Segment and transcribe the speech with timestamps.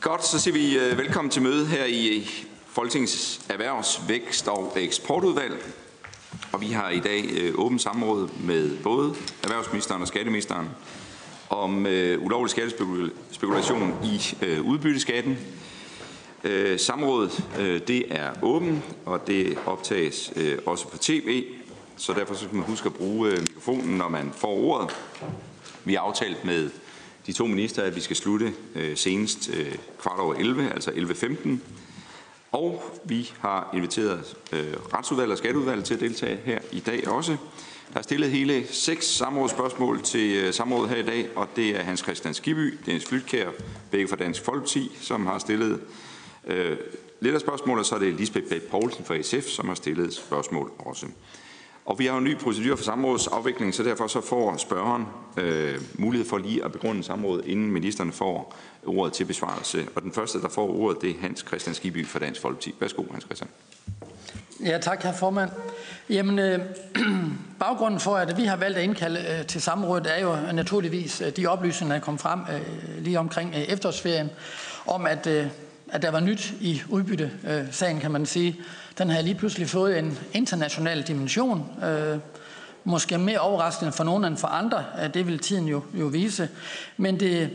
[0.00, 2.26] Godt, så siger vi øh, velkommen til møde her i øh,
[2.66, 5.74] Folketingets Erhvervs-, Vækst- og Eksportudvalg.
[6.52, 10.68] Og vi har i dag uh, åbent samråd med både erhvervsministeren og skatteministeren
[11.50, 14.20] om uh, ulovlig skattespekulation i
[14.60, 15.38] udbytteskatten.
[16.44, 17.44] Uh, samrådet
[17.88, 20.32] det er åben, og det optages
[20.66, 21.44] også på tv,
[21.96, 24.96] så derfor så skal man huske at bruge mikrofonen, når man får ordet.
[25.84, 26.70] Vi har aftalt med
[27.28, 31.48] de to minister, at vi skal slutte øh, senest øh, kvart over 11, altså 11.15.
[32.52, 37.36] Og vi har inviteret øh, retsudvalget og skatteudvalget til at deltage her i dag også.
[37.92, 42.00] Der er stillet hele seks samrådsspørgsmål til samrådet her i dag, og det er Hans
[42.00, 43.50] Christian Skiby, Dennis Flytkær,
[43.90, 45.80] begge fra Dansk Folkeparti, som har stillet
[46.46, 46.76] øh,
[47.20, 50.14] lidt af spørgsmål, og så er det Lisbeth Bæk Poulsen fra SF, som har stillet
[50.14, 51.06] spørgsmål også.
[51.88, 55.80] Og vi har jo en ny procedure for samrådsafvikling, så derfor så får spørgeren øh,
[55.94, 59.86] mulighed for lige at begrunde samrådet, inden ministerne får ordet til besvarelse.
[59.94, 62.74] Og den første, der får ordet, det er Hans Christian Skiby fra Dansk Folkeparti.
[62.80, 63.50] Værsgo, Hans Christian.
[64.64, 65.50] Ja, tak, herr formand.
[66.10, 66.60] Jamen, øh,
[67.60, 71.36] baggrunden for, at vi har valgt at indkalde øh, til samrådet, er jo naturligvis øh,
[71.36, 74.30] de oplysninger, der kom frem øh, lige omkring øh, efterårsferien,
[74.86, 75.46] om at, øh,
[75.88, 78.60] at der var nyt i udbytte-sagen, øh, kan man sige.
[78.98, 81.84] Den har lige pludselig fået en international dimension.
[81.84, 82.18] Øh,
[82.84, 84.84] måske mere overraskende for nogen end for andre.
[85.02, 86.48] Øh, det vil tiden jo, jo vise.
[86.96, 87.50] Men det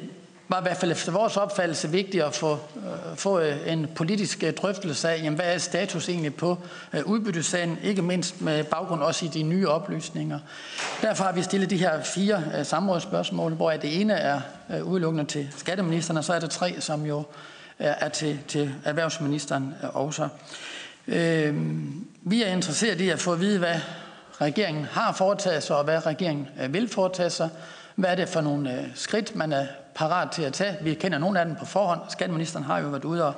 [0.47, 4.43] var i hvert fald efter vores opfattelse vigtigt at få, øh, få øh, en politisk
[4.43, 6.57] øh, drøftelse af, jamen, hvad er status egentlig på
[6.93, 10.39] øh, udbyttesagen, ikke mindst med baggrund også i de nye oplysninger.
[11.01, 14.41] Derfor har vi stillet de her fire øh, samrådsspørgsmål, hvor det ene er
[14.73, 17.23] øh, udelukkende til skatteministeren, og så er der tre, som jo
[17.79, 20.27] er til, til erhvervsministeren også.
[21.07, 21.55] Øh,
[22.21, 23.79] vi er interesseret i at få at vide, hvad
[24.41, 27.49] regeringen har foretaget sig, og hvad regeringen øh, vil foretage sig.
[27.95, 30.77] Hvad er det for nogle øh, skridt, man er parat til at tage?
[30.81, 32.01] Vi kender nogle af dem på forhånd.
[32.09, 33.33] Skatteministeren har jo været ude og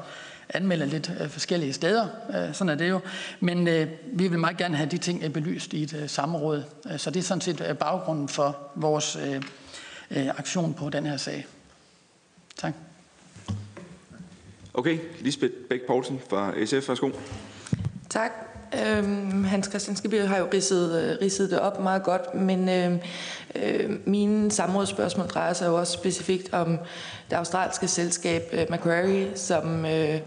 [0.50, 2.08] anmelde lidt øh, forskellige steder.
[2.54, 3.00] Sådan er det jo.
[3.40, 6.64] Men øh, vi vil meget gerne have de ting belyst i et øh, samråd.
[6.98, 9.42] Så det er sådan set baggrunden for vores øh,
[10.38, 11.46] aktion på den her sag.
[12.58, 12.74] Tak.
[14.78, 17.10] Okay, Lisbeth Bæk Poulsen fra SF, værsgo.
[18.10, 18.32] Tak.
[18.88, 23.00] Øhm, Hans Christian Skibby har jo ridset, øh, ridset det op meget godt, men øh,
[23.56, 26.78] øh, mine samrådsspørgsmål drejer sig jo også specifikt om
[27.30, 30.20] det australske selskab øh, Macquarie, som øh,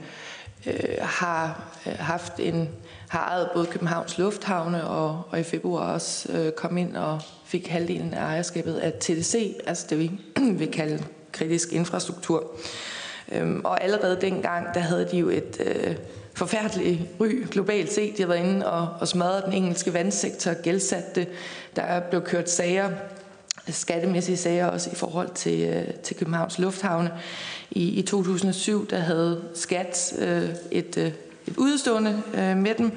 [0.66, 2.68] øh, har øh, haft en
[3.08, 7.68] har ejet både Københavns Lufthavne og, og i februar også øh, kom ind og fik
[7.68, 10.10] halvdelen af ejerskabet af TDC, altså det vi
[10.60, 12.44] vil kalde kritisk infrastruktur.
[13.32, 15.96] Øhm, og allerede dengang, der havde de jo et øh,
[16.34, 18.16] forfærdeligt ry globalt set.
[18.16, 21.28] De har været inde og, og smadret den engelske vandsektor, gældsat det.
[21.76, 22.90] Der er blevet kørt sager,
[23.68, 27.10] skattemæssige sager også i forhold til, øh, til Københavns Lufthavne.
[27.70, 31.12] I, I 2007 der havde Skat øh, et, øh,
[31.46, 32.92] et udstående øh, med dem,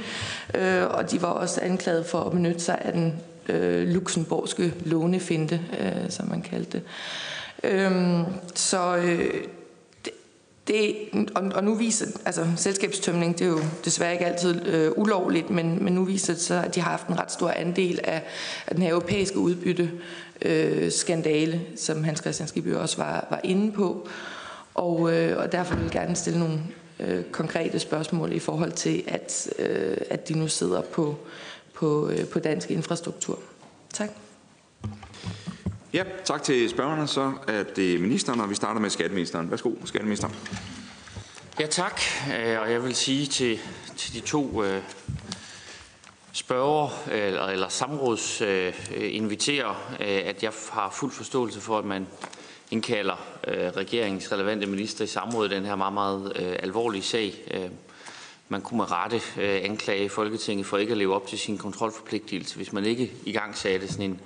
[0.56, 3.14] øh, og de var også anklaget for at benytte sig af den
[3.50, 6.84] øh, luxemburgske lånefinte, øh, som man kaldte det.
[7.64, 8.25] Øhm,
[8.56, 9.44] så øh,
[10.68, 10.96] det,
[11.36, 15.84] og, og nu viser, altså selskabstømning, det er jo desværre ikke altid øh, ulovligt, men,
[15.84, 18.24] men nu viser det sig, at de har haft en ret stor andel af,
[18.68, 19.92] af den her europæiske udbytte
[20.42, 24.08] øh, skandale, som Hans Christian Skibby også var, var inde på.
[24.74, 26.60] Og, øh, og derfor vil jeg gerne stille nogle
[27.00, 31.18] øh, konkrete spørgsmål i forhold til, at, øh, at de nu sidder på,
[31.74, 33.40] på, øh, på dansk infrastruktur.
[33.94, 34.10] Tak.
[35.94, 37.07] Ja, tak til spørgerne.
[37.07, 39.52] Så er det ministeren, og vi starter med skatteministeren.
[39.52, 40.29] Værsgo, skatteminister.
[41.59, 42.02] Ja, tak.
[42.38, 43.59] Øh, og jeg vil sige til,
[43.97, 44.81] til de to øh,
[46.34, 52.08] spørger eller, eller samråds øh, inviterer, øh, at jeg har fuld forståelse for, at man
[52.72, 57.34] indkalder øh, regeringens relevante minister i samråd i den her meget, meget øh, alvorlige sag.
[57.52, 57.70] Øh,
[58.49, 62.55] man kunne med rette øh, anklage Folketinget for ikke at leve op til sin kontrolforpligtelse,
[62.55, 64.20] hvis man ikke i gang satte sådan en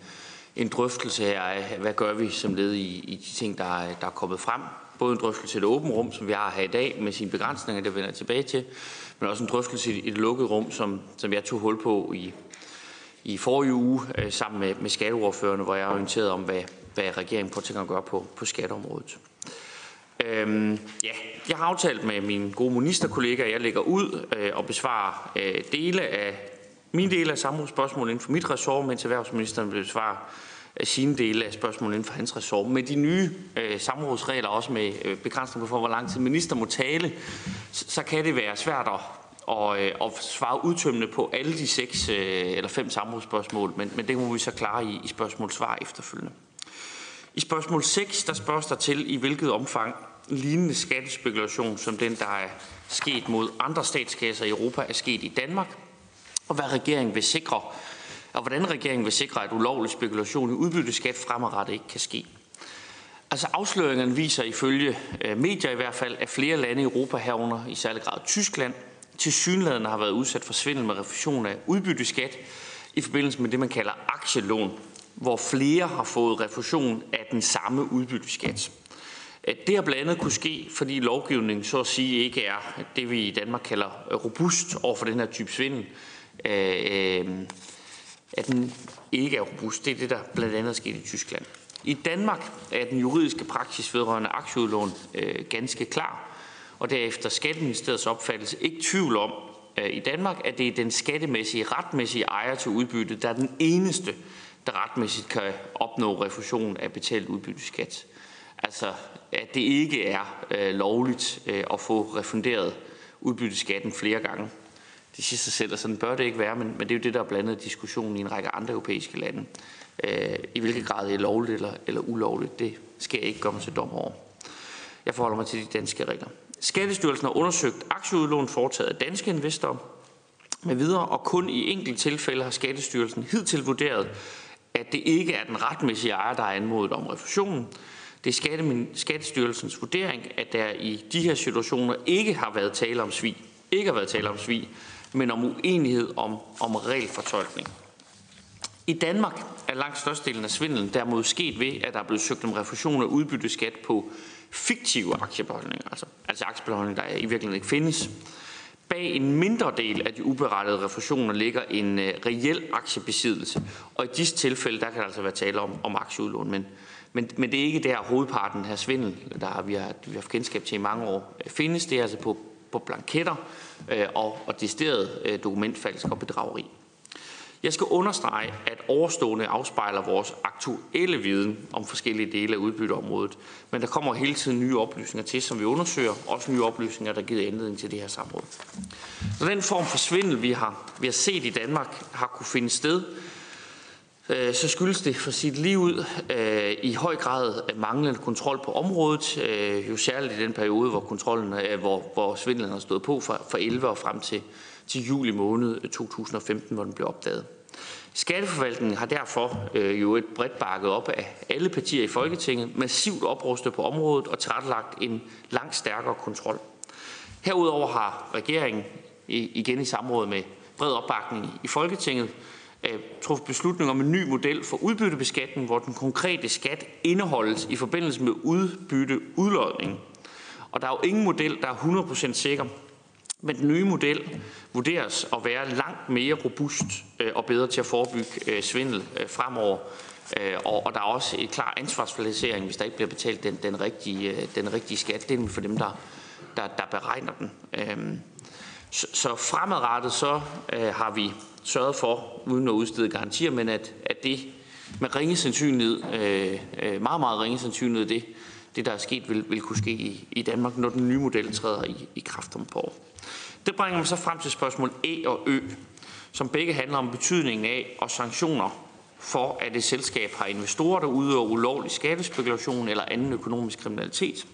[0.56, 3.94] en drøftelse her af, hvad gør vi som led i, i de ting, der er,
[4.02, 4.62] der er kommet frem.
[5.00, 7.32] Både en drøftelse i det åbne rum, som vi har her i dag, med sine
[7.32, 8.66] begrænsninger, det vender tilbage til,
[9.20, 12.34] men også en drøftelse i det lukkede rum, som, som jeg tog hul på i,
[13.24, 16.62] i forrige uge øh, sammen med, med skatteordførende, hvor jeg er orienteret om, hvad,
[16.94, 19.18] hvad regeringen påtænker at gøre på, på skatteområdet.
[20.26, 21.12] Øhm, ja,
[21.50, 25.64] jeg har aftalt med mine gode ministerkollegaer, at jeg lægger ud øh, og besvarer øh,
[25.72, 26.52] dele af
[26.92, 30.18] min del af samrådsspørgsmål inden for mit ressort, mens erhvervsministeren vil besvare
[30.84, 32.68] sine dele af spørgsmål inden for hans ressort.
[32.68, 36.66] Med de nye øh, samrådsregler, også med øh, begrænsninger for, hvor lang tid minister må
[36.66, 37.14] tale,
[37.72, 39.00] så, så kan det være svært at,
[39.42, 42.18] og, øh, at svare udtømmende på alle de seks øh,
[42.58, 46.32] eller fem samrådsspørgsmål, men, men det må vi så klare i, i spørgsmål svar efterfølgende.
[47.34, 49.96] I spørgsmål 6, der spørges der til, i hvilket omfang
[50.28, 52.50] lignende skattespekulation som den, der er
[52.88, 55.78] sket mod andre statskasser i Europa, er sket i Danmark,
[56.48, 57.62] og hvad regeringen vil sikre,
[58.36, 62.26] og hvordan regeringen vil sikre, at ulovlig spekulation i udbytteskat fremadrettet ikke kan ske.
[63.32, 67.66] Altså afsløringerne viser ifølge øh, medier i hvert fald, at flere lande i Europa herunder
[67.68, 68.74] i særlig grad Tyskland
[69.18, 72.38] til synlædende har været udsat for svindel med refusion af udbytteskat
[72.94, 74.80] i forbindelse med det, man kalder aktielån,
[75.16, 78.72] hvor flere har fået refusion af den samme udbytteskat.
[79.48, 83.10] Øh, det har blandt andet kunne ske, fordi lovgivningen så at sige ikke er det,
[83.10, 85.86] vi i Danmark kalder robust over for den her type svindel.
[86.46, 87.46] Øh,
[88.34, 88.74] at den
[89.12, 89.86] ikke er robust.
[89.86, 91.46] Det er det, der blandt andet er sket i Tyskland.
[91.84, 96.38] I Danmark er den juridiske praksis vedrørende aktieudlån øh, ganske klar,
[96.80, 99.32] og derefter Skatteministeriets opfattelse ikke tvivl om
[99.78, 103.56] øh, i Danmark, at det er den skattemæssige, retmæssige ejer til udbytte, der er den
[103.60, 104.16] eneste,
[104.66, 108.06] der retmæssigt kan opnå refusion af betalt udbytteskat.
[108.58, 108.94] Altså,
[109.32, 112.76] at det ikke er øh, lovligt øh, at få refunderet
[113.22, 114.50] udbytteskatten flere gange.
[115.16, 117.04] Det siger sig selv, at sådan bør det ikke være, men, men det er jo
[117.04, 119.46] det, der er blandet diskussionen i en række andre europæiske lande.
[120.04, 123.60] Øh, I hvilken grad det er lovligt eller, eller ulovligt, det skal jeg ikke komme
[123.60, 124.12] til dom over.
[125.06, 126.28] Jeg forholder mig til de danske regler.
[126.60, 129.78] Skattestyrelsen har undersøgt aktieudlån foretaget af danske investorer
[130.64, 134.10] med videre, og kun i enkelte tilfælde har Skattestyrelsen hidtil vurderet,
[134.74, 137.68] at det ikke er den retmæssige ejer, der er anmodet om refusionen.
[138.24, 143.12] Det er Skattestyrelsens vurdering, at der i de her situationer ikke har været tale om
[143.12, 143.38] svig,
[143.72, 144.70] ikke har været tale om svig,
[145.16, 147.68] men om uenighed om, om regelfortolkning.
[148.88, 152.44] I Danmark er langt størstedelen af svindelen derimod sket ved, at der er blevet søgt
[152.44, 154.10] om refusion af udbytteskat på
[154.52, 158.10] fiktive aktiebeholdninger, altså, altså aktiebeholdninger, der i virkeligheden ikke findes.
[158.90, 163.62] Bag en mindre del af de uberettede refusioner ligger en uh, reel aktiebesiddelse,
[163.96, 166.52] og i disse tilfælde der kan der altså være tale om, om aktieudlån.
[166.52, 166.66] Men,
[167.14, 170.64] men, men det er ikke der hovedparten af svindel, der vi, har, vi har kendskab
[170.64, 171.86] til i mange år, øh, findes.
[171.86, 172.38] Det er altså på,
[172.72, 173.38] på blanketter uh,
[173.92, 176.66] Øh, og, og decideret øh, dokumentfalsk og bedrageri.
[177.64, 183.38] Jeg skal understrege, at overstående afspejler vores aktuelle viden om forskellige dele af udbytteområdet,
[183.72, 187.22] men der kommer hele tiden nye oplysninger til, som vi undersøger, også nye oplysninger, der
[187.22, 188.44] giver anledning til det her samråd.
[189.40, 192.70] Så den form for svindel, vi har, vi har set i Danmark, har kunne finde
[192.70, 193.04] sted,
[194.30, 198.72] Øh, så skyldes det for sit liv ud øh, i høj grad manglende kontrol på
[198.72, 203.02] området, øh, jo særligt i den periode, hvor, kontrollen, øh, hvor, hvor svindlen har stået
[203.02, 204.42] på fra, fra 11 og frem til,
[204.88, 207.46] til juli måned øh, 2015, hvor den blev opdaget.
[208.14, 213.24] Skatteforvaltningen har derfor øh, jo et bredt bakket op af alle partier i Folketinget, massivt
[213.24, 216.60] oprustet på området og tilrettelagt en langt stærkere kontrol.
[217.42, 218.84] Herudover har regeringen,
[219.28, 220.44] igen i samråd med
[220.78, 222.30] bred opbakning i Folketinget,
[222.90, 227.76] Øh, truffet beslutning om en ny model for udbyttebeskatning, hvor den konkrete skat indeholdes i
[227.76, 230.00] forbindelse med udbytteudlodning.
[230.72, 232.66] Og der er jo ingen model, der er 100% sikker,
[233.42, 234.40] men den nye model
[234.74, 236.84] vurderes at være langt mere robust
[237.20, 239.78] øh, og bedre til at forebygge øh, svindel fremover.
[240.66, 244.50] Og der er også et klar ansvarsfalisering, hvis der ikke bliver betalt den, den, rigtige,
[244.56, 245.30] den rigtige skat.
[245.30, 245.98] Det er for dem, der,
[246.58, 247.52] der, der beregner den.
[247.74, 248.20] Øhm,
[248.92, 250.42] så fremadrettet så
[250.74, 251.32] har vi
[251.66, 254.40] sørget for, uden at udstede garantier, men at, at det
[255.02, 258.26] med ringe sandsynlighed, øh, øh, meget, meget ringe sandsynlighed, det,
[258.76, 261.54] det der er sket, vil, vil kunne ske i, i Danmark, når den nye model
[261.54, 262.96] træder i, i kraft om på år.
[263.66, 265.60] Det bringer mig så frem til spørgsmål E og Ø,
[266.32, 268.86] som begge handler om betydningen af og sanktioner
[269.20, 274.48] for, at et selskab har investorer, der udøver ulovlig skattespekulation eller anden økonomisk kriminalitet.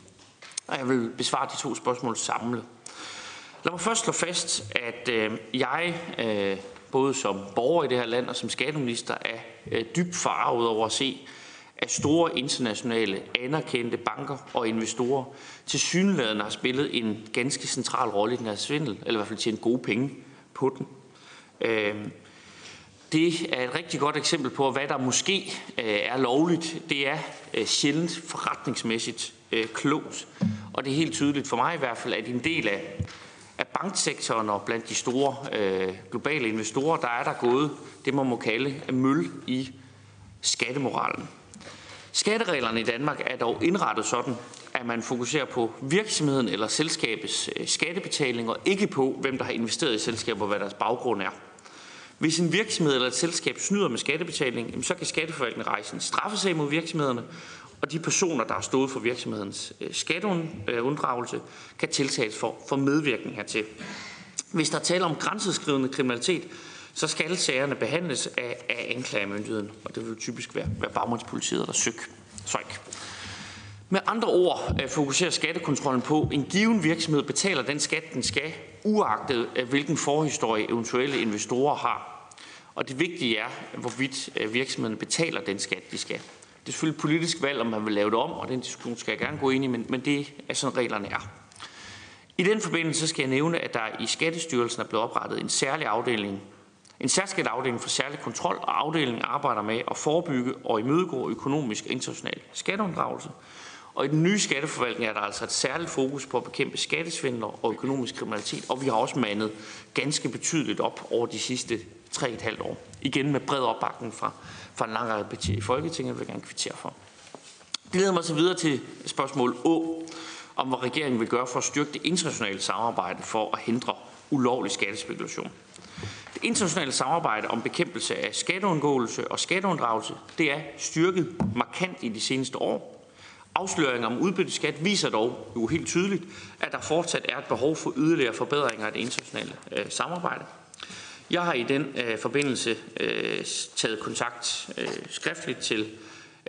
[0.67, 2.63] Og jeg vil besvare de to spørgsmål samlet.
[3.63, 6.57] Lad mig først slå fast, at øh, jeg, øh,
[6.91, 10.91] både som borger i det her land og som skatteminister, er dybt farvet over at
[10.91, 11.27] se,
[11.77, 15.23] at store internationale anerkendte banker og investorer
[15.65, 19.27] til synligheden har spillet en ganske central rolle i den her svindel, eller i hvert
[19.27, 20.11] fald tjent gode penge
[20.53, 20.87] på den.
[21.61, 22.11] Øhm,
[23.11, 26.81] det er et rigtig godt eksempel på, hvad der måske øh, er lovligt.
[26.89, 27.17] Det er
[27.53, 30.27] øh, sjældent forretningsmæssigt øh, klogt.
[30.73, 33.05] Og det er helt tydeligt for mig i hvert fald, at en del af
[33.81, 37.71] banksektoren og blandt de store øh, globale investorer, der er der gået
[38.05, 39.71] det, man må kalde møl i
[40.41, 41.29] skattemoralen.
[42.11, 44.35] Skattereglerne i Danmark er dog indrettet sådan,
[44.73, 49.51] at man fokuserer på virksomheden eller selskabets øh, skattebetaling, og ikke på, hvem der har
[49.51, 51.31] investeret i selskabet og hvad deres baggrund er.
[52.17, 56.55] Hvis en virksomhed eller et selskab snyder med skattebetaling, så kan skatteforvaltningen rejse en straffesag
[56.55, 57.23] mod virksomhederne,
[57.81, 61.41] og de personer, der har stået for virksomhedens øh, skatteunddragelse, øh,
[61.79, 63.65] kan tiltales for, for medvirkning hertil.
[64.51, 66.47] Hvis der taler om grænseskridende kriminalitet,
[66.93, 71.73] så skal sagerne behandles af, af anklagemyndigheden, og det vil typisk være, være bagmandspolitiet eller
[71.73, 71.95] søg.
[72.45, 72.61] Søg.
[73.89, 78.23] Med andre ord øh, fokuserer skattekontrollen på, at en given virksomhed betaler den skat, den
[78.23, 82.27] skal, uagtet hvilken forhistorie eventuelle investorer har.
[82.75, 83.47] Og det vigtige er,
[83.77, 86.19] hvorvidt virksomheden betaler den skat, de skal.
[86.61, 88.97] Det er selvfølgelig et politisk valg, om man vil lave det om, og den diskussion
[88.97, 91.29] skal jeg gerne gå ind i, men, men det er sådan reglerne er.
[92.37, 95.87] I den forbindelse skal jeg nævne, at der i Skattestyrelsen er blevet oprettet en særlig
[95.87, 96.41] afdeling,
[96.99, 101.85] en særskilt afdeling for særlig kontrol, og afdelingen arbejder med at forebygge og imødegå økonomisk
[101.85, 103.29] international skatteunddragelse.
[103.93, 107.65] Og i den nye skatteforvaltning er der altså et særligt fokus på at bekæmpe skattesvindler
[107.65, 109.51] og økonomisk kriminalitet, og vi har også mandet
[109.93, 111.79] ganske betydeligt op over de sidste
[112.17, 112.77] 3,5 år.
[113.01, 114.31] Igen med bred opbakning fra,
[114.81, 116.93] fra en lang række partier i Folketinget, vil jeg gerne kvittere for.
[117.93, 120.03] Det leder mig så videre til spørgsmål Å,
[120.55, 123.93] om hvad regeringen vil gøre for at styrke det internationale samarbejde for at hindre
[124.31, 125.51] ulovlig skattespekulation.
[126.33, 132.21] Det internationale samarbejde om bekæmpelse af skatteundgåelse og skatteunddragelse, det er styrket markant i de
[132.21, 133.05] seneste år.
[133.55, 136.23] Afsløringer om udbytteskat viser dog jo helt tydeligt,
[136.59, 140.45] at der fortsat er et behov for yderligere forbedringer af det internationale øh, samarbejde.
[141.31, 143.45] Jeg har i den øh, forbindelse øh,
[143.75, 145.89] taget kontakt øh, skriftligt til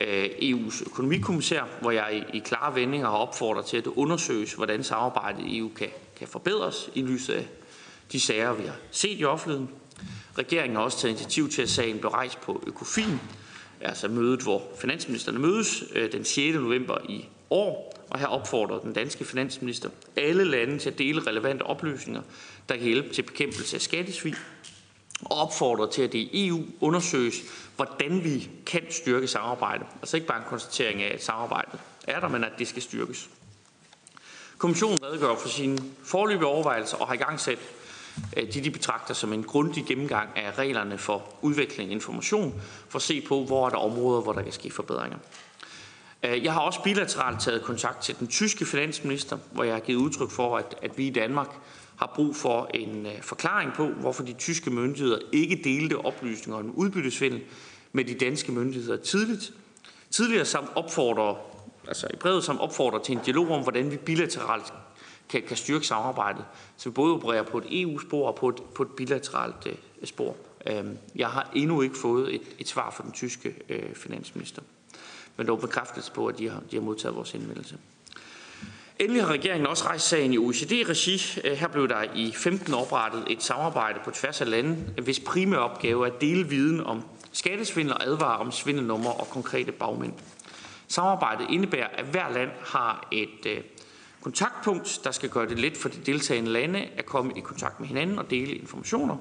[0.01, 4.53] øh, EU's økonomikommissær, hvor jeg i, i klare vendinger har opfordret til, at det undersøges,
[4.53, 7.47] hvordan samarbejdet i EU kan, kan forbedres i lyset af
[8.13, 9.71] de sager, vi har set i offentligheden.
[10.39, 13.21] Regeringen har også taget initiativ til, at sagen blev rejst på Økofin,
[13.81, 16.55] altså mødet, hvor finansministerne mødes øh, den 6.
[16.55, 17.99] november i år.
[18.11, 22.23] Og her opfordrer den danske finansminister alle lande til at dele relevante oplysninger,
[22.69, 24.35] der kan hjælpe til bekæmpelse af skattesvig,
[25.25, 27.37] og opfordrer til, at det i EU undersøges,
[27.77, 29.87] hvordan vi kan styrke samarbejdet.
[30.01, 33.31] Altså ikke bare en konstatering af, at samarbejdet er der, men at det skal styrkes.
[34.59, 37.59] Kommissionen redegør for sine forløbige overvejelser og har i gang sat
[38.37, 42.99] øh, de de betragter som en grundig gennemgang af reglerne for udvikling af information, for
[42.99, 45.19] at se på, hvor er der områder, hvor der kan ske forbedringer.
[46.23, 49.99] Øh, jeg har også bilateralt taget kontakt til den tyske finansminister, hvor jeg har givet
[49.99, 51.49] udtryk for, at, at vi i Danmark
[52.03, 56.71] har brug for en øh, forklaring på, hvorfor de tyske myndigheder ikke delte oplysninger om
[56.75, 57.43] udbyttesvindel
[57.93, 59.53] med de danske myndigheder tidligt.
[60.11, 61.35] Tidligere samt opfordrer,
[61.89, 64.73] altså i brevet som opfordrer til en dialog om, hvordan vi bilateralt
[65.29, 66.45] kan, kan styrke samarbejdet,
[66.77, 70.37] så vi både opererer på et EU-spor og på et, på et bilateralt øh, spor.
[70.67, 70.85] Øh,
[71.17, 74.63] jeg har endnu ikke fået et, et svar fra den tyske øh, finansminister,
[75.37, 77.79] men dog bekræftelse på, at de har, de har modtaget vores indmeldelse.
[78.99, 81.41] Endelig har regeringen også rejst sagen i OECD-regi.
[81.45, 85.61] Øh, her blev der i 15 oprettet et samarbejde på tværs af lande, hvis primære
[85.61, 90.13] opgave er at dele viden om skattesvindel og advare om svindelnummer og konkrete bagmænd.
[90.89, 93.59] Samarbejdet indebærer, at hver land har et øh,
[94.21, 97.89] kontaktpunkt, der skal gøre det let for de deltagende lande at komme i kontakt med
[97.89, 99.17] hinanden og dele informationer.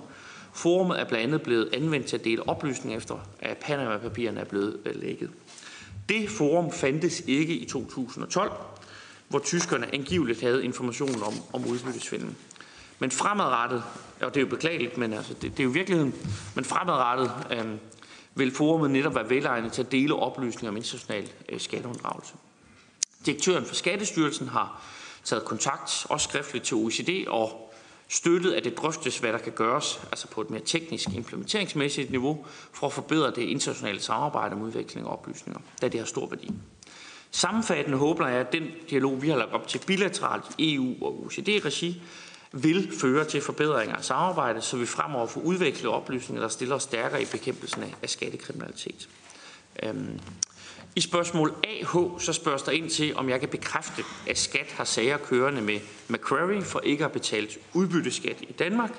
[0.53, 4.79] Forumet er blandt andet blevet anvendt til at dele oplysninger efter, at Panama-papirerne er blevet
[4.85, 5.29] øh, lækket.
[6.09, 8.51] Det forum fandtes ikke i 2012,
[9.31, 12.35] hvor tyskerne angiveligt havde information om, om udbyttesvindel.
[12.99, 13.83] Men fremadrettet,
[14.21, 16.15] og det er jo beklageligt, men altså, det, det er jo virkeligheden,
[16.55, 17.65] men fremadrettet øh,
[18.35, 22.33] vil forumet netop være velegnet til at dele oplysninger om international øh, skatteunddragelse.
[23.25, 24.83] Direktøren for Skattestyrelsen har
[25.23, 27.73] taget kontakt, også skriftligt til OECD, og
[28.09, 32.45] støttet, at det drøftes, hvad der kan gøres, altså på et mere teknisk implementeringsmæssigt niveau,
[32.73, 36.51] for at forbedre det internationale samarbejde om udvikling og oplysninger, da det har stor værdi.
[37.31, 41.23] Sammenfattende håber jeg, at den dialog, vi har lagt op til bilateralt i EU og
[41.23, 42.01] OECD-regi,
[42.51, 46.83] vil føre til forbedringer af samarbejdet, så vi fremover får udviklet oplysninger, der stiller os
[46.83, 49.09] stærkere i bekæmpelsen af skattekriminalitet.
[49.83, 50.19] Øhm,
[50.95, 54.83] i spørgsmål AH så spørges der ind til, om jeg kan bekræfte, at skat har
[54.83, 58.91] sager kørende med Macquarie for ikke at have betalt udbytteskat i Danmark,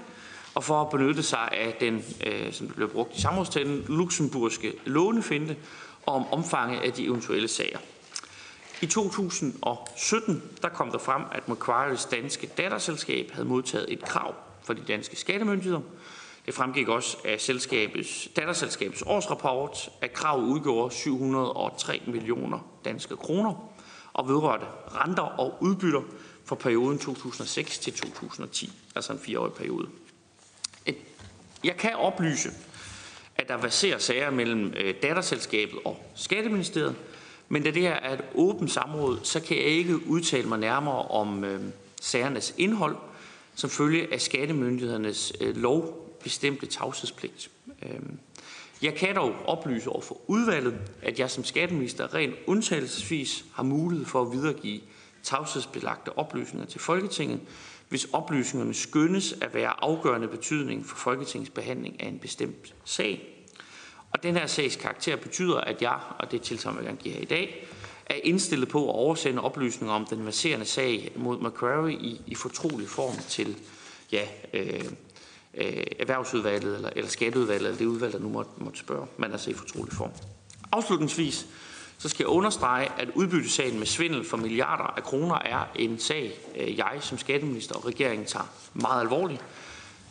[0.54, 5.56] og for at benytte sig af den, øh, som blev brugt i samrådstænden, luxemburgske lånefinde
[6.06, 7.78] og om omfanget af de eventuelle sager.
[8.82, 14.74] I 2017 der kom der frem, at Macquaries danske datterselskab havde modtaget et krav fra
[14.74, 15.80] de danske skattemyndigheder
[16.46, 23.72] det fremgik også af selskabets, datterselskabets årsrapport, at kravet udgjorde 703 millioner danske kroner
[24.12, 26.02] og vedrørte renter og udbytter
[26.44, 29.88] for perioden 2006 til 2010, altså en fireårig periode.
[31.64, 32.50] Jeg kan oplyse,
[33.36, 36.96] at der baserer sager mellem øh, datterselskabet og Skatteministeriet,
[37.52, 41.02] men da det her er et åbent samråd, så kan jeg ikke udtale mig nærmere
[41.02, 41.60] om øh,
[42.00, 42.96] sagernes indhold,
[43.54, 47.50] som følge af skattemyndighedernes øh, lovbestemte tavshedspligt.
[47.82, 48.00] Øh,
[48.82, 54.06] jeg kan dog oplyse over for udvalget, at jeg som skatteminister rent undtagelsesvis har mulighed
[54.06, 54.80] for at videregive
[55.22, 57.40] tavshedsbelagte oplysninger til Folketinget,
[57.88, 63.31] hvis oplysningerne skønnes at være afgørende betydning for Folketingets behandling af en bestemt sag.
[64.12, 67.22] Og den her sags karakter betyder, at jeg, og det tilsammen jeg gerne give her
[67.22, 67.68] i dag,
[68.06, 72.88] er indstillet på at oversende oplysninger om den verserende sag mod Macquarie i, i fortrolig
[72.88, 73.56] form til
[74.12, 74.84] ja, øh,
[75.54, 79.50] øh, erhvervsudvalget eller, eller skatteudvalget, eller det udvalg, der nu måtte, måtte spørge, men altså
[79.50, 80.10] i fortrolig form.
[80.72, 81.46] Afslutningsvis
[81.98, 86.32] så skal jeg understrege, at udbyttesagen med svindel for milliarder af kroner er en sag,
[86.56, 89.44] øh, jeg som skatteminister og regeringen tager meget alvorligt.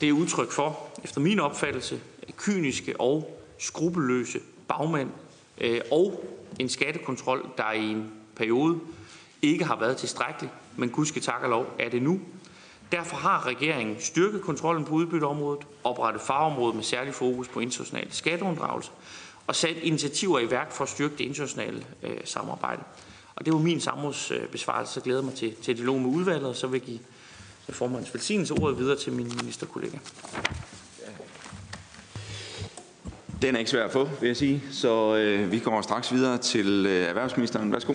[0.01, 2.01] Det er udtryk for, efter min opfattelse,
[2.37, 5.09] kyniske og skrupelløse bagmænd
[5.57, 6.23] øh, og
[6.59, 8.79] en skattekontrol, der i en periode
[9.41, 12.19] ikke har været tilstrækkelig, men gudske tak og lov er det nu.
[12.91, 18.91] Derfor har regeringen styrket kontrollen på udbytteområdet, oprettet fagområdet med særlig fokus på international skatteunddragelse
[19.47, 22.83] og sat initiativer i værk for at styrke det internationale øh, samarbejde.
[23.35, 26.67] Og det var min samrådsbesvarelse, så glæder mig til, til dialog med udvalget, og så
[26.67, 26.99] vil jeg give
[27.69, 29.97] formandens velsignelse ordet videre til min ministerkollega.
[33.41, 36.37] Den er ikke svær at få, vil jeg sige, så øh, vi går straks videre
[36.37, 37.71] til øh, erhvervsministeren.
[37.71, 37.93] Værsgo.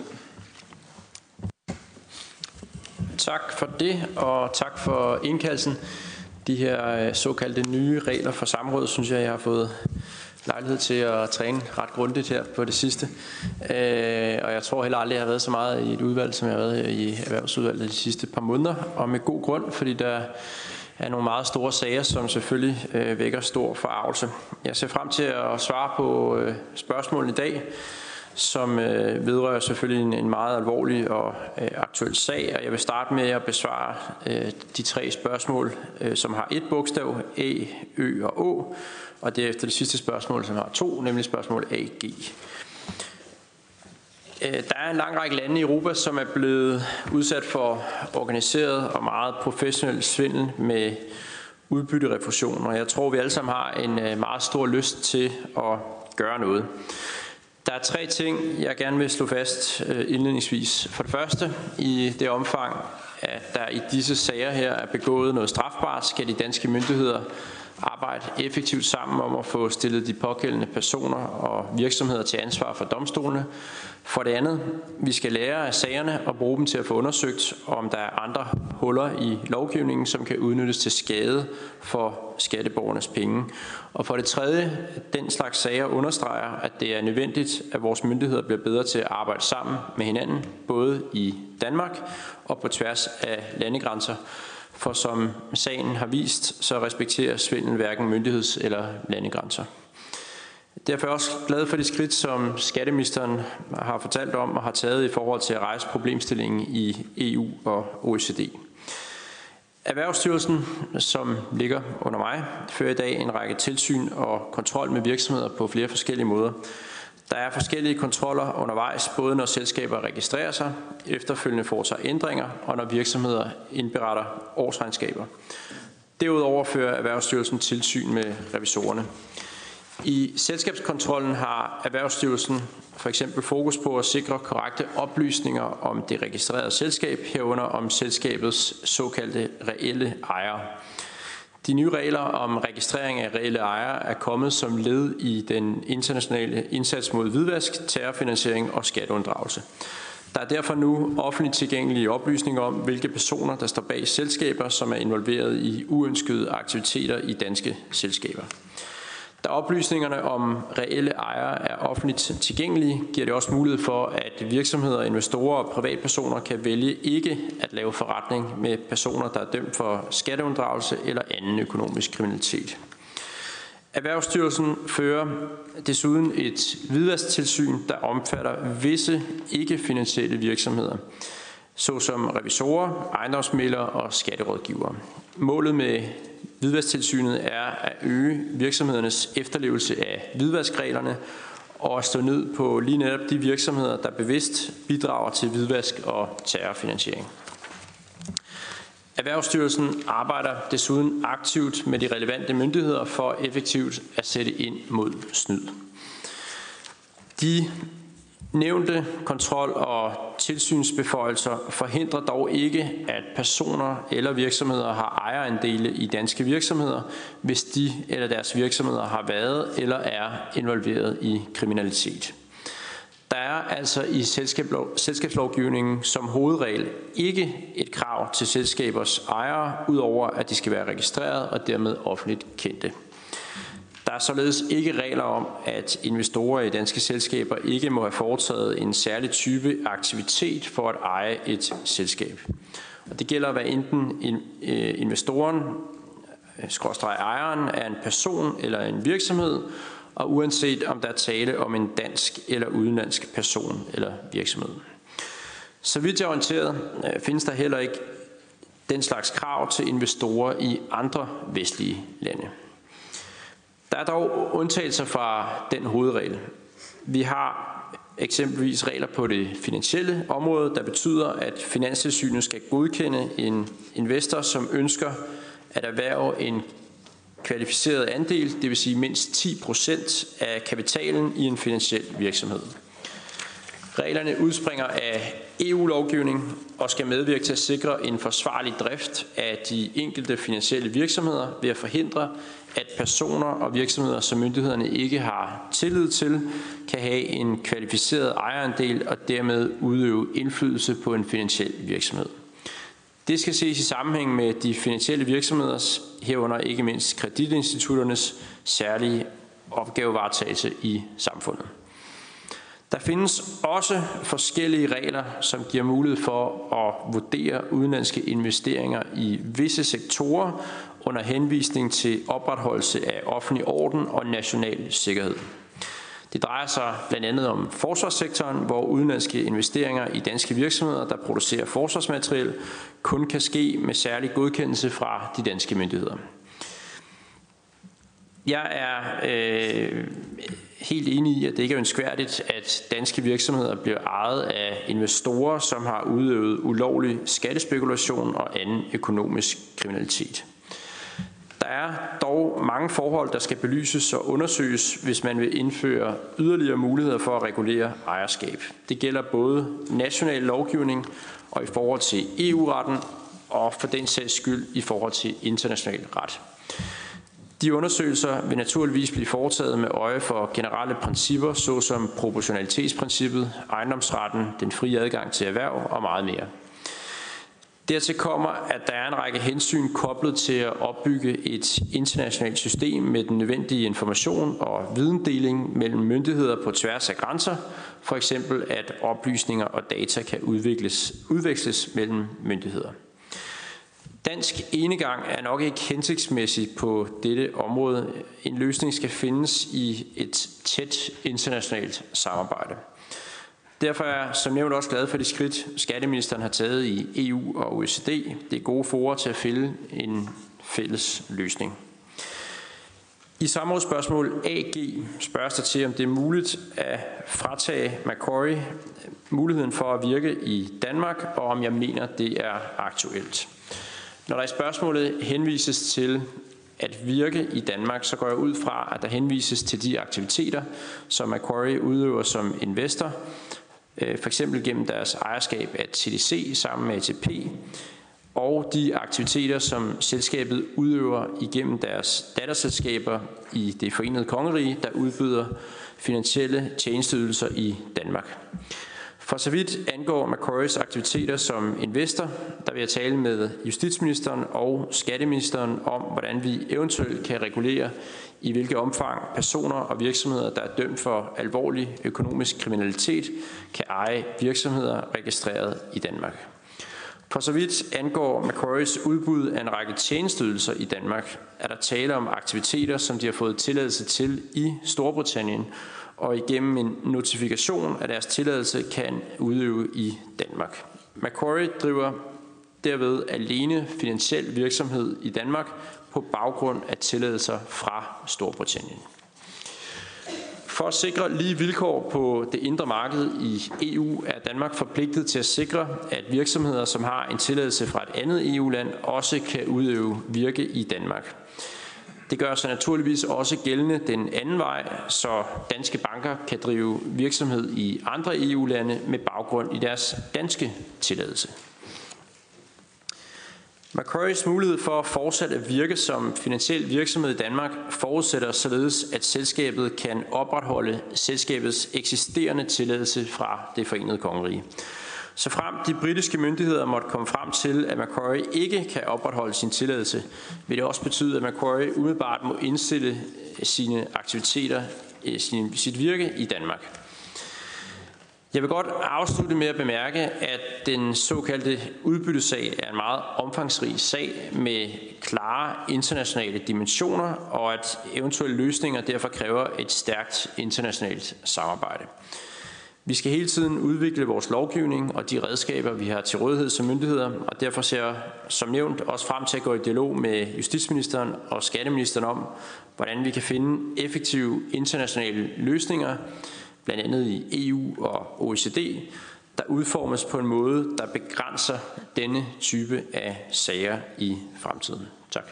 [3.17, 5.73] Tak for det, og tak for indkaldelsen.
[6.47, 9.69] De her øh, såkaldte nye regler for samråd, synes jeg, jeg har fået
[10.45, 13.07] lejlighed til at træne ret grundigt her på det sidste.
[13.69, 16.47] Øh, og jeg tror heller aldrig, jeg har været så meget i et udvalg, som
[16.47, 18.75] jeg har været i erhvervsudvalget de sidste par måneder.
[18.95, 20.21] Og med god grund, fordi der
[20.99, 24.29] er nogle meget store sager, som selvfølgelig øh, vækker stor forarvelse.
[24.65, 27.63] Jeg ser frem til at svare på øh, spørgsmålene i dag,
[28.33, 32.53] som øh, vedrører selvfølgelig en, en meget alvorlig og øh, aktuel sag.
[32.57, 36.63] Og jeg vil starte med at besvare øh, de tre spørgsmål, øh, som har et
[36.69, 37.53] bogstav, A,
[37.97, 38.75] Ø og Å,
[39.21, 41.75] og derefter det sidste spørgsmål, som har to, nemlig spørgsmål A,
[42.05, 42.33] G.
[44.41, 48.87] Øh, der er en lang række lande i Europa, som er blevet udsat for organiseret
[48.87, 50.95] og meget professionel svindel med
[51.69, 55.79] udbytterefusion, og jeg tror, vi alle sammen har en øh, meget stor lyst til at
[56.15, 56.65] gøre noget.
[57.65, 60.87] Der er tre ting, jeg gerne vil slå fast øh, indledningsvis.
[60.91, 62.75] For det første, i det omfang,
[63.21, 67.21] at der i disse sager her er begået noget strafbart, skal de danske myndigheder
[67.81, 72.85] arbejde effektivt sammen om at få stillet de pågældende personer og virksomheder til ansvar for
[72.85, 73.45] domstolene.
[74.07, 74.61] For det andet,
[74.99, 78.19] vi skal lære af sagerne og bruge dem til at få undersøgt, om der er
[78.19, 81.47] andre huller i lovgivningen, som kan udnyttes til skade
[81.81, 83.43] for skatteborgernes penge.
[83.93, 88.41] Og for det tredje, den slags sager understreger, at det er nødvendigt, at vores myndigheder
[88.41, 92.01] bliver bedre til at arbejde sammen med hinanden, både i Danmark
[92.45, 94.15] og på tværs af landegrænser,
[94.71, 99.63] for som sagen har vist, så respekterer svindel hverken myndigheds- eller landegrænser.
[100.87, 103.39] Derfor er jeg også glad for de skridt, som skatteministeren
[103.75, 107.85] har fortalt om og har taget i forhold til at rejse problemstillingen i EU og
[108.01, 108.49] OECD.
[109.85, 110.65] Erhvervsstyrelsen,
[110.99, 115.67] som ligger under mig, fører i dag en række tilsyn og kontrol med virksomheder på
[115.67, 116.51] flere forskellige måder.
[117.29, 120.73] Der er forskellige kontroller undervejs, både når selskaber registrerer sig,
[121.05, 124.23] efterfølgende foretager ændringer, og når virksomheder indberetter
[124.55, 125.25] årsregnskaber.
[126.21, 129.05] Derudover fører Erhvervsstyrelsen tilsyn med revisorerne.
[130.03, 132.61] I selskabskontrollen har Erhvervsstyrelsen
[132.97, 138.89] for eksempel fokus på at sikre korrekte oplysninger om det registrerede selskab, herunder om selskabets
[138.89, 140.59] såkaldte reelle ejere.
[141.67, 146.67] De nye regler om registrering af reelle ejere er kommet som led i den internationale
[146.71, 149.61] indsats mod hvidvask, terrorfinansiering og skatteunddragelse.
[150.35, 154.91] Der er derfor nu offentligt tilgængelige oplysninger om, hvilke personer, der står bag selskaber, som
[154.91, 158.43] er involveret i uønskede aktiviteter i danske selskaber.
[159.43, 165.01] Da oplysningerne om reelle ejere er offentligt tilgængelige, giver det også mulighed for, at virksomheder,
[165.03, 170.05] investorer og privatpersoner kan vælge ikke at lave forretning med personer, der er dømt for
[170.09, 172.77] skatteunddragelse eller anden økonomisk kriminalitet.
[173.93, 175.25] Erhvervsstyrelsen fører
[175.87, 179.21] desuden et hvidvasktilsyn, der omfatter visse
[179.51, 180.97] ikke-finansielle virksomheder,
[181.75, 184.95] såsom revisorer, ejendomsmælere og skatterådgivere.
[185.37, 186.03] Målet med
[186.59, 191.17] Hvidvasktilsynet er at øge virksomhedernes efterlevelse af hvidvaskreglerne
[191.79, 196.41] og at stå ned på lige netop de virksomheder, der bevidst bidrager til hvidvask og
[196.45, 197.27] terrorfinansiering.
[199.17, 205.61] Erhvervsstyrelsen arbejder desuden aktivt med de relevante myndigheder for effektivt at sætte ind mod snyd.
[207.41, 207.71] De
[208.57, 216.43] Nævnte kontrol- og tilsynsbeføjelser forhindrer dog ikke, at personer eller virksomheder har ejerandele i danske
[216.43, 217.01] virksomheder,
[217.41, 222.33] hvis de eller deres virksomheder har været eller er involveret i kriminalitet.
[223.31, 224.23] Der er altså i
[224.95, 231.49] selskabslovgivningen som hovedregel ikke et krav til selskabers ejere, udover at de skal være registreret
[231.49, 232.91] og dermed offentligt kendte.
[234.07, 238.81] Der er således ikke regler om, at investorer i danske selskaber ikke må have foretaget
[238.81, 242.39] en særlig type aktivitet for at eje et selskab.
[243.11, 244.21] Og det gælder hvad enten
[244.61, 245.63] øh, investoren,
[246.63, 249.63] øh, skråstrej ejeren, er en person eller en virksomhed,
[250.15, 254.69] og uanset om der er tale om en dansk eller udenlandsk person eller virksomhed.
[255.81, 257.99] Så vidt jeg er orienteret, øh, findes der heller ikke
[258.89, 262.49] den slags krav til investorer i andre vestlige lande.
[263.91, 266.39] Der er dog undtagelser fra den hovedregel.
[267.05, 267.73] Vi har
[268.17, 274.69] eksempelvis regler på det finansielle område, der betyder, at Finanstilsynet skal godkende en investor, som
[274.71, 275.11] ønsker
[275.71, 276.61] at erhverve en
[277.43, 282.59] kvalificeret andel, det vil sige mindst 10% af kapitalen i en finansiel virksomhed.
[283.99, 289.91] Reglerne udspringer af EU-lovgivning og skal medvirke til at sikre en forsvarlig drift af de
[289.95, 292.29] enkelte finansielle virksomheder ved at forhindre,
[292.75, 296.41] at personer og virksomheder, som myndighederne ikke har tillid til,
[296.87, 302.29] kan have en kvalificeret ejerandel og dermed udøve indflydelse på en finansiel virksomhed.
[303.27, 309.25] Det skal ses i sammenhæng med de finansielle virksomheders, herunder ikke mindst kreditinstitutternes, særlige
[309.71, 311.65] opgavevaretagelse i samfundet.
[312.91, 319.83] Der findes også forskellige regler, som giver mulighed for at vurdere udenlandske investeringer i visse
[319.83, 320.65] sektorer
[321.07, 325.35] under henvisning til opretholdelse af offentlig orden og national sikkerhed.
[326.33, 331.65] Det drejer sig blandt andet om forsvarssektoren, hvor udenlandske investeringer i danske virksomheder, der producerer
[331.65, 332.53] forsvarsmateriel,
[333.01, 336.15] kun kan ske med særlig godkendelse fra de danske myndigheder.
[338.47, 340.07] Jeg er øh,
[340.79, 345.59] helt enig i, at det ikke er ønskværdigt, at danske virksomheder bliver ejet af investorer,
[345.59, 350.45] som har udøvet ulovlig skattespekulation og anden økonomisk kriminalitet.
[351.67, 356.77] Der er dog mange forhold, der skal belyses og undersøges, hvis man vil indføre yderligere
[356.77, 358.61] muligheder for at regulere ejerskab.
[358.89, 361.05] Det gælder både national lovgivning
[361.51, 362.97] og i forhold til EU-retten,
[363.49, 366.41] og for den sags skyld i forhold til international ret.
[367.61, 374.71] De undersøgelser vil naturligvis blive foretaget med øje for generelle principper, såsom proportionalitetsprincippet, ejendomsretten, den
[374.71, 376.43] frie adgang til erhverv og meget mere.
[377.89, 383.03] Dertil kommer, at der er en række hensyn koblet til at opbygge et internationalt system
[383.03, 387.55] med den nødvendige information og videndeling mellem myndigheder på tværs af grænser,
[388.01, 392.91] for eksempel at oplysninger og data kan udvikles, udveksles mellem myndigheder.
[394.25, 398.13] Dansk enegang er nok ikke hensigtsmæssig på dette område.
[398.43, 402.75] En løsning skal findes i et tæt internationalt samarbejde.
[403.81, 407.59] Derfor er jeg som nævnt også glad for de skridt, skatteministeren har taget i EU
[407.59, 408.07] og OECD.
[408.51, 410.29] Det er gode forer til at finde en
[410.63, 411.77] fælles løsning.
[413.39, 414.73] I samrådsspørgsmål AG
[415.19, 418.67] spørges der til, om det er muligt at fratage Macquarie
[419.29, 423.47] muligheden for at virke i Danmark, og om jeg mener, det er aktuelt.
[424.27, 426.21] Når der i spørgsmålet henvises til
[426.79, 430.61] at virke i Danmark, så går jeg ud fra, at der henvises til de aktiviteter,
[431.07, 433.56] som Macquarie udøver som investor, øh,
[434.01, 437.27] Øh, for eksempel gennem deres ejerskab af TDC sammen med ATP,
[438.35, 443.19] og de aktiviteter, som selskabet udøver igennem deres datterselskaber
[443.53, 445.45] i det forenede kongerige, der udbyder
[445.97, 448.37] finansielle tjenesteydelser i Danmark.
[449.19, 452.29] For så vidt angår Macquaries aktiviteter som investor,
[452.65, 457.89] der vil jeg tale med justitsministeren og skatteministeren om, hvordan vi eventuelt kan regulere,
[458.41, 463.31] i hvilket omfang personer og virksomheder, der er dømt for alvorlig økonomisk kriminalitet,
[463.73, 466.47] kan eje virksomheder registreret i Danmark.
[467.31, 472.15] For så vidt angår Macquaries udbud af en række tjenesteydelser i Danmark, er der tale
[472.15, 475.65] om aktiviteter, som de har fået tilladelse til i Storbritannien,
[476.17, 480.85] og igennem en notifikation af deres tilladelse kan udøve i Danmark.
[481.15, 482.11] Macquarie driver
[482.83, 485.67] derved alene finansiel virksomhed i Danmark
[486.17, 488.99] på baggrund af tilladelser fra Storbritannien.
[490.65, 495.39] For at sikre lige vilkår på det indre marked i EU er Danmark forpligtet til
[495.39, 500.21] at sikre, at virksomheder, som har en tilladelse fra et andet EU-land, også kan udøve
[500.27, 501.35] virke i Danmark.
[502.29, 507.69] Det gør sig naturligvis også gældende den anden vej, så danske banker kan drive virksomhed
[507.69, 511.49] i andre EU-lande med baggrund i deres danske tilladelse.
[513.97, 519.95] Macquaries mulighed for fortsat at virke som finansiel virksomhed i Danmark forudsætter således, at selskabet
[519.95, 524.63] kan opretholde selskabets eksisterende tilladelse fra det forenede kongerige.
[525.35, 529.69] Så frem de britiske myndigheder måtte komme frem til, at Macquarie ikke kan opretholde sin
[529.69, 530.23] tilladelse,
[530.67, 533.17] vil det også betyde, at Macquarie umiddelbart må indstille
[533.63, 534.81] sine aktiviteter,
[535.25, 537.06] øh, sin, sit virke i Danmark.
[538.53, 543.99] Jeg vil godt afslutte med at bemærke, at den såkaldte udbyttesag er en meget omfangsrig
[543.99, 544.89] sag med
[545.21, 552.05] klare internationale dimensioner, og at eventuelle løsninger derfor kræver et stærkt internationalt samarbejde.
[553.05, 556.85] Vi skal hele tiden udvikle vores lovgivning og de redskaber, vi har til rådighed som
[556.85, 558.15] myndigheder, og derfor ser jeg
[558.49, 562.45] som nævnt også frem til at gå i dialog med justitsministeren og skatteministeren om,
[562.95, 566.15] hvordan vi kan finde effektive internationale løsninger,
[566.87, 568.99] blandt andet i EU og OECD,
[569.57, 571.77] der udformes på en måde, der begrænser
[572.15, 575.07] denne type af sager i fremtiden.
[575.31, 575.43] Tak.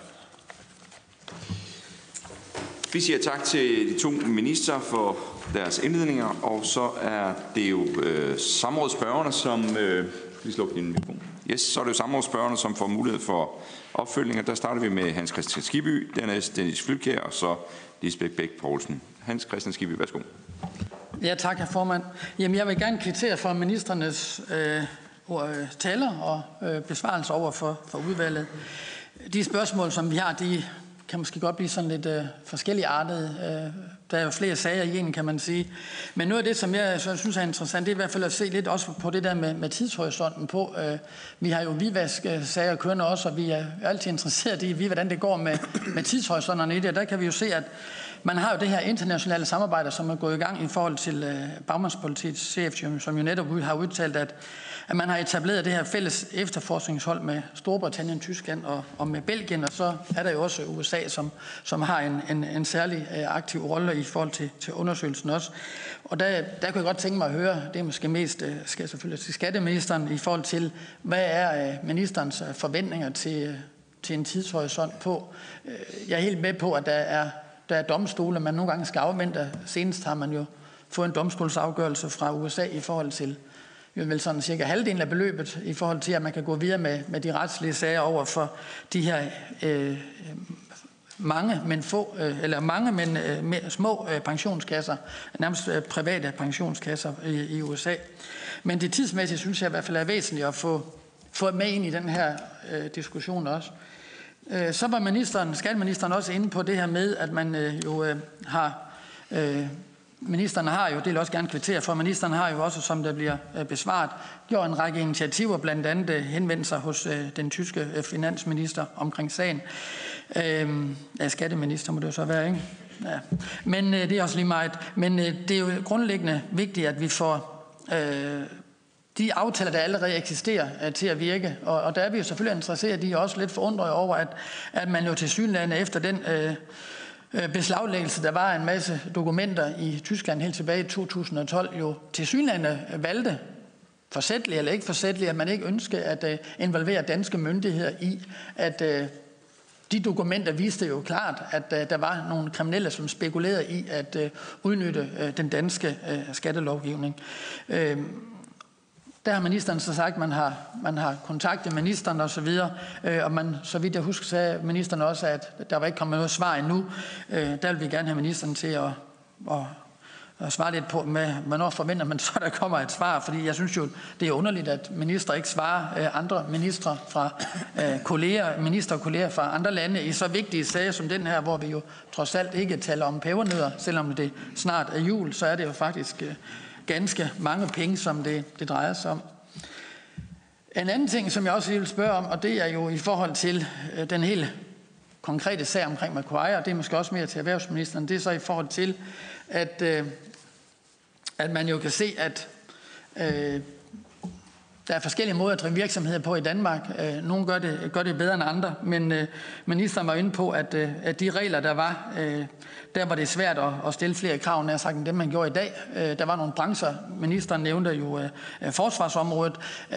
[2.93, 5.17] Vi siger tak til de to minister for
[5.53, 9.77] deres indledninger, og så er det jo øh, samrådsspørgerne, som...
[9.77, 10.05] Øh,
[10.43, 11.23] vi slukker din mikrofon.
[11.51, 13.59] Yes, så er det jo samrådsspørgerne, som får mulighed for
[13.93, 17.55] opfølgning, der starter vi med Hans Christian Skiby, dernæst Dennis Flydkjær, og så
[18.01, 19.01] Lisbeth Bæk Poulsen.
[19.19, 20.19] Hans Christian Skiby, værsgo.
[21.21, 22.03] Ja, tak, herr formand.
[22.39, 24.83] Jamen, jeg vil gerne kvittere for ministernes øh,
[25.31, 28.47] øh, taler og øh, besvarelser over for, for udvalget.
[29.33, 30.63] De spørgsmål, som vi har, de
[31.07, 33.35] kan måske godt blive sådan lidt øh, forskellige artede.
[33.43, 35.71] Øh, der er jo flere sager i en, kan man sige.
[36.15, 38.23] Men noget af det, som jeg så synes er interessant, det er i hvert fald
[38.23, 40.75] at se lidt også på det der med, med tidshorisonten på.
[40.77, 40.97] Øh,
[41.39, 45.37] vi har jo Vivask-sager kørende også, og vi er altid interesseret i, hvordan det går
[45.37, 46.95] med, med tidshorisonterne i det.
[46.95, 47.63] Der kan vi jo se, at
[48.27, 51.23] man har jo det her internationale samarbejde, som er gået i gang i forhold til
[51.23, 54.35] øh, bagmandspolitiets chef, som jo netop har udtalt, at,
[54.87, 59.63] at man har etableret det her fælles efterforskningshold med Storbritannien, Tyskland og, og med Belgien,
[59.63, 61.31] og så er der jo også USA, som,
[61.63, 65.51] som har en, en, en særlig øh, aktiv rolle i forhold til, til undersøgelsen også.
[66.03, 68.55] Og der, der kunne jeg godt tænke mig at høre, det er måske mest, øh,
[68.65, 73.47] skal jeg selvfølgelig til skatteministeren, i forhold til, hvad er øh, ministerens øh, forventninger til,
[73.47, 73.55] øh,
[74.03, 75.33] til en tidshorisont på.
[75.65, 77.29] Øh, jeg er helt med på, at der er
[77.69, 79.51] der er domstole, man nogle gange skal afvente.
[79.65, 80.45] Senest har man jo
[80.89, 83.37] fået en domstolsafgørelse fra USA i forhold til
[83.95, 86.77] jo vel sådan cirka halvdelen af beløbet, i forhold til, at man kan gå videre
[86.77, 88.53] med, med de retslige sager over for
[88.93, 89.23] de her
[89.63, 89.97] øh,
[91.17, 94.97] mange, men få, øh, eller mange, men øh, små øh, pensionskasser,
[95.39, 97.95] nærmest øh, private pensionskasser i, i USA.
[98.63, 100.85] Men det tidsmæssigt synes jeg i hvert fald er væsentligt at få,
[101.31, 102.37] få med ind i den her
[102.71, 103.69] øh, diskussion også.
[104.51, 108.03] Øh, så var ministeren, skatteministeren også inde på det her med, at man øh, jo
[108.03, 108.73] øh, har
[109.31, 109.67] øh,
[110.27, 113.13] Ministeren har jo, det vil også gerne kvittere for, ministeren har jo også, som der
[113.13, 114.09] bliver øh, besvaret,
[114.47, 119.61] gjort en række initiativer, blandt andet henvendt sig hos den tyske finansminister omkring sagen.
[120.35, 122.61] Ja, skatteminister må det jo så være, ikke?
[123.03, 123.19] Ja.
[123.65, 124.71] Men det er også lige meget.
[124.95, 127.55] Men det er jo grundlæggende vigtigt, at vi får
[129.17, 131.57] de aftaler, der allerede eksisterer, øh, til at virke.
[131.63, 134.27] Og, og der er vi jo selvfølgelig interesseret i, også lidt forundret over, at,
[134.73, 136.55] at man jo til synlande efter den øh,
[137.33, 142.27] øh, beslaglæggelse, der var en masse dokumenter i Tyskland helt tilbage i 2012, jo til
[142.27, 143.39] synlande valgte
[144.11, 148.21] forsætteligt eller ikke forsætteligt, at man ikke ønskede at øh, involvere danske myndigheder i,
[148.55, 149.07] at øh,
[149.91, 154.15] de dokumenter viste jo klart, at øh, der var nogle kriminelle, som spekulerede i at
[154.15, 154.29] øh,
[154.63, 157.15] udnytte øh, den danske øh, skattelovgivning.
[157.69, 157.97] Øh,
[159.25, 162.71] der har ministeren så sagt, at man har, man har kontaktet ministeren og så videre,
[163.03, 166.17] øh, og man, så vidt jeg husker, sagde ministeren også, at der var ikke kommet
[166.17, 166.85] noget svar endnu.
[167.29, 168.89] Øh, der vil vi gerne have ministeren til at,
[169.51, 169.57] at,
[170.39, 173.55] at svare lidt på, med, hvornår forventer man så, der kommer et svar, fordi jeg
[173.55, 173.87] synes jo,
[174.19, 177.29] det er underligt, at minister ikke svarer øh, andre ministre fra
[177.81, 181.41] øh, kolleger, minister og kolleger fra andre lande i så vigtige sager som den her,
[181.41, 185.45] hvor vi jo trods alt ikke taler om pebernødder, selvom det snart er jul, så
[185.45, 186.23] er det jo faktisk
[186.85, 189.21] ganske mange penge, som det, det drejer sig om.
[190.75, 193.35] En anden ting, som jeg også vil spørge om, og det er jo i forhold
[193.35, 193.65] til
[193.97, 194.51] øh, den hele
[195.21, 198.31] konkrete sag omkring Macquarie, og det er måske også mere til erhvervsministeren, det er så
[198.31, 198.97] i forhold til,
[199.49, 200.07] at, øh,
[201.37, 202.47] at man jo kan se, at
[203.15, 203.61] øh,
[204.87, 206.81] der er forskellige måder at drive virksomheder på i Danmark.
[206.99, 209.27] Øh, nogle gør det, gør det bedre end andre, men øh,
[209.65, 212.13] ministeren var inde på, at, øh, at de regler, der var,
[212.95, 215.53] der var det svært at, stille flere krav, nær sagt, end dem, man gjorde i
[215.53, 215.73] dag.
[216.17, 218.19] Der var nogle brancher, ministeren nævnte jo
[218.71, 219.55] forsvarsområdet.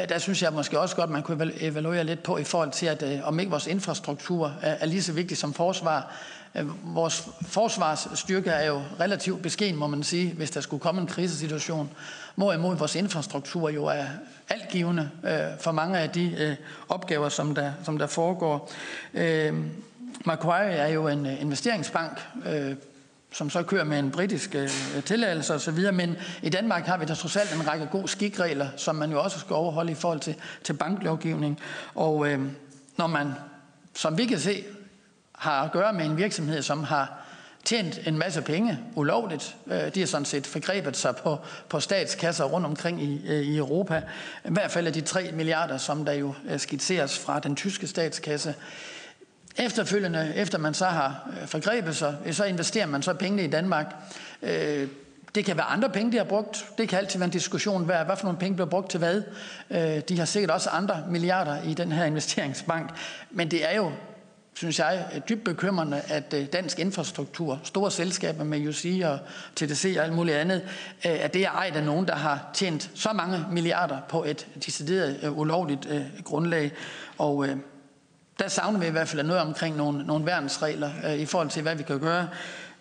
[0.09, 3.05] Der synes jeg måske også godt, man kunne evaluere lidt på i forhold til, at
[3.22, 6.12] om ikke vores infrastruktur er lige så vigtig som forsvar,
[6.83, 11.90] Vores forsvarsstyrke er jo relativt beskeden, må man sige, hvis der skulle komme en krisesituation.
[12.35, 14.05] Hvorimod vores infrastruktur jo er
[14.48, 16.56] altgivende øh, for mange af de øh,
[16.88, 18.70] opgaver, som der, som der foregår.
[19.14, 19.54] Øh,
[20.24, 22.74] Macquarie er jo en øh, investeringsbank, øh,
[23.32, 24.68] som så kører med en britisk øh,
[25.04, 28.96] tilladelse osv., men i Danmark har vi da trods alt en række gode skikregler, som
[28.96, 30.34] man jo også skal overholde i forhold til,
[30.64, 31.61] til banklovgivning.
[31.94, 32.40] Og øh,
[32.96, 33.32] når man,
[33.94, 34.64] som vi kan se,
[35.32, 37.17] har at gøre med en virksomhed, som har
[37.68, 39.57] tjent en masse penge ulovligt.
[39.66, 43.57] Øh, de har sådan set forgrebet sig på, på statskasser rundt omkring i, øh, i
[43.57, 44.02] Europa.
[44.44, 47.87] I hvert fald er de 3 milliarder, som der jo øh, skitseres fra den tyske
[47.87, 48.54] statskasse.
[49.57, 53.87] Efterfølgende, efter man så har forgrebet sig, så investerer man så pengene i Danmark.
[55.35, 56.66] Det kan være andre penge, de har brugt.
[56.78, 59.22] Det kan altid være en diskussion, hvad, hvad for nogle penge bliver brugt til hvad.
[60.00, 62.90] De har sikkert også andre milliarder i den her investeringsbank.
[63.31, 63.92] Men det er jo
[64.59, 69.18] synes jeg, dybt bekymrende, at øh, dansk infrastruktur, store selskaber med UC og
[69.57, 70.62] TDC og alt muligt andet,
[71.07, 74.47] øh, at det er ejet af nogen, der har tjent så mange milliarder på et
[74.66, 75.88] decideret øh, ulovligt
[76.25, 76.73] grundlag.
[77.18, 77.47] Og
[78.38, 81.75] der savner vi i hvert fald noget omkring nogle, nogle værnsregler i forhold til, hvad
[81.75, 82.29] vi kan gøre.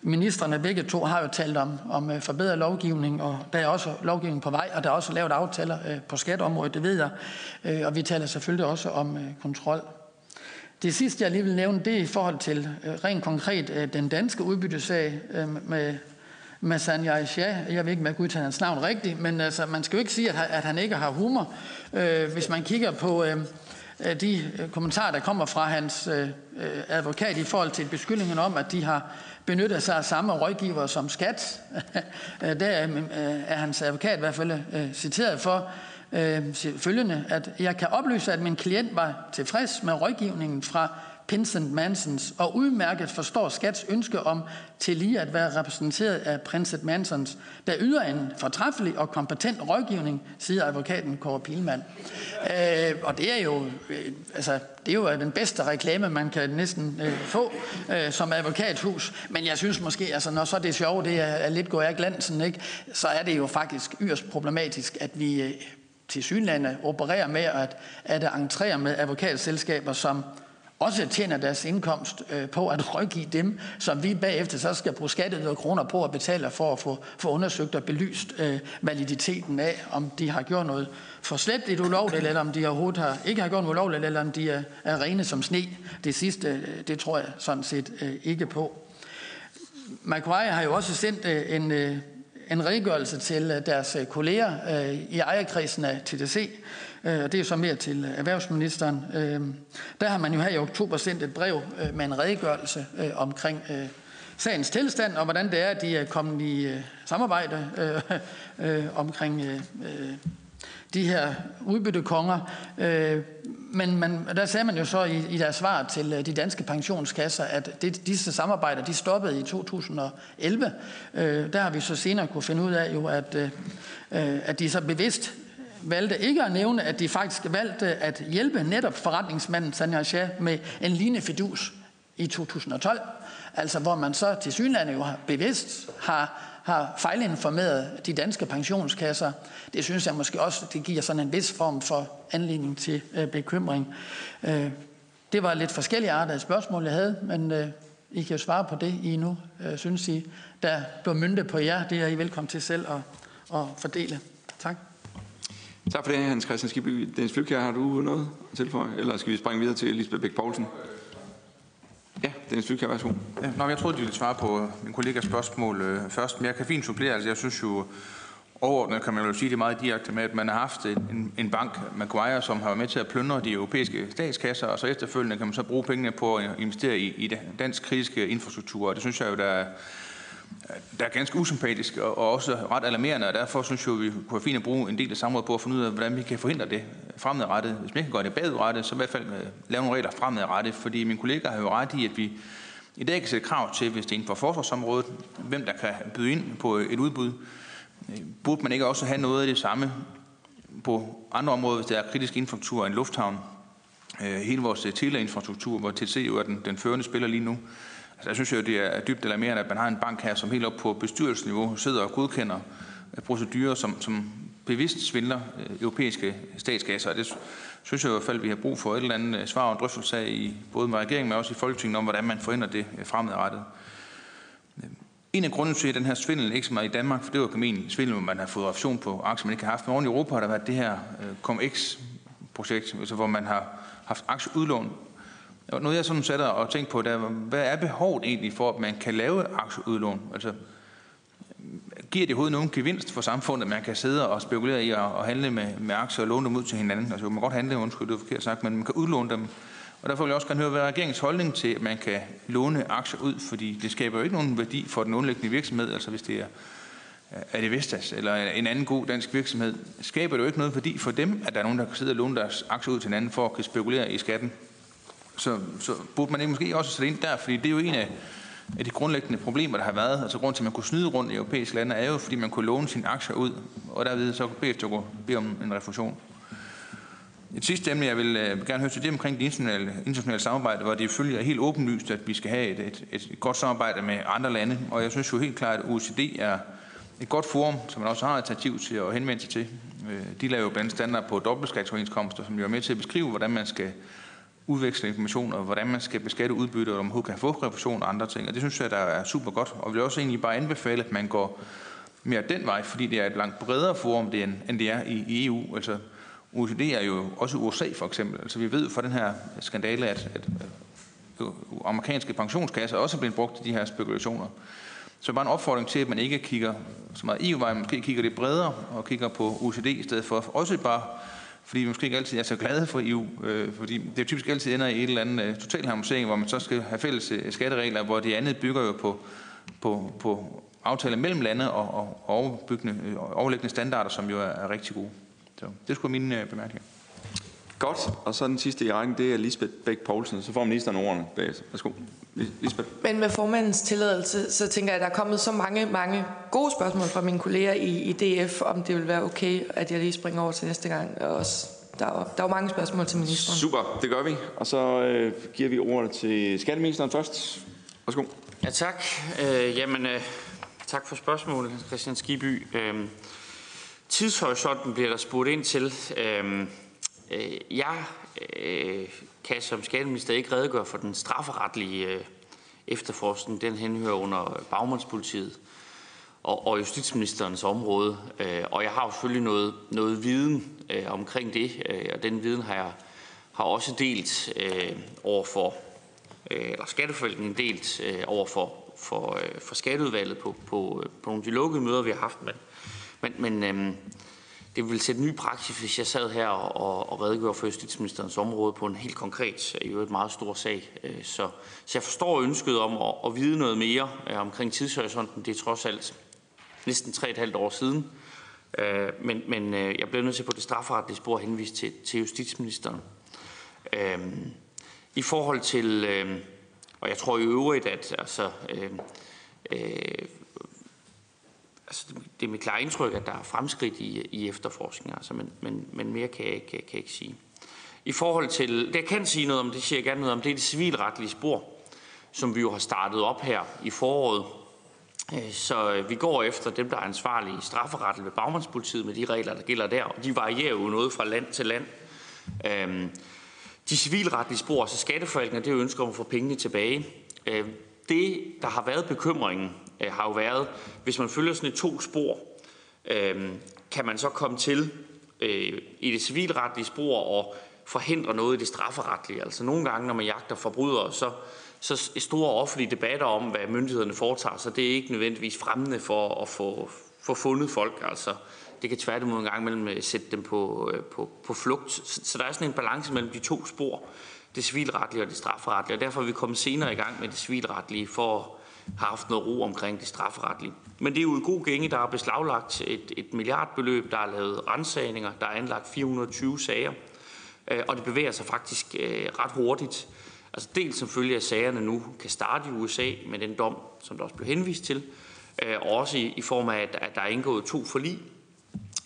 [0.02, 4.42] Ministerne begge to har jo talt om, om forbedret lovgivning, og der er også lovgivning
[4.42, 6.96] på vej, og der er også lavet aftaler på skatteområdet, det ved
[7.64, 7.86] jeg.
[7.86, 9.82] Og vi taler selvfølgelig også om kontrol.
[10.82, 13.92] Det sidste, jeg lige vil nævne, det er i forhold til øh, rent konkret øh,
[13.92, 15.94] den danske udbyttesag øh, med,
[16.60, 19.84] med Sanja Jeg ved ikke, om jeg kan udtale hans navn rigtigt, men altså, man
[19.84, 21.52] skal jo ikke sige, at, han ikke har humor.
[22.32, 23.24] Hvis man kigger på
[24.20, 26.08] de kommentarer, der kommer fra hans
[26.88, 29.10] advokat i forhold til beskyldningen om, at de har
[29.44, 31.60] benyttet sig af samme rådgiver som skat.
[32.40, 32.66] Der
[33.46, 34.60] er hans advokat i hvert fald
[34.94, 35.70] citeret for,
[36.12, 36.66] Øh,
[37.58, 40.88] jeg kan oplyse, at min klient var tilfreds med rådgivningen fra
[41.28, 44.42] Pinsent Mansons og udmærket forstår Skats ønske om
[44.78, 50.22] til lige at være repræsenteret af Prinset Mansons, der yder en fortræffelig og kompetent rådgivning,
[50.38, 51.84] siger advokaten Kåre Pilman.
[52.42, 56.50] Øh, og det er jo øh, altså, det er jo den bedste reklame, man kan
[56.50, 57.52] næsten øh, få
[57.88, 59.12] øh, som advokathus.
[59.28, 61.96] Men jeg synes måske, altså, når så det sjove, det er, er lidt går af
[61.96, 62.60] glansen, ikke,
[62.92, 65.52] så er det jo faktisk yderst problematisk, at vi øh,
[66.08, 70.24] til synlande opererer med at, at entrere med advokatselskaber, som
[70.78, 75.10] også tjener deres indkomst øh, på at rådgive dem, som vi bagefter så skal bruge
[75.10, 79.84] skattede kroner på at betale for at få, få undersøgt og belyst øh, validiteten af,
[79.90, 80.88] om de har gjort noget
[81.22, 84.50] forslæbtigt ulovligt, eller om de overhovedet har, ikke har gjort noget ulovligt, eller om de
[84.50, 85.62] er, er rene som sne.
[86.04, 88.82] Det sidste, øh, det tror jeg sådan set øh, ikke på.
[90.02, 91.96] Macquarie har jo også sendt øh, en, øh,
[92.50, 96.50] en redegørelse til øh, deres øh, kolleger øh, i ejerkredsen af TDC,
[97.04, 99.04] og det er så mere til erhvervsministeren.
[100.00, 101.60] Der har man jo her i oktober sendt et brev
[101.94, 103.62] med en redegørelse omkring
[104.36, 106.68] sagens tilstand, og hvordan det er, at de er kommet i
[107.04, 107.70] samarbejde
[108.96, 109.42] omkring
[110.94, 111.34] de her
[111.66, 112.50] udbyttekonger.
[113.70, 116.62] Men man, der sagde man jo så i, i deres svar til øh, de danske
[116.62, 120.72] pensionskasser, at det, disse samarbejder de stoppede i 2011.
[121.14, 123.50] Øh, der har vi så senere kunne finde ud af, jo, at, øh,
[124.12, 125.34] øh, at de så bevidst
[125.82, 130.58] valgte ikke at nævne, at de faktisk valgte at hjælpe netop forretningsmanden Sanja Shah med
[130.80, 131.72] en lignende fidus
[132.16, 133.00] i 2012.
[133.54, 139.32] Altså hvor man så til synlande jo bevidst har har fejlinformeret de danske pensionskasser.
[139.72, 143.26] Det synes jeg måske også, det giver sådan en vis form for anledning til øh,
[143.26, 143.94] bekymring.
[144.42, 144.70] Øh,
[145.32, 147.68] det var lidt forskellige arter af spørgsmål, jeg havde, men øh,
[148.10, 150.30] I kan jo svare på det, I nu øh, synes I,
[150.62, 151.88] der blev myndet på jer.
[151.88, 153.00] Det er I velkommen til selv at,
[153.54, 154.20] at fordele.
[154.58, 154.76] Tak.
[155.92, 157.12] Tak for det, Hans Christian Skibby.
[157.16, 158.90] Dennis Flygkjær, har du noget at tilføje?
[158.98, 160.66] Eller skal vi springe videre til Lisbeth Bæk Poulsen?
[162.22, 163.10] Ja, Dennis Flykær, værsgo.
[163.42, 166.46] Ja, nå, jeg troede, du ville svare på øh, min kollegas spørgsmål øh, først, men
[166.46, 167.14] jeg kan fint supplere.
[167.14, 167.86] Altså, jeg synes jo,
[168.60, 171.50] overordnet kan man jo sige det meget direkte med, at man har haft en, en
[171.50, 175.36] bank, Maguire, som har været med til at plyndre de europæiske statskasser, og så efterfølgende
[175.36, 179.02] kan man så bruge pengene på at investere i, i dansk kritiske infrastruktur, og det
[179.02, 179.66] synes jeg jo, der er,
[180.98, 184.32] der er ganske usympatisk og, også ret alarmerende, og derfor synes jeg, at vi kunne
[184.32, 186.22] være fint at bruge en del af samrådet på at finde ud af, hvordan vi
[186.22, 186.82] kan forhindre det
[187.16, 187.72] fremadrettet.
[187.72, 190.10] Hvis man ikke kan gøre det bagudrettet, så i hvert fald øh, lave nogle regler
[190.10, 192.32] fremadrettet, fordi min kollega har jo ret i, at vi
[192.96, 195.06] i dag kan sætte krav til, hvis det er inden for forsvarsområdet,
[195.38, 197.32] hvem der kan byde ind på øh, et udbud.
[198.08, 199.92] Øh, burde man ikke også have noget af det samme
[200.84, 203.38] på andre områder, hvis der er kritisk infrastruktur i en lufthavn?
[204.18, 207.58] Hele vores teleinfrastruktur, hvor TC jo er den, den førende spiller lige nu.
[208.18, 210.50] Altså, jeg synes jo, det er dybt alarmerende, at man har en bank her, som
[210.50, 212.60] helt op på bestyrelsesniveau sidder og godkender
[213.24, 214.30] procedurer, som, som
[214.66, 217.12] bevidst svindler øh, europæiske statskasser.
[217.12, 217.36] Det
[217.82, 219.72] synes jeg i hvert fald, vi har brug for et eller andet øh, svar og
[219.72, 222.68] en drøftelse af, i, både med regeringen, men også i Folketinget, om hvordan man forhindrer
[222.68, 223.64] det øh, fremadrettet.
[225.32, 227.40] En af grundene til, at den her svindel ikke så meget i Danmark, for det
[227.40, 229.88] var kamen svindel, hvor man har fået option på aktier, man ikke har haft.
[229.88, 230.98] Men i Europa har der været det her
[231.42, 233.66] ComX-projekt, altså hvor man har
[234.04, 234.92] haft aktieudlån
[235.72, 238.94] noget jeg sådan sætter og tænker på, der, hvad er behovet egentlig for, at man
[239.00, 240.20] kan lave aktieudlån?
[240.32, 240.52] Altså,
[242.10, 244.98] giver det overhovedet nogen gevinst for samfundet, at man kan sidde og spekulere i at,
[244.98, 247.12] at handle med, med aktier og låne dem ud til hinanden?
[247.12, 249.46] Altså, man kan godt handle, undskyld, det er forkert sagt, men man kan udlåne dem.
[250.02, 252.20] Og derfor vil jeg også gerne høre, hvad er regeringens holdning til, at man kan
[252.46, 256.10] låne aktier ud, fordi det skaber jo ikke nogen værdi for den underliggende virksomhed, altså
[256.10, 256.46] hvis det er
[257.30, 260.98] er det Vestas eller en anden god dansk virksomhed, skaber det jo ikke noget værdi
[260.98, 263.08] for dem, at der er nogen, der kan sidde og låne deres aktier ud til
[263.08, 264.52] hinanden for at kunne spekulere i skatten.
[265.38, 267.94] Så, så burde man ikke måske også sætte ind der, fordi det er jo en
[267.94, 268.10] af,
[268.78, 270.22] af de grundlæggende problemer, der har været.
[270.22, 272.50] Altså grund til, at man kunne snyde rundt i europæiske lande, er jo, fordi man
[272.50, 273.52] kunne låne sine aktier ud,
[273.88, 276.16] og derved så kunne kunne bede om en refusion.
[277.56, 280.84] Et sidste emne, jeg vil øh, gerne høre til det omkring det internationale, internationale samarbejde,
[280.84, 284.18] hvor det er helt åbenlyst, at vi skal have et, et, et godt samarbejde med
[284.26, 284.78] andre lande.
[284.90, 286.58] Og jeg synes jo helt klart, at OECD er
[287.20, 289.66] et godt forum, som man også har initiativ til at henvende sig til.
[290.10, 292.96] Øh, de laver jo blandt andet standard på dobbeltskatsoverenskomster, som jo er med til at
[292.96, 293.92] beskrive, hvordan man skal
[294.68, 298.08] udveksle information, og hvordan man skal beskatte udbytte, og om man kan få refusion og
[298.08, 298.48] andre ting.
[298.48, 299.74] Og det synes jeg, der er super godt.
[299.78, 301.60] Og vil også egentlig bare anbefale, at man går
[302.24, 305.46] mere den vej, fordi det er et langt bredere forum, det end det er i
[305.46, 305.76] EU.
[305.76, 305.98] Altså,
[306.52, 308.40] OECD er jo også USA for eksempel.
[308.40, 310.48] Altså, vi ved fra den her skandale, at, at
[311.84, 314.46] amerikanske pensionskasser også er blevet brugt i de her spekulationer.
[315.20, 316.74] Så bare en opfordring til, at man ikke kigger
[317.14, 320.44] så meget EU-vej, men måske kigger lidt bredere og kigger på OECD i stedet for.
[320.54, 321.02] Også bare,
[321.68, 324.74] fordi vi måske ikke altid er så glade for EU, øh, fordi det typisk altid
[324.74, 328.04] ender i et eller andet øh, totalharmonisering, hvor man så skal have fælles øh, skatteregler,
[328.04, 329.20] hvor det andet bygger jo på,
[329.80, 334.70] på, på aftaler mellem lande og, og overbyggende, øh, overlæggende standarder, som jo er, er
[334.70, 335.10] rigtig gode.
[335.58, 336.88] Så det skulle mine øh, bemærkninger.
[337.78, 340.42] Godt, og så den sidste i rækken, det er Lisbeth Bæk Poulsen.
[340.42, 341.62] Så får ministeren ordene bagefter.
[341.72, 341.90] Værsgo.
[342.60, 342.88] Lisbeth.
[343.02, 346.72] Men med formandens tilladelse, så tænker jeg, at der er kommet så mange, mange gode
[346.78, 350.12] spørgsmål fra mine kolleger i, i DF, om det vil være okay, at jeg lige
[350.12, 351.22] springer over til næste gang.
[351.22, 351.66] Og også,
[351.98, 353.58] der, er, der er jo mange spørgsmål til ministeren.
[353.58, 354.34] Super, det gør vi.
[354.56, 357.60] Og så øh, giver vi ordet til skatteministeren først.
[358.06, 358.24] Værsgo.
[358.64, 359.02] Ja, tak.
[359.42, 360.20] Øh, jamen, øh,
[360.86, 362.66] tak for spørgsmålet, Christian Skiby.
[362.76, 362.94] Øh,
[364.08, 365.94] tidshorisonten bliver der spurgt ind til.
[366.16, 366.66] Øh,
[367.30, 368.04] Øh, jeg
[368.56, 369.08] øh,
[369.48, 372.24] kan som skatteminister ikke redegøre for den strafferetlige øh,
[372.86, 373.60] efterforskning.
[373.60, 375.58] Den henhører under bagmandspolitiet
[376.42, 378.18] og, og justitsministerens område.
[378.38, 381.82] Øh, og jeg har jo selvfølgelig noget, noget viden øh, omkring det,
[382.14, 382.92] og den viden har jeg
[383.58, 385.74] har også delt øh, over for,
[386.50, 391.44] eller skatteforvaltningen delt øh, over for, for, øh, for skatteudvalget på, på, på nogle af
[391.44, 392.38] de lukkede møder, vi har haft.
[392.42, 392.54] Men,
[393.20, 393.94] men, men øh,
[394.78, 398.72] det vil sætte ny praksis, hvis jeg sad her og, og redegjorde for justitsministerens område
[398.72, 400.90] på en helt konkret, i øvrigt meget stor sag.
[401.04, 401.50] Øh, så,
[401.86, 405.44] så jeg forstår ønsket om at, at vide noget mere øh, omkring tidshorisonten.
[405.44, 406.14] Det er trods alt
[406.86, 408.10] næsten 3,5 år siden.
[408.78, 412.20] Øh, men, men jeg bliver nødt til på det strafferetlige spor at henvise til, til
[412.20, 413.00] justitsministeren.
[415.14, 416.06] I forhold til,
[417.00, 418.50] og jeg tror i øvrigt, at altså,
[421.88, 422.06] altså,
[422.40, 425.88] det er mit klare indtryk, at der er fremskridt i, i efterforskning, altså, men, men,
[425.92, 427.34] men mere kan jeg, ikke, kan, kan jeg ikke sige.
[428.04, 430.40] I forhold til, det jeg kan sige noget om, det siger jeg gerne noget om,
[430.40, 431.64] det er det civilretlige spor,
[432.32, 434.44] som vi jo har startet op her i foråret.
[435.34, 439.14] Øh, så øh, vi går efter dem, der er ansvarlige i strafferettet ved bagmandspolitiet med
[439.14, 441.84] de regler, der gælder der, og de varierer jo noget fra land til land.
[442.66, 443.10] Øhm,
[443.88, 447.06] de civilretlige spor, altså skatteforvaltninger, det er jo ønsker om at få pengene tilbage.
[447.46, 447.66] Øh,
[448.08, 449.70] det, der har været bekymringen
[450.00, 450.68] Øh, har jo været,
[451.04, 452.38] hvis man følger sådan et to spor,
[453.04, 453.50] øh,
[453.90, 454.92] kan man så komme til
[455.40, 459.42] øh, i det civilretlige spor og forhindre noget i det strafferetlige.
[459.42, 461.30] Altså nogle gange, når man jagter forbrydere, så,
[461.80, 466.42] så store offentlige debatter om, hvad myndighederne foretager sig, det er ikke nødvendigvis fremmende for
[466.42, 466.90] at få,
[467.20, 468.04] få fundet folk.
[468.08, 468.34] Altså,
[468.82, 471.92] det kan tværtimod en gang imellem øh, sætte dem på, øh, på, på flugt.
[471.92, 474.02] Så, så der er sådan en balance mellem de to spor,
[474.54, 475.96] det civilretlige og det strafferetlige.
[475.96, 478.57] Og derfor er vi kommet senere i gang med det civilretlige for
[478.98, 480.72] har haft noget ro omkring det strafferetlige.
[480.98, 484.32] Men det er jo i god gænge, der er beslaglagt et, et milliardbeløb, der er
[484.32, 486.92] lavet rensagninger, der er anlagt 420 sager,
[487.70, 490.08] øh, og det bevæger sig faktisk øh, ret hurtigt.
[490.52, 493.76] Altså dels som følge af, at sagerne nu kan starte i USA med den dom,
[494.00, 495.02] som der også blev henvist til,
[495.62, 498.18] øh, og også i, i form af, at, at der er indgået to forlig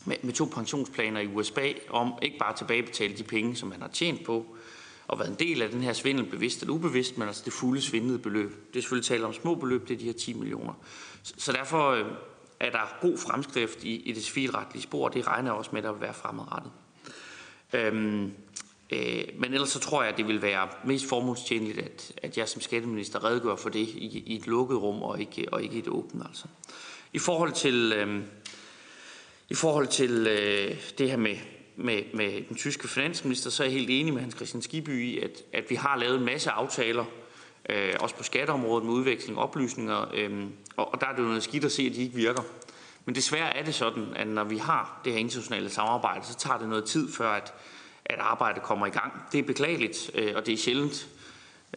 [0.04, 3.80] med, med to pensionsplaner i USA om ikke bare at tilbagebetale de penge, som man
[3.80, 4.56] har tjent på,
[5.08, 7.82] og været en del af den her svindel, bevidst eller ubevidst, men altså det fulde
[7.82, 8.50] svindlede beløb.
[8.72, 10.72] Det er selvfølgelig tale om små beløb, det er de her 10 millioner.
[11.22, 12.06] Så derfor øh,
[12.60, 15.78] er der god fremskrift i, i det civilretlige spor, og det regner jeg også med,
[15.78, 16.72] at der vil være fremadrettet.
[17.72, 18.32] Øhm,
[18.92, 22.48] øh, men ellers så tror jeg, at det vil være mest formålstjenligt, at, at jeg
[22.48, 25.78] som skatteminister redegør for det i, i et lukket rum og ikke, og ikke i
[25.78, 26.22] et åbent.
[26.26, 26.44] Altså.
[27.12, 28.24] I forhold til, øhm,
[29.48, 31.36] i forhold til øh, det her med
[31.76, 35.18] med, med den tyske finansminister, så er jeg helt enig med Hans Christian Skibby i,
[35.18, 37.04] at, at vi har lavet en masse aftaler,
[37.68, 40.44] øh, også på skatteområdet med udveksling oplysninger, øh,
[40.76, 42.42] og, og der er det jo noget skidt at se, at de ikke virker.
[43.04, 46.58] Men desværre er det sådan, at når vi har det her internationale samarbejde, så tager
[46.58, 47.54] det noget tid, før at,
[48.04, 49.12] at arbejdet kommer i gang.
[49.32, 51.08] Det er beklageligt, øh, og det er sjældent.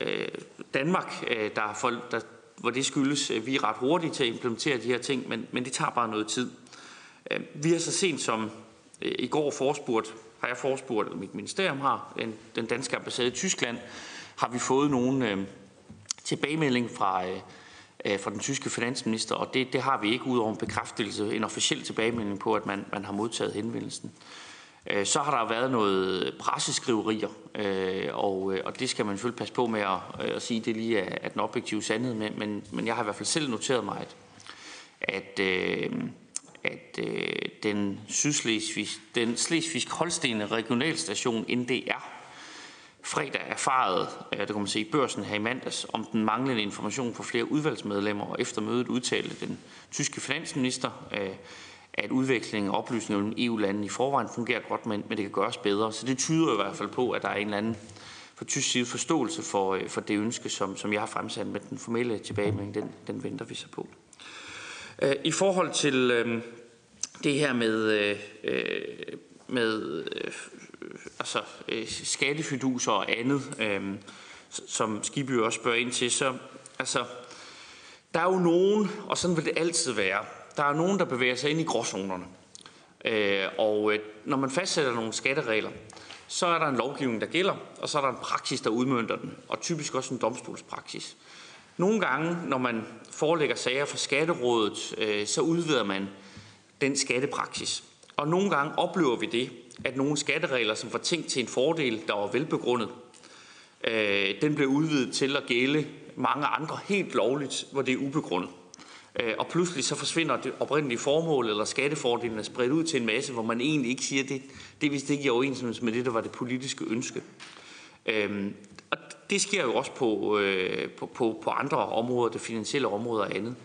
[0.01, 0.27] Øh,
[0.73, 2.19] Danmark, øh, der er folk, der,
[2.57, 5.47] hvor det skyldes, at vi er ret hurtige til at implementere de her ting, men,
[5.51, 6.51] men det tager bare noget tid.
[7.31, 8.51] Øh, vi har så sent som
[9.01, 13.27] Øh, i går forespurgt, har jeg forespurgt, eller mit ministerium har, den, den danske ambassade
[13.27, 13.77] i Tyskland,
[14.35, 15.37] har vi fået nogle øh,
[16.23, 17.39] tilbagemelding fra, øh,
[18.05, 21.43] øh, fra den tyske finansminister, og det, det har vi ikke udover en bekræftelse, en
[21.43, 24.11] officiel tilbagemelding på, at man, man har modtaget henvendelsen.
[24.87, 29.37] Øh, så har der været noget presseskriverier, øh, og, øh, og det skal man selvfølgelig
[29.37, 32.63] passe på med at, at sige, det lige er, er den objektive sandhed, men, men,
[32.71, 34.15] men jeg har i hvert fald selv noteret mig, at,
[35.01, 35.39] at,
[36.65, 42.15] at øh, den sydslesvig, den slesvigsk holstene regionalstation NDR
[43.05, 47.13] fredag erfaret, det kan man se i børsen her i mandags, om den manglende information
[47.13, 49.59] på flere udvalgsmedlemmer, og efter mødet udtalte den
[49.91, 51.29] tyske finansminister, øh,
[51.93, 55.57] at udvekslingen af oplysninger mellem EU-landene i forvejen fungerer godt, men, men det kan gøres
[55.57, 55.93] bedre.
[55.93, 57.75] Så det tyder i hvert fald på, at der er en eller anden
[58.35, 61.59] for tysk side forståelse for, øh, for det ønske, som, som jeg har fremsat med
[61.69, 63.87] den formelle tilbagemelding, den, den venter vi så på.
[65.01, 66.41] Øh, I forhold til øh,
[67.23, 68.17] det her med, øh,
[69.47, 70.31] med øh,
[71.19, 73.93] altså, øh, skattefiduser og andet, øh,
[74.49, 76.33] som Skibby også spørger ind til, så
[76.79, 77.05] altså,
[78.13, 80.25] der er jo nogen, og sådan vil det altid være,
[80.57, 82.25] der er nogen, der bevæger sig ind i gråzonerne.
[83.05, 85.71] Øh, og øh, når man fastsætter nogle skatteregler,
[86.27, 89.15] så er der en lovgivning, der gælder, og så er der en praksis, der udmønter
[89.15, 91.17] den, og typisk også en domstolspraksis.
[91.77, 96.07] Nogle gange, når man forelægger sager for skatterådet, øh, så udvider man
[96.81, 97.83] den skattepraksis.
[98.17, 99.51] Og nogle gange oplever vi det,
[99.83, 102.89] at nogle skatteregler, som var tænkt til en fordel, der var velbegrundet,
[103.83, 108.49] øh, den blev udvidet til at gælde mange andre helt lovligt, hvor det er ubegrundet.
[109.19, 113.05] Øh, og pludselig så forsvinder det oprindelige formål, eller skattefordelen er spredt ud til en
[113.05, 114.41] masse, hvor man egentlig ikke siger, det,
[114.81, 117.21] det er vist ikke i overensstemmelse med det, der var det politiske ønske.
[118.05, 118.53] Øhm,
[119.29, 123.35] det sker jo også på, øh, på, på, på andre områder, det finansielle område og
[123.35, 123.55] andet.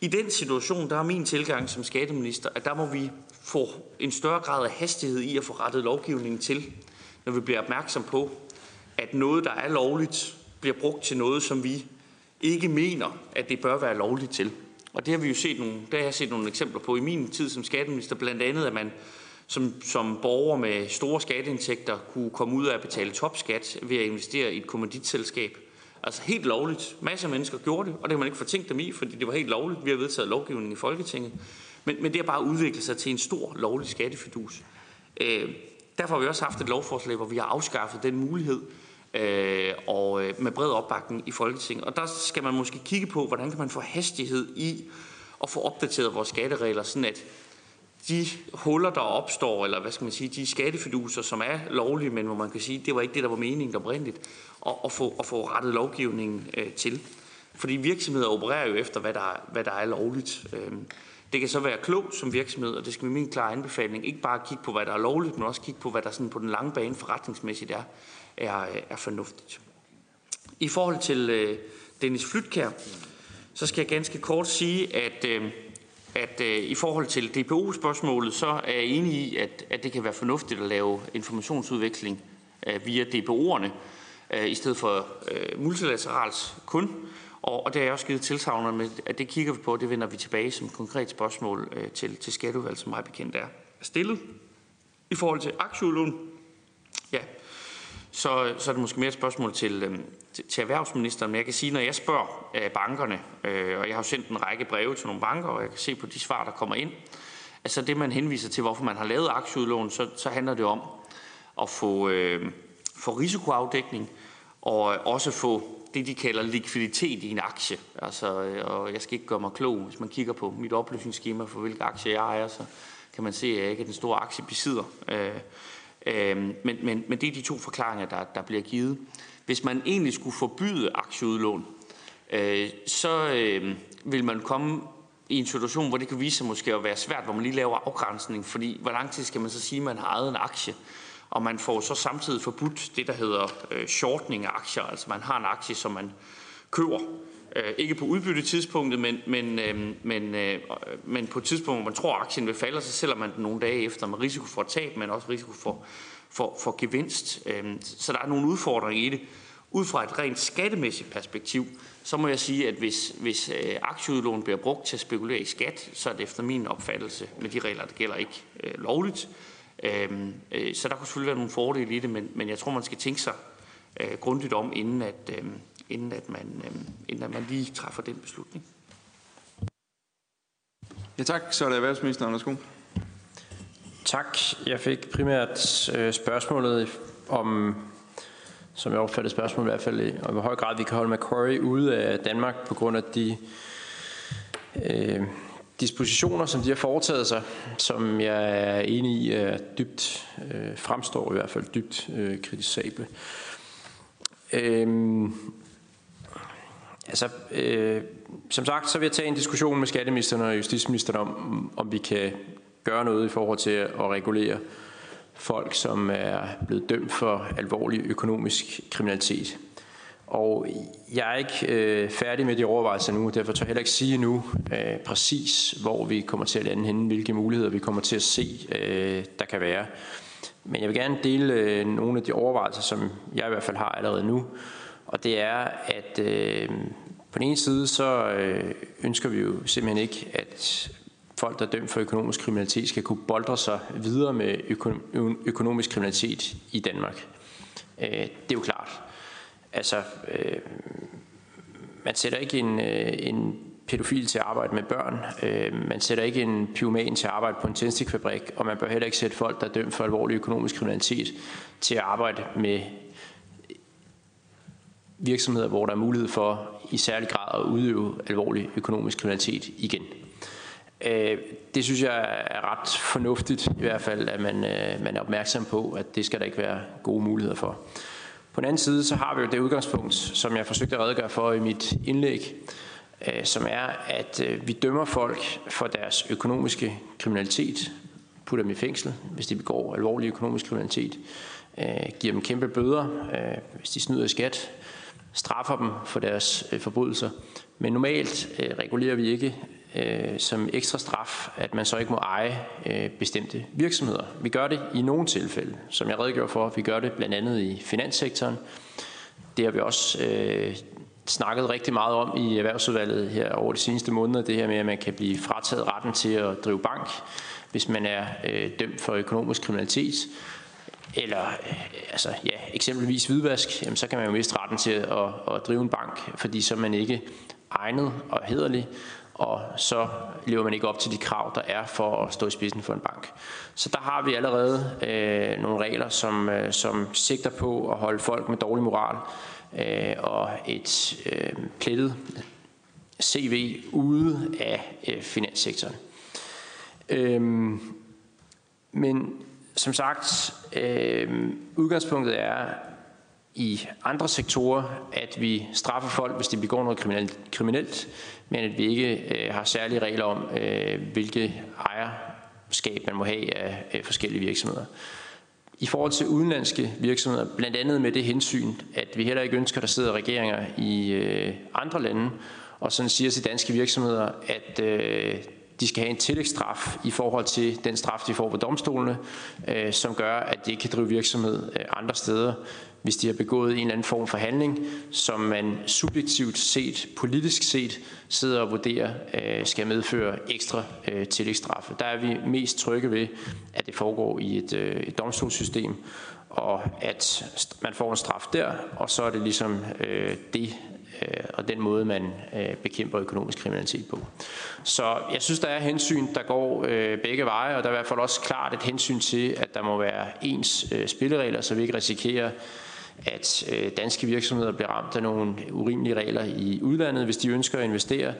[0.00, 3.10] I den situation, der er min tilgang som skatteminister, at der må vi
[3.42, 6.72] få en større grad af hastighed i at få rettet lovgivningen til,
[7.24, 8.30] når vi bliver opmærksom på,
[8.98, 11.84] at noget, der er lovligt, bliver brugt til noget, som vi
[12.40, 14.50] ikke mener, at det bør være lovligt til.
[14.92, 17.00] Og det har vi jo set nogle, der har jeg set nogle eksempler på i
[17.00, 18.92] min tid som skatteminister, blandt andet at man
[19.46, 24.06] som, som borger med store skatteindtægter kunne komme ud af at betale topskat ved at
[24.06, 25.58] investere i et kommanditselskab.
[26.02, 26.96] Altså helt lovligt.
[27.00, 29.26] Masser af mennesker gjorde det, og det kan man ikke fortænke dem i, fordi det
[29.26, 29.84] var helt lovligt.
[29.84, 31.32] Vi har vedtaget lovgivning i Folketinget.
[31.84, 34.62] Men, men det har bare udviklet sig til en stor lovlig skattefidus.
[35.20, 35.48] Øh,
[35.98, 38.60] derfor har vi også haft et lovforslag, hvor vi har afskaffet den mulighed,
[39.14, 41.84] øh, og øh, med bred opbakning i Folketinget.
[41.84, 44.84] Og der skal man måske kigge på, hvordan kan man få hastighed i
[45.42, 47.24] at få opdateret vores skatteregler, sådan at
[48.08, 52.26] de huller, der opstår, eller hvad skal man sige, de skattefiduser, som er lovlige, men
[52.26, 54.20] hvor man kan sige, det var ikke det, der var meningen oprindeligt,
[54.60, 57.00] og, og, få, og få rettet lovgivningen øh, til.
[57.54, 60.46] Fordi virksomheder opererer jo efter, hvad der, hvad der er lovligt.
[60.52, 60.72] Øh,
[61.32, 64.20] det kan så være klogt som virksomhed, og det skal være min klare anbefaling, ikke
[64.20, 66.38] bare kigge på, hvad der er lovligt, men også kigge på, hvad der sådan på
[66.38, 67.82] den lange bane forretningsmæssigt er
[68.36, 69.60] er, er fornuftigt.
[70.60, 71.58] I forhold til øh,
[72.02, 72.70] Dennis Flytkær,
[73.54, 75.52] så skal jeg ganske kort sige, at, øh,
[76.14, 80.04] at øh, i forhold til DPO-spørgsmålet, så er jeg enig i, at, at det kan
[80.04, 82.22] være fornuftigt at lave informationsudveksling
[82.66, 83.68] øh, via DPO'erne,
[84.30, 86.90] øh, i stedet for øh, multilateralt kun.
[87.42, 89.90] Og, og det har jeg også givet tilsavner med, at det kigger vi på, det
[89.90, 93.46] vender vi tilbage som konkret spørgsmål øh, til, til skatteudvalget, som meget bekendt er
[93.80, 94.18] stillet.
[95.10, 96.30] I forhold til aktieudlån,
[97.12, 97.18] ja,
[98.12, 101.32] så, så er det måske mere et spørgsmål til, øhm, til, til erhvervsministeren.
[101.32, 104.28] Men jeg kan sige, når jeg spørger øh, bankerne, øh, og jeg har jo sendt
[104.28, 106.74] en række breve til nogle banker, og jeg kan se på de svar, der kommer
[106.74, 106.90] ind,
[107.64, 110.80] altså det, man henviser til, hvorfor man har lavet aktieudlån, så, så handler det om
[111.62, 112.52] at få, øh,
[112.96, 114.10] få risikoafdækning,
[114.62, 115.62] og øh, også få
[115.94, 117.76] det, de kalder likviditet i en aktie.
[118.02, 121.44] Altså, øh, og jeg skal ikke gøre mig klog, hvis man kigger på mit oplysningsskema
[121.44, 122.64] for, hvilke aktier jeg ejer, så
[123.12, 124.84] kan man se, at jeg ikke er den store aktiebesidder.
[125.08, 125.40] Øh,
[126.06, 128.98] Øhm, men, men, men det er de to forklaringer, der, der bliver givet.
[129.46, 131.66] Hvis man egentlig skulle forbyde aktieudlån,
[132.32, 133.74] øh, så øhm,
[134.04, 134.82] vil man komme
[135.28, 137.54] i en situation, hvor det kan vise sig måske at være svært, hvor man lige
[137.54, 140.36] laver afgrænsning, fordi hvor lang tid skal man så sige, at man har ejet en
[140.36, 140.74] aktie?
[141.30, 145.20] Og man får så samtidig forbudt det, der hedder øh, shortning af aktier, altså man
[145.20, 146.12] har en aktie, som man
[146.70, 146.98] køber
[147.56, 150.60] Øh, ikke på udbyttetidspunktet, men, men, øh, men, øh,
[151.04, 153.42] men på et tidspunkt, hvor man tror, at aktien vil falde, så sælger man den
[153.42, 155.84] nogle dage efter med risiko for tab, men også risiko for,
[156.30, 157.48] for, for gevinst.
[157.80, 159.20] Så der er nogle udfordringer i det.
[159.70, 161.66] Ud fra et rent skattemæssigt perspektiv,
[162.02, 163.50] så må jeg sige, at hvis, hvis
[163.82, 167.50] aktieudlån bliver brugt til at spekulere i skat, så er det efter min opfattelse med
[167.50, 168.42] de regler, der gælder ikke
[168.74, 169.28] lovligt.
[170.72, 172.98] Så der kunne selvfølgelig være nogle fordele i det, men, men jeg tror, man skal
[172.98, 173.32] tænke sig
[174.20, 175.30] grundigt om, inden at,
[175.92, 178.64] inden at, man, øh, inden at man lige træffer den beslutning.
[181.18, 181.42] Ja, tak.
[181.50, 182.32] Så er det erhvervsministeren.
[182.32, 182.54] Værsgo.
[184.04, 184.38] Tak.
[184.66, 186.88] Jeg fik primært øh, spørgsmålet
[187.28, 187.74] om,
[188.74, 191.62] som jeg opfattede spørgsmålet i hvert fald, om hvor høj grad vi kan holde Macquarie
[191.62, 193.36] ude af Danmark på grund af de
[194.84, 195.20] øh,
[195.80, 197.42] dispositioner, som de har foretaget sig,
[197.78, 203.06] som jeg er enig i er dybt, øh, fremstår i hvert fald dybt øh, kritisable.
[204.52, 204.88] Øh,
[207.08, 208.02] Altså, øh,
[208.50, 211.98] som sagt, så vil jeg tage en diskussion med skatteministeren og justitsministeren om, om vi
[211.98, 212.32] kan
[212.84, 214.58] gøre noget i forhold til at regulere
[215.34, 219.58] folk, som er blevet dømt for alvorlig økonomisk kriminalitet.
[220.26, 220.66] Og
[221.14, 224.18] jeg er ikke øh, færdig med de overvejelser nu, derfor tør jeg heller ikke sige
[224.18, 224.42] nu
[224.72, 228.22] øh, præcis, hvor vi kommer til at lande henne, hvilke muligheder vi kommer til at
[228.22, 229.86] se, øh, der kan være.
[230.64, 233.76] Men jeg vil gerne dele øh, nogle af de overvejelser, som jeg i hvert fald
[233.76, 234.44] har allerede nu,
[235.12, 236.68] og det er, at øh,
[237.32, 240.90] på den ene side, så øh, ønsker vi jo simpelthen ikke, at
[241.40, 245.90] folk, der er dømt for økonomisk kriminalitet, skal kunne boldre sig videre med øko- økonomisk
[245.90, 247.26] kriminalitet i Danmark.
[248.00, 249.02] Øh, det er jo klart.
[249.72, 249.96] Altså,
[250.28, 250.60] øh,
[252.04, 255.18] man sætter ikke en, øh, en pædofil til at arbejde med børn.
[255.42, 258.88] Øh, man sætter ikke en pyroman til at arbejde på en tændstikfabrik, og man bør
[258.88, 261.28] heller ikke sætte folk, der er dømt for alvorlig økonomisk kriminalitet,
[261.80, 262.80] til at arbejde med
[265.22, 270.02] virksomheder, hvor der er mulighed for i særlig grad at udøve alvorlig økonomisk kriminalitet igen.
[271.06, 271.38] Øh,
[271.74, 275.64] det synes jeg er ret fornuftigt i hvert fald, at man, øh, man er opmærksom
[275.64, 277.78] på, at det skal der ikke være gode muligheder for.
[278.52, 281.28] På den anden side, så har vi jo det udgangspunkt, som jeg forsøgte at redegøre
[281.28, 282.54] for i mit indlæg,
[283.28, 287.92] øh, som er, at vi dømmer folk for deres økonomiske kriminalitet,
[288.44, 291.18] putter dem i fængsel, hvis de begår alvorlig økonomisk kriminalitet,
[292.20, 293.06] giver dem kæmpe bøder,
[293.78, 294.70] hvis de snyder i skat,
[295.32, 297.30] straffer dem for deres øh, forbrydelser.
[297.78, 299.56] Men normalt øh, regulerer vi ikke
[299.94, 304.24] øh, som ekstra straf, at man så ikke må eje øh, bestemte virksomheder.
[304.40, 306.72] Vi gør det i nogle tilfælde, som jeg redegjorde for.
[306.76, 308.58] Vi gør det blandt andet i finanssektoren.
[309.56, 310.76] Det har vi også øh,
[311.26, 314.42] snakket rigtig meget om i erhvervsudvalget her over de seneste måneder.
[314.42, 317.08] Det her med, at man kan blive frataget retten til at drive bank,
[317.70, 320.14] hvis man er øh, dømt for økonomisk kriminalitet
[321.14, 321.76] eller øh,
[322.10, 325.82] altså, ja, eksempelvis hvidvask, jamen, så kan man jo miste retten til at, at drive
[325.82, 327.22] en bank, fordi så er man ikke
[327.70, 328.88] egnet og hederlig,
[329.34, 330.08] og så
[330.46, 332.94] lever man ikke op til de krav, der er for at stå i spidsen for
[332.94, 333.32] en bank.
[333.74, 338.18] Så der har vi allerede øh, nogle regler, som, øh, som sigter på at holde
[338.18, 339.16] folk med dårlig moral
[339.78, 342.14] øh, og et øh, plettet
[343.22, 345.94] CV ude af øh, finanssektoren.
[347.08, 347.94] Øhm,
[348.92, 349.44] men
[349.74, 352.66] som sagt, øh, udgangspunktet er
[353.54, 358.08] i andre sektorer, at vi straffer folk, hvis de begår noget kriminelt, kriminelt
[358.48, 363.56] men at vi ikke øh, har særlige regler om, øh, hvilke ejerskab man må have
[363.56, 364.84] af øh, forskellige virksomheder.
[365.78, 369.78] I forhold til udenlandske virksomheder, blandt andet med det hensyn, at vi heller ikke ønsker,
[369.78, 372.30] at der sidder regeringer i øh, andre lande,
[372.80, 375.34] og sådan siger til danske virksomheder, at øh,
[375.82, 379.18] de skal have en tillægsstraf i forhold til den straf, de får på domstolene,
[379.68, 382.52] øh, som gør, at de ikke kan drive virksomhed øh, andre steder,
[383.02, 384.78] hvis de har begået en eller anden form for handling,
[385.10, 391.94] som man subjektivt set, politisk set, sidder og vurderer, øh, skal medføre ekstra øh, tillægsstraffe.
[391.98, 393.26] Der er vi mest trygge ved,
[393.74, 395.94] at det foregår i et, øh, et domstolssystem,
[396.50, 397.44] og at
[397.82, 400.74] man får en straf der, og så er det ligesom øh, det,
[401.22, 404.18] Øh, og den måde, man øh, bekæmper økonomisk kriminalitet på.
[404.84, 407.96] Så jeg synes, der er hensyn, der går øh, begge veje, og der er i
[407.96, 411.74] hvert fald også klart et hensyn til, at der må være ens øh, spilleregler, så
[411.74, 412.50] vi ikke risikerer,
[413.26, 417.78] at øh, danske virksomheder bliver ramt af nogle urimelige regler i udlandet, hvis de ønsker
[417.78, 418.34] at investere.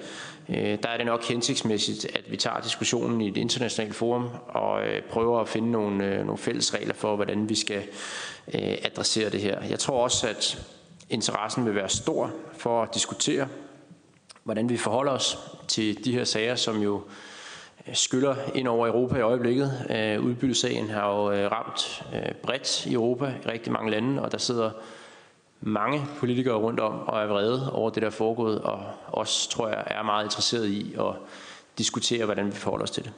[0.49, 4.87] Øh, der er det nok hensigtsmæssigt, at vi tager diskussionen i et internationalt forum og
[4.87, 7.83] øh, prøver at finde nogle, øh, nogle fælles regler for, hvordan vi skal
[8.55, 9.64] øh, adressere det her.
[9.70, 10.66] Jeg tror også, at
[11.12, 13.48] interessen vil være stor for at diskutere,
[14.44, 15.38] hvordan vi forholder os
[15.68, 17.02] til de her sager, som jo
[17.88, 19.86] øh, skyller ind over Europa i øjeblikket.
[19.90, 22.04] Øh, udbyttesagen har jo øh, ramt
[22.42, 24.70] bredt i Europa, i rigtig mange lande, og der sidder
[25.60, 29.68] mange politikere rundt om og er vrede over det, der er foregået, og også, tror
[29.68, 31.14] jeg, er meget interesseret i at
[31.78, 33.12] diskutere, hvordan vi forholder os til det.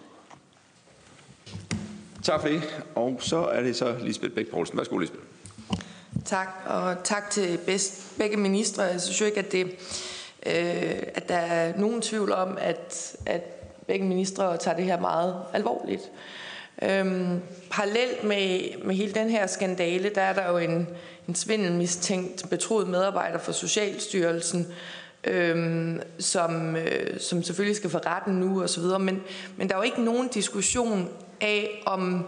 [2.22, 2.84] Tak for det.
[2.94, 4.78] Og så er det så Lisbeth Bæk Poulsen.
[4.78, 5.33] Værsgo, Lisbeth.
[6.24, 8.82] Tak, og tak til bedst, begge ministre.
[8.82, 9.64] Jeg synes jo ikke, at, det,
[10.46, 13.42] øh, at der er nogen tvivl om, at, at
[13.86, 16.02] begge ministre tager det her meget alvorligt.
[16.82, 20.88] Øhm, parallelt med, med hele den her skandale, der er der jo en,
[21.28, 24.66] en svindelmistænkt betroet medarbejder for Socialstyrelsen,
[25.24, 28.98] øhm, som, øh, som selvfølgelig skal få retten nu og så videre.
[28.98, 29.22] Men,
[29.56, 31.08] men der er jo ikke nogen diskussion
[31.40, 32.26] af, om,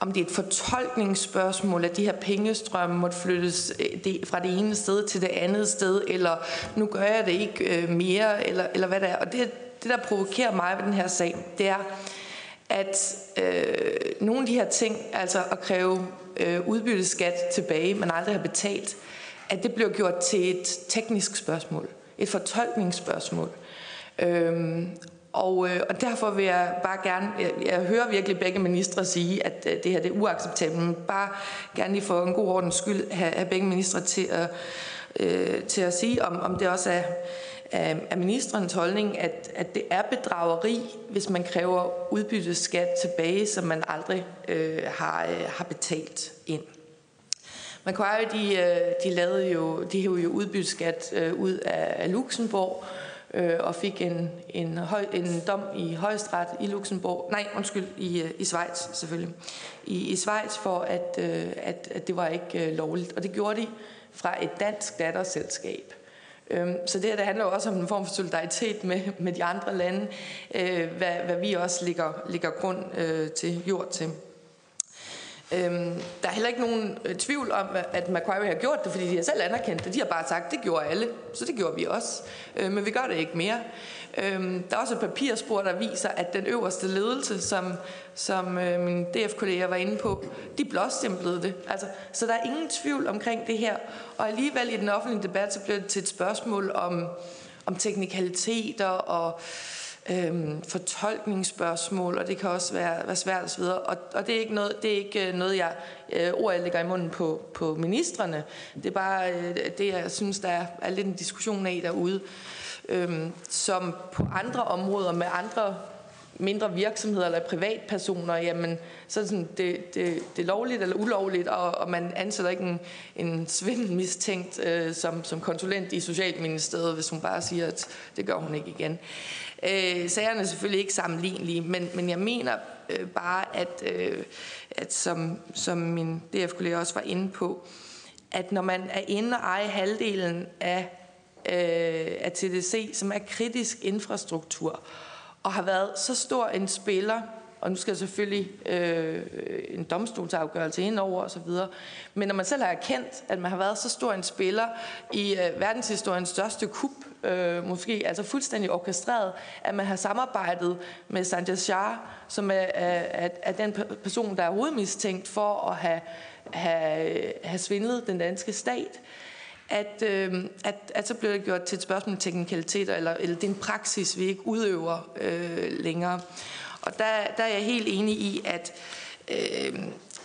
[0.00, 4.74] om det er et fortolkningsspørgsmål, at de her pengestrømme måtte flyttes øh, fra det ene
[4.74, 6.36] sted til det andet sted, eller
[6.76, 9.16] nu gør jeg det ikke øh, mere, eller, eller hvad det er.
[9.16, 9.50] Og det,
[9.82, 11.84] det, der provokerer mig ved den her sag, det er,
[12.68, 13.74] at øh,
[14.20, 18.96] nogle af de her ting, altså at kræve øh, udbytteskat tilbage, man aldrig har betalt,
[19.48, 21.88] at det bliver gjort til et teknisk spørgsmål,
[22.18, 23.50] et fortolkningsspørgsmål.
[24.18, 24.90] Øhm,
[25.36, 29.46] og, øh, og derfor vil jeg bare gerne, jeg, jeg hører virkelig begge ministre sige,
[29.46, 31.28] at øh, det her det er uacceptabelt, men bare
[31.74, 34.50] gerne lige for en god ordens skyld have, have begge ministre til at,
[35.20, 37.02] øh, til at sige, om, om det også er,
[37.72, 40.80] er, er ministerens holdning, at, at det er bedrageri,
[41.10, 46.62] hvis man kræver udbytteskat tilbage, som man aldrig øh, har, øh, har betalt ind.
[47.84, 52.84] Macquarie, de, øh, de lavede jo, de hævde jo udbytteskat øh, ud af, af Luxembourg,
[53.36, 58.22] øh, og fik en, en, høj, en dom i højesteret i Luxembourg, nej, undskyld, i,
[58.22, 59.34] øh, i Schweiz selvfølgelig,
[59.84, 63.12] i, i Schweiz for, at, øh, at, at det var ikke øh, lovligt.
[63.12, 63.66] Og det gjorde de
[64.12, 65.94] fra et dansk datterselskab.
[66.50, 69.32] Øhm, så det her det handler jo også om en form for solidaritet med, med
[69.32, 70.06] de andre lande,
[70.54, 74.10] øh, hvad, hvad vi også ligger, ligger grund øh, til, jord til.
[75.52, 79.08] Øhm, der er heller ikke nogen øh, tvivl om, at Macquarie har gjort det, fordi
[79.08, 79.94] de har selv anerkendt det.
[79.94, 82.22] De har bare sagt, det gjorde alle, så det gjorde vi også.
[82.56, 83.60] Øh, men vi gør det ikke mere.
[84.18, 87.72] Øhm, der er også et papirspor, der viser, at den øverste ledelse, som,
[88.14, 90.24] som øh, min DF-kolleger var inde på,
[90.58, 91.54] de blåstemplede det.
[91.68, 93.76] Altså, så der er ingen tvivl omkring det her.
[94.18, 97.06] Og alligevel i den offentlige debat, så bliver det til et spørgsmål om,
[97.66, 99.40] om teknikaliteter og
[100.10, 103.62] øhm, fortolkningsspørgsmål, og det kan også være, være svært osv.
[103.62, 105.72] Og, og det er ikke noget, det er ikke øh, noget jeg
[106.12, 108.44] øh, ord, jeg lægger i munden på, på ministerne.
[108.74, 112.20] Det er bare øh, det, jeg synes, der er, er lidt en diskussion af derude,
[112.88, 115.76] øhm, som på andre områder med andre
[116.38, 118.78] mindre virksomheder eller privatpersoner, jamen,
[119.08, 122.50] så er det, sådan, det, det, det er lovligt eller ulovligt, og, og man ansætter
[122.50, 122.80] ikke en,
[123.16, 128.34] en svindelmistænkt øh, som, som konsulent i Socialministeriet, hvis hun bare siger, at det gør
[128.34, 128.98] hun ikke igen.
[129.62, 132.58] Øh, sagerne er selvfølgelig ikke sammenlignelige, men, men jeg mener
[132.90, 134.22] øh, bare, at, øh,
[134.70, 137.66] at som, som min DF-kollega også var inde på,
[138.32, 140.88] at når man er inde og ejer halvdelen af,
[141.48, 144.80] øh, af TDC, som er kritisk infrastruktur,
[145.42, 147.20] og har været så stor en spiller,
[147.60, 149.22] og nu skal jeg selvfølgelig øh,
[149.68, 151.50] en domstolsafgørelse ind over osv.,
[152.14, 154.66] men når man selv har erkendt, at man har været så stor en spiller
[155.12, 156.90] i øh, verdenshistoriens største kup,
[157.26, 159.32] øh, måske altså fuldstændig orkestreret,
[159.64, 161.96] at man har samarbejdet med Sanjay Shah,
[162.28, 166.00] som er, er, er den person, der er hovedmistænkt for at have,
[166.52, 169.00] have, have svindlet den danske stat,
[169.68, 173.36] at, øh, at, at så bliver det gjort til et spørgsmål om teknikaliteter, eller, eller
[173.36, 176.20] det er en praksis, vi ikke udøver øh, længere.
[176.82, 177.04] Og der,
[177.36, 178.72] der er jeg helt enig i, at,
[179.28, 179.78] øh,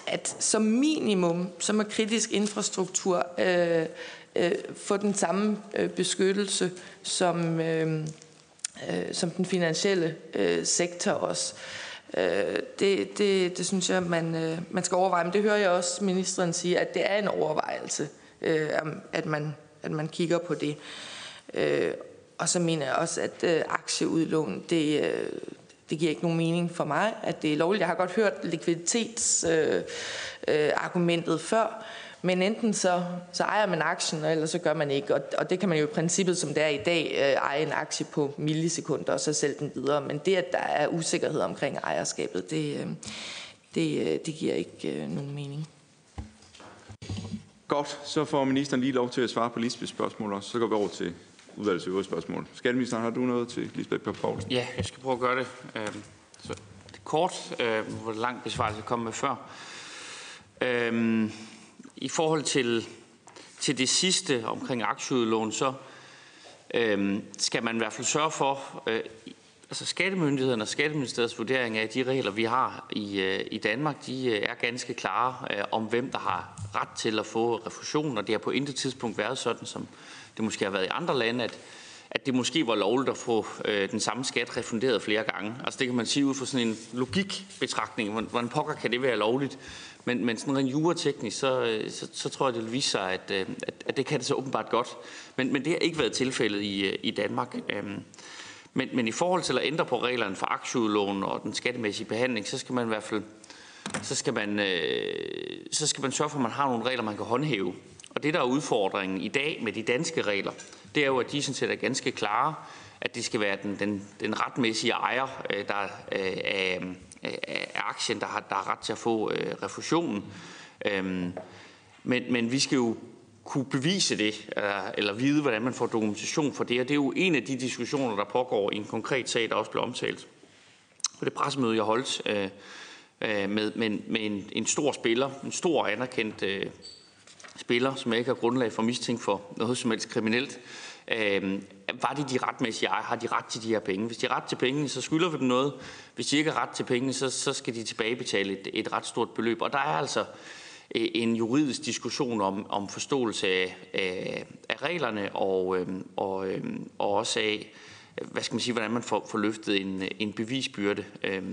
[0.08, 3.86] at som minimum, som er kritisk infrastruktur, øh,
[4.36, 6.72] øh, få den samme øh, beskyttelse
[7.04, 8.08] som, øh,
[8.90, 11.54] øh, som den finansielle øh, sektor også.
[12.18, 15.24] Øh, det, det, det synes jeg, man, øh, man skal overveje.
[15.24, 18.10] Men det hører jeg også ministeren sige, at det er en overvejelse,
[18.42, 18.70] øh,
[19.14, 20.78] at, man, at man kigger på det.
[21.54, 21.94] Øh,
[22.38, 25.30] og så mener jeg også, at øh, aktieudlån, det, øh,
[25.90, 27.80] det giver ikke nogen mening for mig, at det er lovligt.
[27.80, 31.86] Jeg har godt hørt likviditetsargumentet øh, øh, før,
[32.22, 35.16] men enten så, så ejer man aktien, eller så gør man ikke.
[35.16, 37.62] Og, og det kan man jo i princippet, som det er i dag, øh, eje
[37.62, 40.02] en aktie på millisekunder, og så sælge den videre.
[40.02, 42.88] Men det, at der er usikkerhed omkring ejerskabet, det, øh,
[43.76, 45.68] det, øh, det giver ikke øh, nogen mening.
[47.68, 50.50] Godt, så får ministeren lige lov til at svare på Lisbeths spørgsmål også.
[50.50, 51.14] Så går vi over til
[51.58, 52.48] udvalgets øvrige spørgsmål.
[52.54, 54.52] Skatteministeren, har du noget til Lisbeth Pep Poulsen?
[54.52, 55.48] Ja, jeg skal prøve at gøre det.
[55.76, 56.04] Øhm,
[56.40, 56.54] så
[56.92, 59.36] det kort, øh, hvor lang besvarelse jeg kom med før.
[60.62, 61.32] Øhm,
[62.02, 62.88] i forhold til,
[63.60, 65.74] til det sidste omkring aktieudlån, så
[66.74, 69.02] øhm, skal man i hvert fald sørge for, øh,
[69.70, 74.26] altså skattemyndighederne og skatteministeriets vurdering af de regler, vi har i, øh, i Danmark, de
[74.26, 78.28] øh, er ganske klare øh, om, hvem der har ret til at få refusion, og
[78.28, 79.88] det har på intet tidspunkt været sådan, som
[80.38, 81.60] det måske har været i andre lande, at,
[82.12, 85.56] at det måske var lovligt at få øh, den samme skat refunderet flere gange.
[85.64, 88.22] Altså det kan man sige ud fra sådan en logikbetragtning.
[88.22, 89.60] Hvordan pokker kan det være lovligt?
[90.06, 93.12] Men, men sådan rent jurateknisk, så, øh, så, så tror jeg, det vil vise sig,
[93.12, 94.88] at, øh, at, at det kan det så åbenbart godt.
[95.38, 97.56] Men, men det har ikke været tilfældet i, øh, i Danmark.
[97.70, 98.00] Øhm,
[98.74, 102.48] men, men i forhold til at ændre på reglerne for aktieudlån og den skattemæssige behandling,
[102.48, 103.24] så skal man i hvert fald
[104.02, 107.18] så skal man, øh, så skal man sørge for, at man har nogle regler, man
[107.18, 107.74] kan håndhæve.
[108.10, 110.52] Og det, der er udfordringen i dag med de danske regler,
[110.96, 112.54] det er jo, at de sådan set er ganske klare,
[113.02, 116.80] at det skal være den, den, den retmæssige ejer øh, der, øh, af,
[117.24, 120.24] af aktien, der har, der har ret til at få øh, refusionen.
[120.86, 121.34] Øhm,
[122.04, 122.98] men, men vi skal jo
[123.44, 124.50] kunne bevise det,
[124.98, 126.82] eller vide, hvordan man får dokumentation for det.
[126.82, 129.56] Og det er jo en af de diskussioner, der pågår i en konkret sag, der
[129.56, 130.28] også blev omtalt
[131.22, 132.50] på det pressemøde, jeg holdt øh,
[133.22, 136.66] øh, med, med, med en, en stor spiller, en stor anerkendt øh,
[137.56, 140.60] spiller, som jeg ikke har grundlag for mistænkt for noget som helst kriminelt.
[141.12, 141.62] Øh,
[142.02, 143.04] var det de retmæssige ejere?
[143.04, 144.06] Har de ret til de her penge?
[144.06, 145.74] Hvis de har ret til pengene, så skylder vi dem noget.
[146.16, 149.06] Hvis de ikke har ret til pengene, så, så skal de tilbagebetale et, et ret
[149.06, 149.62] stort beløb.
[149.62, 150.26] Og der er altså
[150.96, 156.64] Øh, en juridisk diskussion om, om forståelse af, af, af reglerne og, øh, og, øh,
[156.98, 157.74] og også af,
[158.22, 161.06] hvad skal man sige, hvordan man får, får løftet en, en bevisbyrde.
[161.24, 161.44] Øh,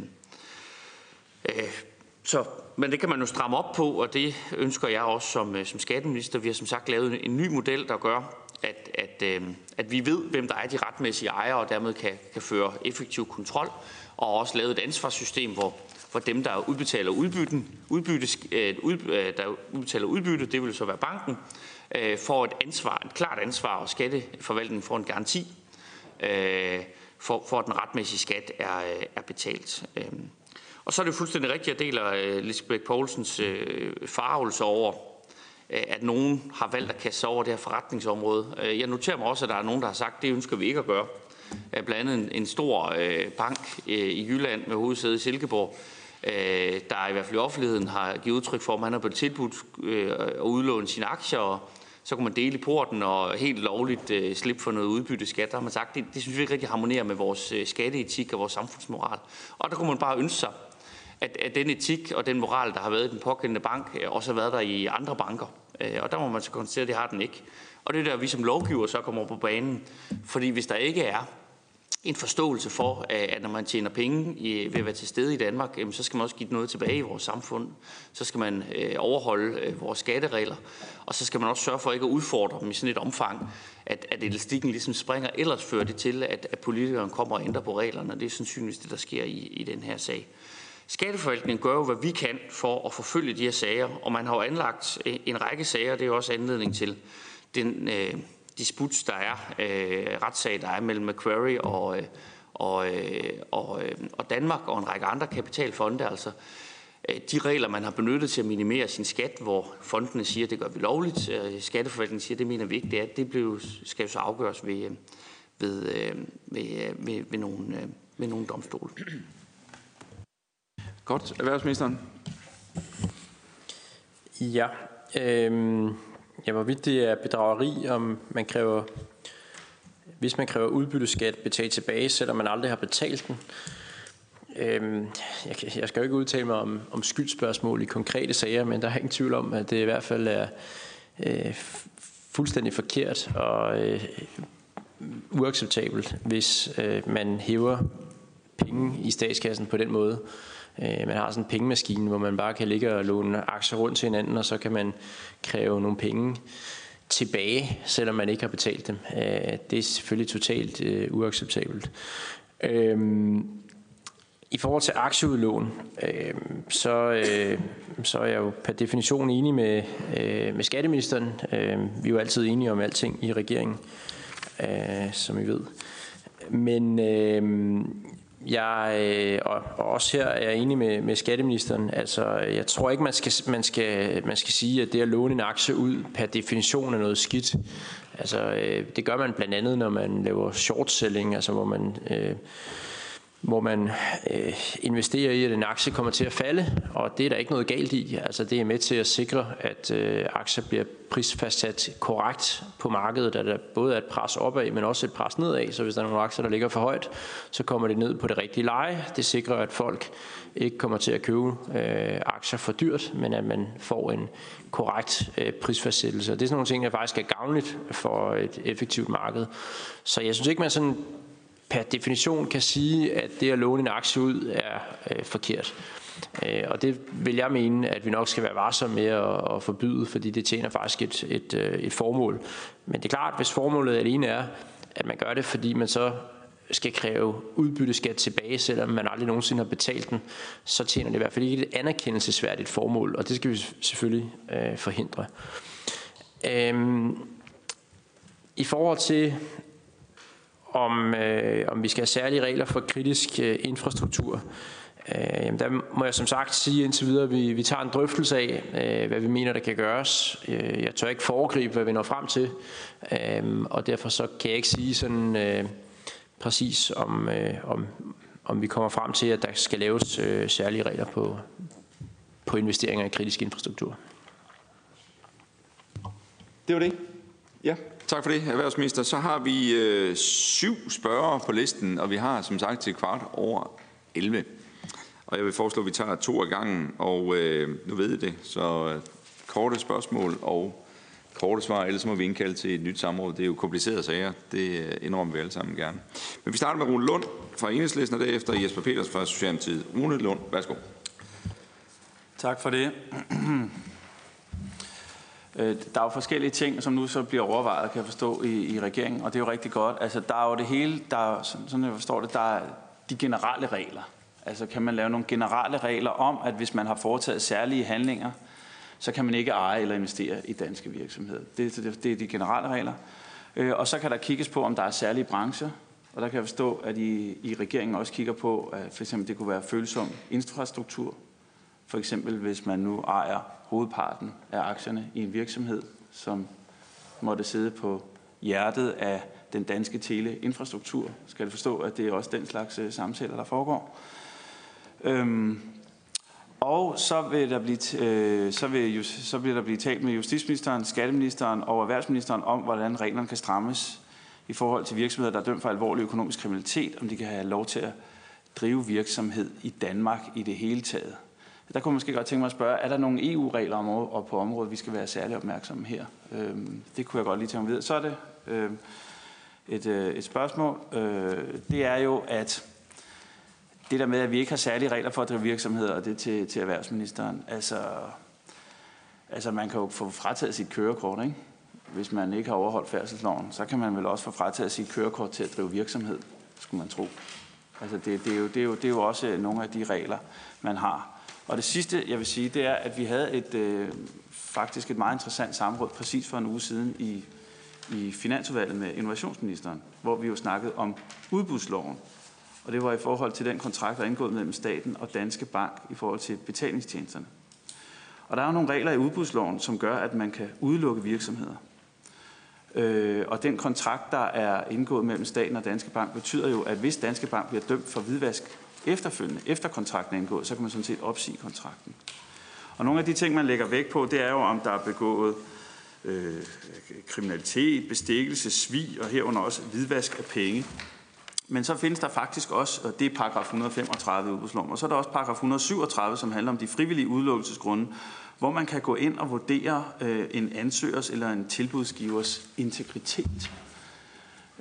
[1.48, 1.82] øh,
[2.22, 2.44] så,
[2.76, 5.66] men det kan man jo stramme op på, og det ønsker jeg også som, øh,
[5.66, 6.38] som skatteminister.
[6.38, 9.42] Vi har som sagt lavet en ny model, der gør, at, at, øh,
[9.76, 13.26] at vi ved, hvem der er de retmæssige ejere, og dermed kan, kan føre effektiv
[13.26, 13.70] kontrol,
[14.16, 19.36] og også lavet et ansvarssystem, hvor, for dem, der udbetaler udbytten, udbytte, øh, ud, øh,
[19.36, 21.36] der udbetaler udbytte, det vil så være banken,
[21.94, 25.46] øh, får et ansvar, et klart ansvar, og skatteforvaltningen får en garanti
[27.18, 28.80] for, for at den retmæssige skat er,
[29.16, 29.86] er betalt.
[30.84, 33.40] Og så er det fuldstændig rigtigt, at jeg deler Lisbeth Poulsens
[34.06, 35.07] farvelse over,
[35.70, 38.54] Øh, at nogen har valgt at kaste sig over det her forretningsområde.
[38.62, 40.56] Øh, jeg noterer mig også, at der er nogen, der har sagt, at det ønsker
[40.56, 41.06] vi ikke at gøre.
[41.72, 42.94] Øh, blandt andet en, stor
[43.38, 45.76] bank i Jylland med hovedsæde i Silkeborg,
[46.90, 49.54] der i hvert fald i offentligheden har givet udtryk for, at man har blevet tilbudt
[50.36, 51.58] at udlåne sine aktier, og
[52.04, 55.50] så kunne man dele i porten og helt lovligt slippe for noget udbytte skat.
[55.50, 58.38] Der har man sagt, det, det synes vi ikke rigtig harmonerer med vores skatteetik og
[58.38, 59.18] vores samfundsmoral.
[59.58, 60.50] Og der kunne man bare ønske sig,
[61.20, 64.12] at, at den etik og den moral, der har været i den pågældende bank, øh,
[64.12, 65.46] også har været der i andre banker.
[65.80, 67.42] Øh, og der må man så konstatere, at det har den ikke.
[67.84, 69.82] Og det er der, vi som lovgiver så kommer på banen.
[70.24, 71.28] Fordi hvis der ikke er
[72.04, 74.34] en forståelse for, at når man tjener penge
[74.70, 77.00] ved at være til stede i Danmark, så skal man også give noget tilbage i
[77.00, 77.68] vores samfund.
[78.12, 80.56] Så skal man øh, overholde vores skatteregler,
[81.06, 83.50] og så skal man også sørge for ikke at udfordre dem i sådan et omfang,
[83.86, 85.30] at, at elastikken ligesom springer.
[85.34, 88.30] Ellers fører det til, at, at politikeren kommer og ændrer på reglerne, og det er
[88.30, 90.26] sandsynligvis det, der sker i, i den her sag.
[90.90, 94.34] Skatteforvaltningen gør jo, hvad vi kan for at forfølge de her sager, og man har
[94.34, 96.96] jo anlagt øh, en række sager, det er jo også anledning til
[97.54, 98.14] den øh,
[98.58, 102.04] disput, der er, øh, retssag, der er mellem Macquarie og, øh,
[102.54, 106.08] og, øh, og, øh, og Danmark og en række andre kapitalfonde.
[106.08, 106.30] Altså,
[107.08, 110.50] øh, de regler, man har benyttet til at minimere sin skat, hvor fondene siger, at
[110.50, 113.30] det gør vi lovligt, øh, skatteforvaltningen siger, at det mener vi ikke, det er, det
[113.30, 114.90] blev, skal jo så afgøres ved,
[115.58, 115.82] ved,
[116.46, 118.90] ved, ved, ved, nogle, ved nogle domstole.
[121.08, 121.34] Godt.
[121.38, 122.00] Erhvervsministeren?
[124.40, 124.66] Ja.
[125.20, 125.84] Øh...
[126.46, 128.82] Ja, hvorvidt det er bedrageri, om man kræver,
[130.18, 133.36] hvis man kræver udbytteskat betalt tilbage, selvom man aldrig har betalt den.
[134.56, 135.04] Øh,
[135.46, 138.88] jeg, jeg skal jo ikke udtale mig om, om skyldspørgsmål i konkrete sager, men der
[138.88, 140.46] er ingen tvivl om, at det i hvert fald er
[141.26, 141.54] øh,
[142.30, 144.04] fuldstændig forkert og øh,
[145.30, 147.78] uacceptabelt, hvis øh, man hæver
[148.58, 150.20] penge i statskassen på den måde.
[150.22, 153.78] Øh, Øh, man har sådan en pengemaskine, hvor man bare kan ligge og låne aktier
[153.78, 154.92] rundt til hinanden, og så kan man
[155.42, 156.36] kræve nogle penge
[157.08, 158.96] tilbage, selvom man ikke har betalt dem.
[159.16, 161.90] Øh, det er selvfølgelig totalt øh, uacceptabelt.
[162.64, 162.98] Øh,
[164.50, 165.72] I forhold til aktieudlån,
[166.02, 166.34] øh,
[166.68, 167.24] så,
[168.02, 169.82] så er jeg jo per definition enig med,
[170.52, 171.24] med skatteministeren.
[172.02, 173.76] Vi er jo altid enige om alting i regeringen,
[175.12, 175.60] som I ved.
[176.50, 176.98] Men
[178.46, 181.90] jeg, øh, og, og også her er jeg enig med, med skatteministeren.
[181.92, 185.32] Altså, jeg tror ikke, man skal, man, skal, man skal sige, at det at låne
[185.32, 187.54] en aktie ud per definition er noget skidt.
[188.18, 191.96] Altså, øh, det gør man blandt andet, når man laver short selling, altså hvor man
[192.10, 192.34] øh,
[193.40, 193.90] hvor man
[194.30, 197.50] øh, investerer i, at en aktie kommer til at falde, og det er der ikke
[197.50, 198.16] noget galt i.
[198.16, 203.36] Altså det er med til at sikre, at øh, aktier bliver prisfastsat korrekt på markedet,
[203.36, 205.72] at der både er et pres opad, men også et pres nedad.
[205.72, 207.10] Så hvis der er nogle aktier, der ligger for højt,
[207.50, 209.04] så kommer det ned på det rigtige leje.
[209.16, 210.10] Det sikrer, at folk
[210.56, 214.28] ikke kommer til at købe øh, aktier for dyrt, men at man får en
[214.70, 216.32] korrekt øh, prisfastsættelse.
[216.32, 219.46] Og det er sådan nogle ting, der faktisk er gavnligt for et effektivt marked.
[220.04, 220.96] Så jeg synes ikke, man sådan
[221.68, 224.78] per definition kan sige, at det at låne en aktie ud er
[225.10, 225.74] øh, forkert.
[226.46, 229.62] Øh, og det vil jeg mene, at vi nok skal være varsomme med at, at
[229.62, 232.40] forbyde, fordi det tjener faktisk et, et, øh, et formål.
[232.86, 234.44] Men det er klart, hvis formålet alene er,
[234.94, 236.12] at man gør det, fordi man så
[236.70, 240.20] skal kræve udbytteskat tilbage, selvom man aldrig nogensinde har betalt den,
[240.64, 244.30] så tjener det i hvert fald ikke et anerkendelsesværdigt formål, og det skal vi selvfølgelig
[244.52, 245.26] øh, forhindre.
[246.50, 247.18] Øhm,
[248.56, 249.34] I forhold til
[250.78, 254.42] om, øh, om vi skal have særlige regler for kritisk øh, infrastruktur.
[255.14, 255.68] Øh, jamen der
[255.98, 259.08] må jeg som sagt sige indtil videre, at vi, vi tager en drøftelse af, øh,
[259.08, 260.36] hvad vi mener, der kan gøres.
[260.48, 262.50] Øh, jeg tør ikke foregribe, hvad vi når frem til,
[263.12, 265.64] øh, og derfor så kan jeg ikke sige sådan øh,
[266.40, 267.86] præcis, om, øh, om,
[268.44, 271.38] om vi kommer frem til, at der skal laves øh, særlige regler på,
[272.46, 273.98] på investeringer i kritisk infrastruktur.
[276.68, 276.92] Det var det.
[277.64, 277.74] Ja,
[278.08, 279.02] tak for det, erhvervsminister.
[279.02, 283.24] Så har vi øh, syv spørgere på listen, og vi har som sagt til kvart
[283.32, 283.80] over
[284.14, 284.44] 11.
[285.26, 288.16] Og jeg vil foreslå, at vi tager to af gangen, og øh, nu ved I
[288.16, 289.00] det, så øh,
[289.46, 290.86] korte spørgsmål og
[291.34, 293.32] korte svar, ellers må vi indkalde til et nyt samråd.
[293.32, 296.00] Det er jo komplicerede sager, det øh, indrømmer vi alle sammen gerne.
[296.44, 297.24] Men vi starter med Rune Lund
[297.56, 299.86] fra Enhedslisten, og derefter Jesper Peters fra Socialdemokratiet.
[299.94, 300.74] Rune Lund, værsgo.
[302.38, 302.92] Tak for det.
[305.58, 308.74] Øh, der er jo forskellige ting, som nu så bliver overvejet, kan jeg forstå, i,
[308.74, 309.96] i regeringen, og det er jo rigtig godt.
[310.00, 312.62] Altså, der er jo det hele, der er, sådan jeg forstår det, der er
[313.10, 314.02] de generelle regler.
[314.46, 318.30] Altså, kan man lave nogle generelle regler om, at hvis man har foretaget særlige handlinger,
[318.98, 321.40] så kan man ikke eje eller investere i danske virksomheder.
[321.56, 322.92] Det, det, det er de generelle regler.
[323.56, 325.70] Øh, og så kan der kigges på, om der er særlige brancher,
[326.12, 329.28] og der kan jeg forstå, at I, i regeringen også kigger på, at for eksempel
[329.28, 331.14] det kunne være følsom infrastruktur,
[331.88, 336.48] for eksempel hvis man nu ejer hovedparten af aktierne i en virksomhed, som
[337.20, 338.02] måtte sidde på
[338.40, 339.22] hjertet af
[339.52, 341.10] den danske teleinfrastruktur.
[341.26, 343.98] Skal du forstå, at det er også den slags øh, samtaler, der foregår.
[345.04, 345.60] Øhm,
[346.60, 350.84] og så vil, der blive, øh, så, vil, så vil der blive talt med justitsministeren,
[350.84, 354.00] skatteministeren og erhvervsministeren om, hvordan reglerne kan strammes
[354.48, 357.44] i forhold til virksomheder, der er dømt for alvorlig økonomisk kriminalitet, om de kan have
[357.44, 357.92] lov til at
[358.56, 361.16] drive virksomhed i Danmark i det hele taget.
[361.74, 364.26] Der kunne man måske godt tænke mig at spørge, er der nogle EU-regler om, og
[364.26, 366.04] på området, vi skal være særlig opmærksomme her?
[366.32, 367.82] Øhm, det kunne jeg godt lige tænke mig videre.
[367.82, 368.16] Så er det
[368.46, 368.70] øh,
[369.68, 370.80] et, øh, et spørgsmål.
[370.92, 372.64] Øh, det er jo, at
[373.90, 376.18] det der med, at vi ikke har særlige regler for at drive virksomheder, og det
[376.18, 377.78] til, til erhvervsministeren, altså,
[379.30, 381.36] altså man kan jo få frataget sit kørekort, ikke?
[381.92, 385.30] Hvis man ikke har overholdt færdselsloven, så kan man vel også få frataget sit kørekort
[385.30, 386.18] til at drive virksomhed,
[386.60, 387.08] skulle man tro.
[387.80, 389.70] Altså det, det, er jo, det, er jo, det er jo også øh, nogle af
[389.70, 390.18] de regler,
[390.62, 391.17] man har.
[391.48, 393.88] Og det sidste, jeg vil sige, det er, at vi havde et øh,
[394.30, 397.24] faktisk et meget interessant samråd præcis for en uge siden i,
[397.92, 400.96] i Finansudvalget med innovationsministeren, hvor vi jo snakkede om
[401.30, 401.98] udbudsloven.
[402.64, 405.44] Og det var i forhold til den kontrakt, der er indgået mellem staten og Danske
[405.44, 407.26] Bank i forhold til betalingstjenesterne.
[408.28, 411.54] Og der er jo nogle regler i udbudsloven, som gør, at man kan udelukke virksomheder.
[412.74, 416.76] Øh, og den kontrakt, der er indgået mellem staten og Danske Bank, betyder jo, at
[416.76, 420.70] hvis Danske Bank bliver dømt for hvidvask efterfølgende, efter kontrakten er indgået, så kan man
[420.70, 421.94] sådan set opsige kontrakten.
[422.76, 424.78] Og nogle af de ting, man lægger vægt på, det er jo, om der er
[424.78, 425.34] begået
[426.04, 426.42] øh,
[427.06, 430.64] kriminalitet, bestikkelse, svig og herunder også hvidvask af penge.
[431.48, 434.86] Men så findes der faktisk også, og det er paragraf 135 i udbudsloven, og så
[434.86, 437.86] er der også paragraf 137, som handler om de frivillige udelukkelsesgrunde,
[438.38, 443.50] hvor man kan gå ind og vurdere øh, en ansøgers eller en tilbudsgivers integritet.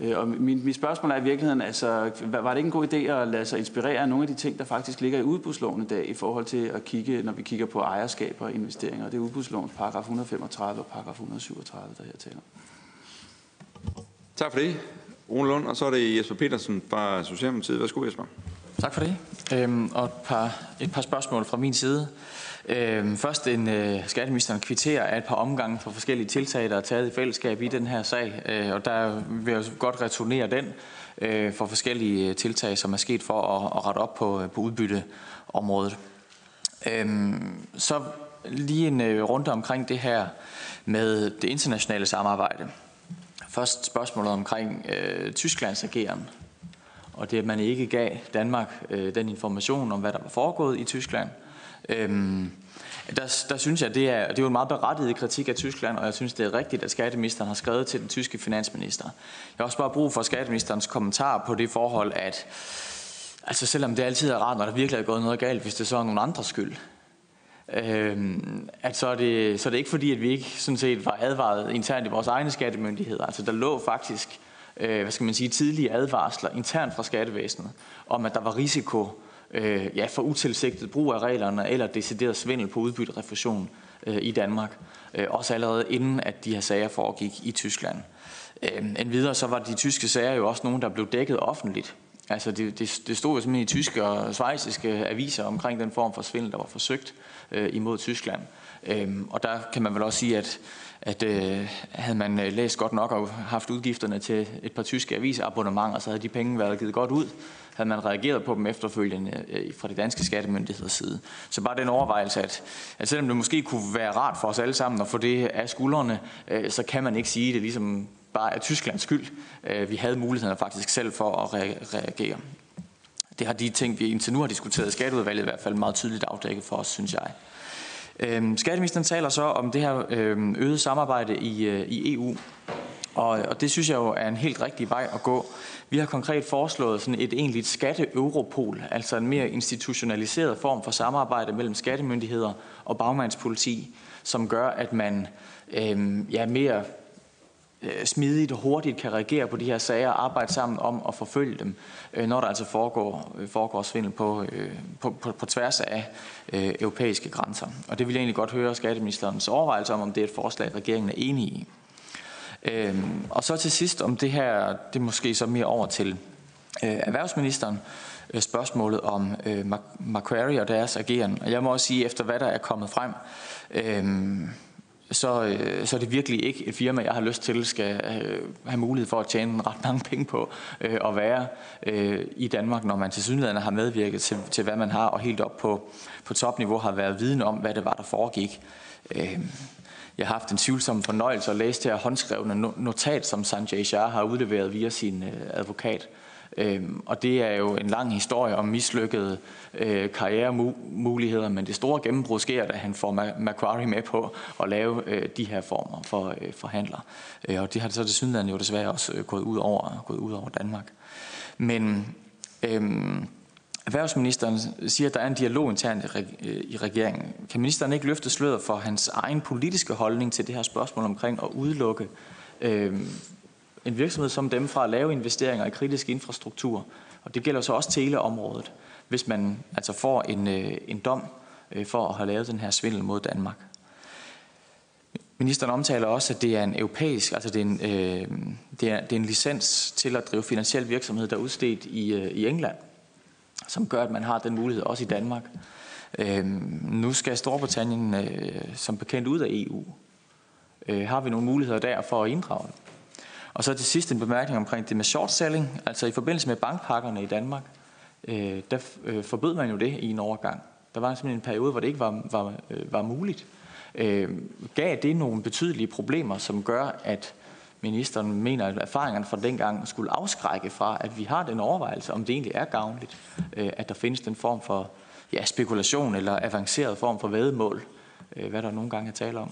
[0.02, 2.96] Øh, og min, mit spørgsmål er i virkeligheden, altså, var det ikke en god idé
[2.96, 5.86] at lade sig inspirere af nogle af de ting, der faktisk ligger i udbudsloven i
[5.86, 9.10] dag, i forhold til at kigge, når vi kigger på ejerskab og investeringer?
[9.10, 12.40] Det er udbudslovens paragraf 135 og paragraf 137, der her taler.
[14.36, 14.80] Tak for det,
[15.30, 15.68] Rune Lund.
[15.68, 17.80] Og så er det Jesper Petersen fra Socialdemokratiet.
[17.80, 18.24] Værsgo, Jesper.
[18.80, 19.18] Tak for det.
[19.54, 22.08] Øhm, og et par, et par spørgsmål fra min side.
[22.68, 26.82] Øh, først en øh, skatteministeren kvitterer af et par omgange for forskellige tiltag, der er
[26.82, 30.66] taget i fællesskab i den her sag, øh, og der vil jeg godt returnere den
[31.22, 34.50] øh, for forskellige øh, tiltag, som er sket for at, at rette op på, øh,
[34.50, 35.98] på udbytteområdet.
[36.88, 37.34] Øh,
[37.78, 38.02] så
[38.46, 40.28] lige en øh, runde omkring det her
[40.86, 42.68] med det internationale samarbejde.
[43.50, 46.30] Først spørgsmålet omkring øh, Tysklands ageren
[47.18, 50.80] og det, at man ikke gav Danmark øh, den information om, hvad der var foregået
[50.80, 51.30] i Tyskland.
[51.90, 52.52] Øhm,
[53.16, 55.98] der, der synes jeg, det er, det er jo en meget berettiget kritik af Tyskland,
[55.98, 59.06] og jeg synes, det er rigtigt, at skatteministeren har skrevet til den tyske finansminister.
[59.06, 62.46] Jeg har også bare brug for skatteministerens kommentar på det forhold, at
[63.48, 65.88] altså selvom det altid er rart, når der virkelig er gået noget galt, hvis det
[65.88, 66.76] så er nogen andres skyld,
[67.74, 71.06] øhm, at så er, det, så er det ikke fordi, at vi ikke sådan set
[71.06, 73.26] var advaret internt i vores egne skattemyndigheder.
[73.26, 74.40] Altså der lå faktisk,
[74.80, 77.72] øh, hvad skal man sige, tidlige advarsler internt fra skattevæsenet,
[78.08, 79.10] om at der var risiko
[79.52, 83.70] øh, ja, for utilsigtet brug af reglerne eller decideret svindel på udbytterefusion
[84.08, 84.78] øh, i Danmark.
[85.14, 87.98] Øh, også allerede inden, at de her sager foregik i Tyskland.
[88.64, 91.96] Øh, endvidere så var de tyske sager jo også nogle, der blev dækket offentligt.
[92.30, 96.14] Altså det, det, det stod jo simpelthen i tyske og svejsiske aviser omkring den form
[96.14, 97.14] for svindel, der var forsøgt
[97.52, 98.42] øh, imod Tyskland.
[98.88, 100.60] Øhm, og der kan man vel også sige, at,
[101.02, 105.16] at øh, havde man øh, læst godt nok og haft udgifterne til et par tyske
[105.16, 107.26] avisabonnementer, så havde de penge været givet godt ud
[107.78, 111.20] havde man reageret på dem efterfølgende øh, fra de danske skattemyndigheders side.
[111.50, 112.64] Så bare den overvejelse, at,
[113.00, 115.70] at selvom det måske kunne være rart for os alle sammen at få det af
[115.70, 119.26] skuldrene, øh, så kan man ikke sige det ligesom bare er Tysklands skyld.
[119.64, 121.54] Øh, vi havde muligheden faktisk selv for at
[121.94, 122.38] reagere.
[123.40, 125.96] Det har de ting, vi indtil nu har diskuteret i skatteudvalget i hvert fald meget
[125.96, 127.32] tydeligt afdækket for os, synes jeg.
[128.20, 132.36] Øhm, skatteministeren taler så om det her øhm, øgede samarbejde i, øh, i EU,
[133.16, 135.46] og, og det synes jeg jo er en helt rigtig vej at gå.
[135.90, 141.54] Vi har konkret foreslået sådan et egentligt skatte-europol, altså en mere institutionaliseret form for samarbejde
[141.54, 142.54] mellem skattemyndigheder
[142.86, 145.28] og bagmandspoliti, som gør, at man
[145.74, 146.84] øh, ja, mere
[147.82, 151.16] Øh, smidigt og hurtigt kan reagere på de her sager og arbejde sammen om at
[151.16, 151.76] forfølge dem,
[152.14, 154.46] øh, når der altså foregår, øh, foregår svindel på,
[155.00, 156.06] på, på, på tværs af
[156.54, 157.68] øh, europæiske grænser.
[157.88, 160.76] Og det vil jeg egentlig godt høre skatteministerens overvejelse om, om det er et forslag,
[160.76, 161.68] regeringen er enig i.
[162.64, 166.12] Øhm, og så til sidst om det her, det er måske så mere over til
[166.84, 167.80] øh, erhvervsministeren,
[168.34, 169.66] øh, spørgsmålet om øh,
[170.00, 171.38] Macquarie og deres ageren.
[171.42, 173.12] Og jeg må også sige, efter hvad der er kommet frem,
[173.72, 174.06] øh,
[175.12, 178.42] så, øh, så er det virkelig ikke et firma, jeg har lyst til, skal øh,
[178.66, 180.50] have mulighed for at tjene ret mange penge på
[180.82, 181.48] øh, at være
[181.84, 185.20] øh, i Danmark, når man til synligheden har medvirket til, til, hvad man har, og
[185.20, 185.90] helt op på,
[186.26, 188.62] på topniveau har været viden om, hvad det var, der foregik.
[189.16, 189.40] Øh,
[190.18, 194.12] jeg har haft en tvivlsom fornøjelse at læse det her håndskrevne notat, som Sanjay Shah
[194.12, 196.08] har udleveret via sin øh, advokat.
[196.58, 199.38] Øhm, og det er jo en lang historie om mislykkede
[199.74, 205.04] øh, karrieremuligheder, men det store gennembrud sker, da han får Macquarie med på at lave
[205.06, 207.06] øh, de her former for øh, forhandler.
[207.50, 210.18] Øh, og det har så det synligheden jo desværre også øh, gået, ud over, gået
[210.18, 210.94] ud over Danmark.
[211.58, 212.16] Men
[212.64, 213.28] øhm,
[213.86, 216.08] Erhvervsministeren siger, at der er en dialog internt i
[216.50, 217.34] øh, regeringen.
[217.50, 221.40] Kan ministeren ikke løfte sløret for hans egen politiske holdning til det her spørgsmål omkring
[221.44, 222.08] at udelukke
[222.62, 223.00] øh,
[223.88, 226.86] en virksomhed som dem fra at lave investeringer i kritisk infrastruktur?
[227.24, 228.72] Og det gælder så også teleområdet,
[229.08, 231.24] hvis man altså får en, øh, en dom
[231.72, 233.56] øh, for at have lavet den her svindel mod Danmark.
[235.38, 238.28] Ministeren omtaler også, at det er en europæisk, altså det er en, øh,
[238.82, 242.14] det er, det er en licens til at drive finansiel virksomhed, der er udstedt i,
[242.14, 242.76] øh, i England
[243.68, 245.44] som gør, at man har den mulighed også i Danmark.
[246.20, 246.46] Øh,
[246.92, 249.86] nu skal Storbritannien øh, som bekendt ud af EU.
[250.88, 252.70] Øh, har vi nogle muligheder der for at inddrage?
[253.58, 255.82] Og så til sidst en bemærkning omkring det med short selling.
[255.86, 257.64] Altså i forbindelse med bankpakkerne i Danmark,
[258.28, 260.62] øh, der øh, forbød man jo det i en overgang.
[260.96, 263.46] Der var simpelthen en periode, hvor det ikke var, var, øh, var muligt.
[263.96, 264.30] Øh,
[264.76, 267.34] gav det nogle betydelige problemer, som gør, at
[267.82, 272.26] ministeren mener, at erfaringerne fra dengang skulle afskrække fra, at vi har den overvejelse, om
[272.26, 273.18] det egentlig er gavnligt,
[273.54, 274.90] øh, at der findes den form for
[275.34, 277.84] ja, spekulation eller avanceret form for vedmål,
[278.36, 279.52] øh, hvad der nogle gange er tale om.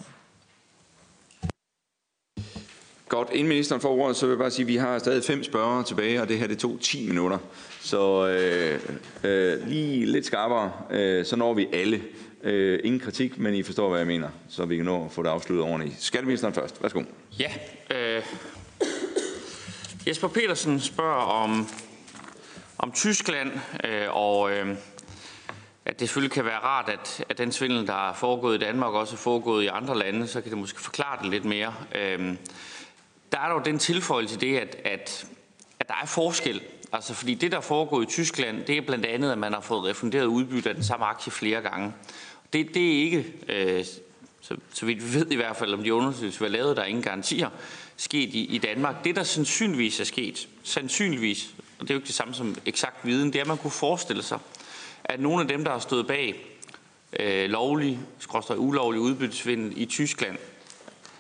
[3.10, 5.44] Godt, inden ministeren får ordet, så vil jeg bare sige, at vi har stadig fem
[5.44, 7.38] spørgere tilbage, og det her det tog 10 minutter.
[7.82, 8.80] Så øh,
[9.24, 12.02] øh, lige lidt skarpere, øh, så når vi alle.
[12.44, 15.24] Øh, ingen kritik, men I forstår, hvad jeg mener, så vi kan nå at få
[15.24, 16.02] det afsluttet ordentligt.
[16.02, 16.84] Skatteministeren først.
[16.84, 17.04] Værsgo.
[17.40, 17.52] Ja.
[17.92, 18.24] Øh,
[20.08, 21.68] Jesper Petersen spørger om,
[22.78, 23.52] om Tyskland,
[23.84, 24.76] øh, og øh,
[25.86, 28.94] at det selvfølgelig kan være rart, at, at den svindel, der er foregået i Danmark,
[28.94, 31.74] også er foregået i andre lande, så kan det måske forklare det lidt mere.
[31.96, 32.36] Øh,
[33.32, 35.28] der er dog den tilføjelse i det, at, at,
[35.80, 36.62] at der er forskel.
[36.92, 39.90] Altså fordi det, der foregår i Tyskland, det er blandt andet, at man har fået
[39.90, 41.94] refunderet udbytte af den samme aktie flere gange.
[42.54, 43.86] Det, det er ikke, øh,
[44.42, 46.88] så, så vidt vi ved i hvert fald, om de undersøgelser var lavet, der er
[46.88, 47.50] ingen garantier,
[47.98, 49.04] sket i, i Danmark.
[49.04, 53.06] Det, der sandsynligvis er sket, sandsynligvis, og det er jo ikke det samme som eksakt
[53.06, 54.40] viden, det er, at man kunne forestille sig,
[55.04, 56.46] at nogle af dem, der har stået bag
[57.20, 60.38] øh, lovlig, skråstrej ulovlig udbyttesvindel i Tyskland,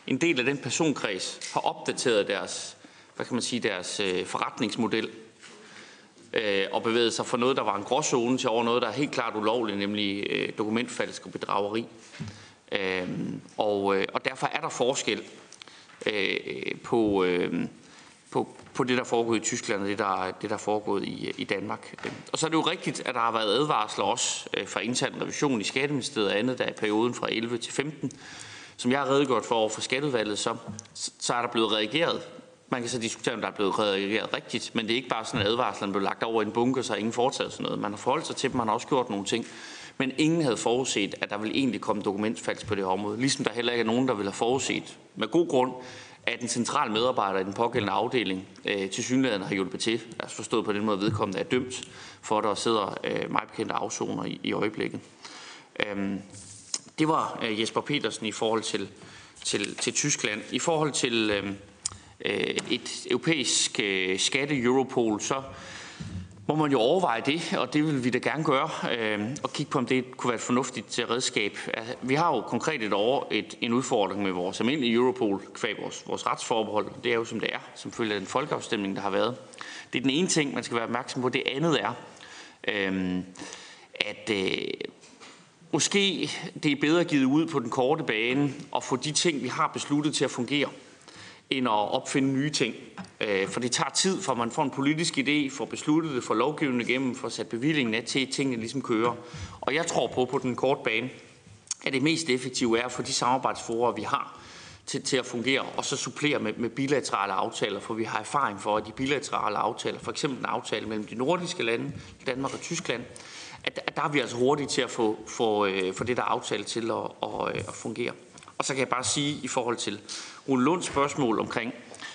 [0.07, 2.77] en del af den personkreds har opdateret deres,
[3.15, 5.10] hvad kan man sige, deres øh, forretningsmodel
[6.34, 8.94] øh, og bevæget sig fra noget, der var en gråzone, til over noget, der er
[8.94, 11.86] helt klart ulovligt, nemlig øh, dokumentfalsk og bedrageri.
[12.72, 13.10] Øh,
[13.57, 15.22] og, øh, og derfor er der forskel
[16.06, 17.65] øh, på, øh,
[18.32, 21.03] på, på det, der er foregået i Tyskland og det, der, det, der er foregået
[21.03, 22.06] i, øh, i Danmark.
[22.32, 25.22] Og så er det jo rigtigt, at der har været advarsler også øh, fra intern
[25.22, 28.11] revision i Skatteministeriet og andet, der i perioden fra 11 til 15.
[28.77, 30.56] Som jeg har redegjort for over for Skatteudvalget, så,
[30.93, 32.22] så er der blevet reageret.
[32.69, 35.26] Man kan så diskutere, om der er blevet reageret rigtigt, men det er ikke bare
[35.26, 37.80] sådan, at advarslerne blev lagt over i en bunke, så ingen foretaget sådan noget.
[37.80, 39.45] Man har forholdt sig til dem, man har også gjort nogle ting.
[39.97, 43.19] Men ingen havde forudset, at der ville egentlig komme dokumentfalds på det her område.
[43.19, 45.72] Ligesom der heller ikke er nogen, der ville have forudset, med god grund,
[46.27, 50.02] at en central medarbejder i den pågældende afdeling øh, til synligheden har hjulpet til.
[50.19, 51.89] Altså forstået på den måde, at vedkommende er dømt
[52.22, 54.99] for, at der sidder øh, meget bekendte afsoner i, i øjeblikket.
[55.88, 56.22] Øhm,
[57.00, 58.90] det var øh, Jesper Petersen i forhold til,
[59.44, 60.42] til, til Tyskland.
[60.52, 61.58] I forhold til øhm,
[62.26, 65.42] øh, et europæisk øh, skatte-Europol, så
[66.48, 69.70] må man jo overveje det, og det vil vi da gerne gøre, øh, og kigge
[69.70, 71.58] på, om det kunne være et fornuftigt øh, redskab.
[72.02, 76.04] Vi har jo konkret et år et, en udfordring med vores almindelige Europol, kvæg vores,
[76.08, 76.92] vores retsforbehold.
[77.04, 79.36] Det er jo, som det er, som følge af den folkeafstemning, der har været.
[79.94, 81.30] Det er den ene ting, man skal være opmærksom på.
[81.30, 81.94] Det andet er,
[82.68, 83.20] øh,
[83.96, 84.68] at øh,
[85.72, 86.32] måske
[86.64, 89.68] det er bedre givet ud på den korte bane og få de ting, vi har
[89.74, 90.70] besluttet til at fungere
[91.50, 92.76] end at opfinde nye ting.
[93.22, 96.34] Øh, for det tager tid, for man får en politisk idé, får besluttet det, får
[96.34, 99.16] lovgivningen igennem, får sat bevillingen af til, at tingene ligesom kører.
[99.62, 101.10] Og jeg tror på, på den korte bane,
[101.86, 104.40] at det mest effektive er at få de samarbejdsforer, vi har,
[104.86, 108.62] til, til at fungere, og så supplere med, med bilaterale aftaler, for vi har erfaring
[108.62, 111.92] for, at de bilaterale aftaler, for eksempel en aftale mellem de nordiske lande,
[112.26, 113.04] Danmark og Tyskland,
[113.66, 116.24] at, at der er vi altså hurtigt til at få, få, øh, få det der
[116.24, 118.12] aftale til at, at, øh, at fungere.
[118.58, 120.00] Og så kan jeg bare sige i forhold til
[120.50, 121.74] Rune Lunds spørgsmål omkring,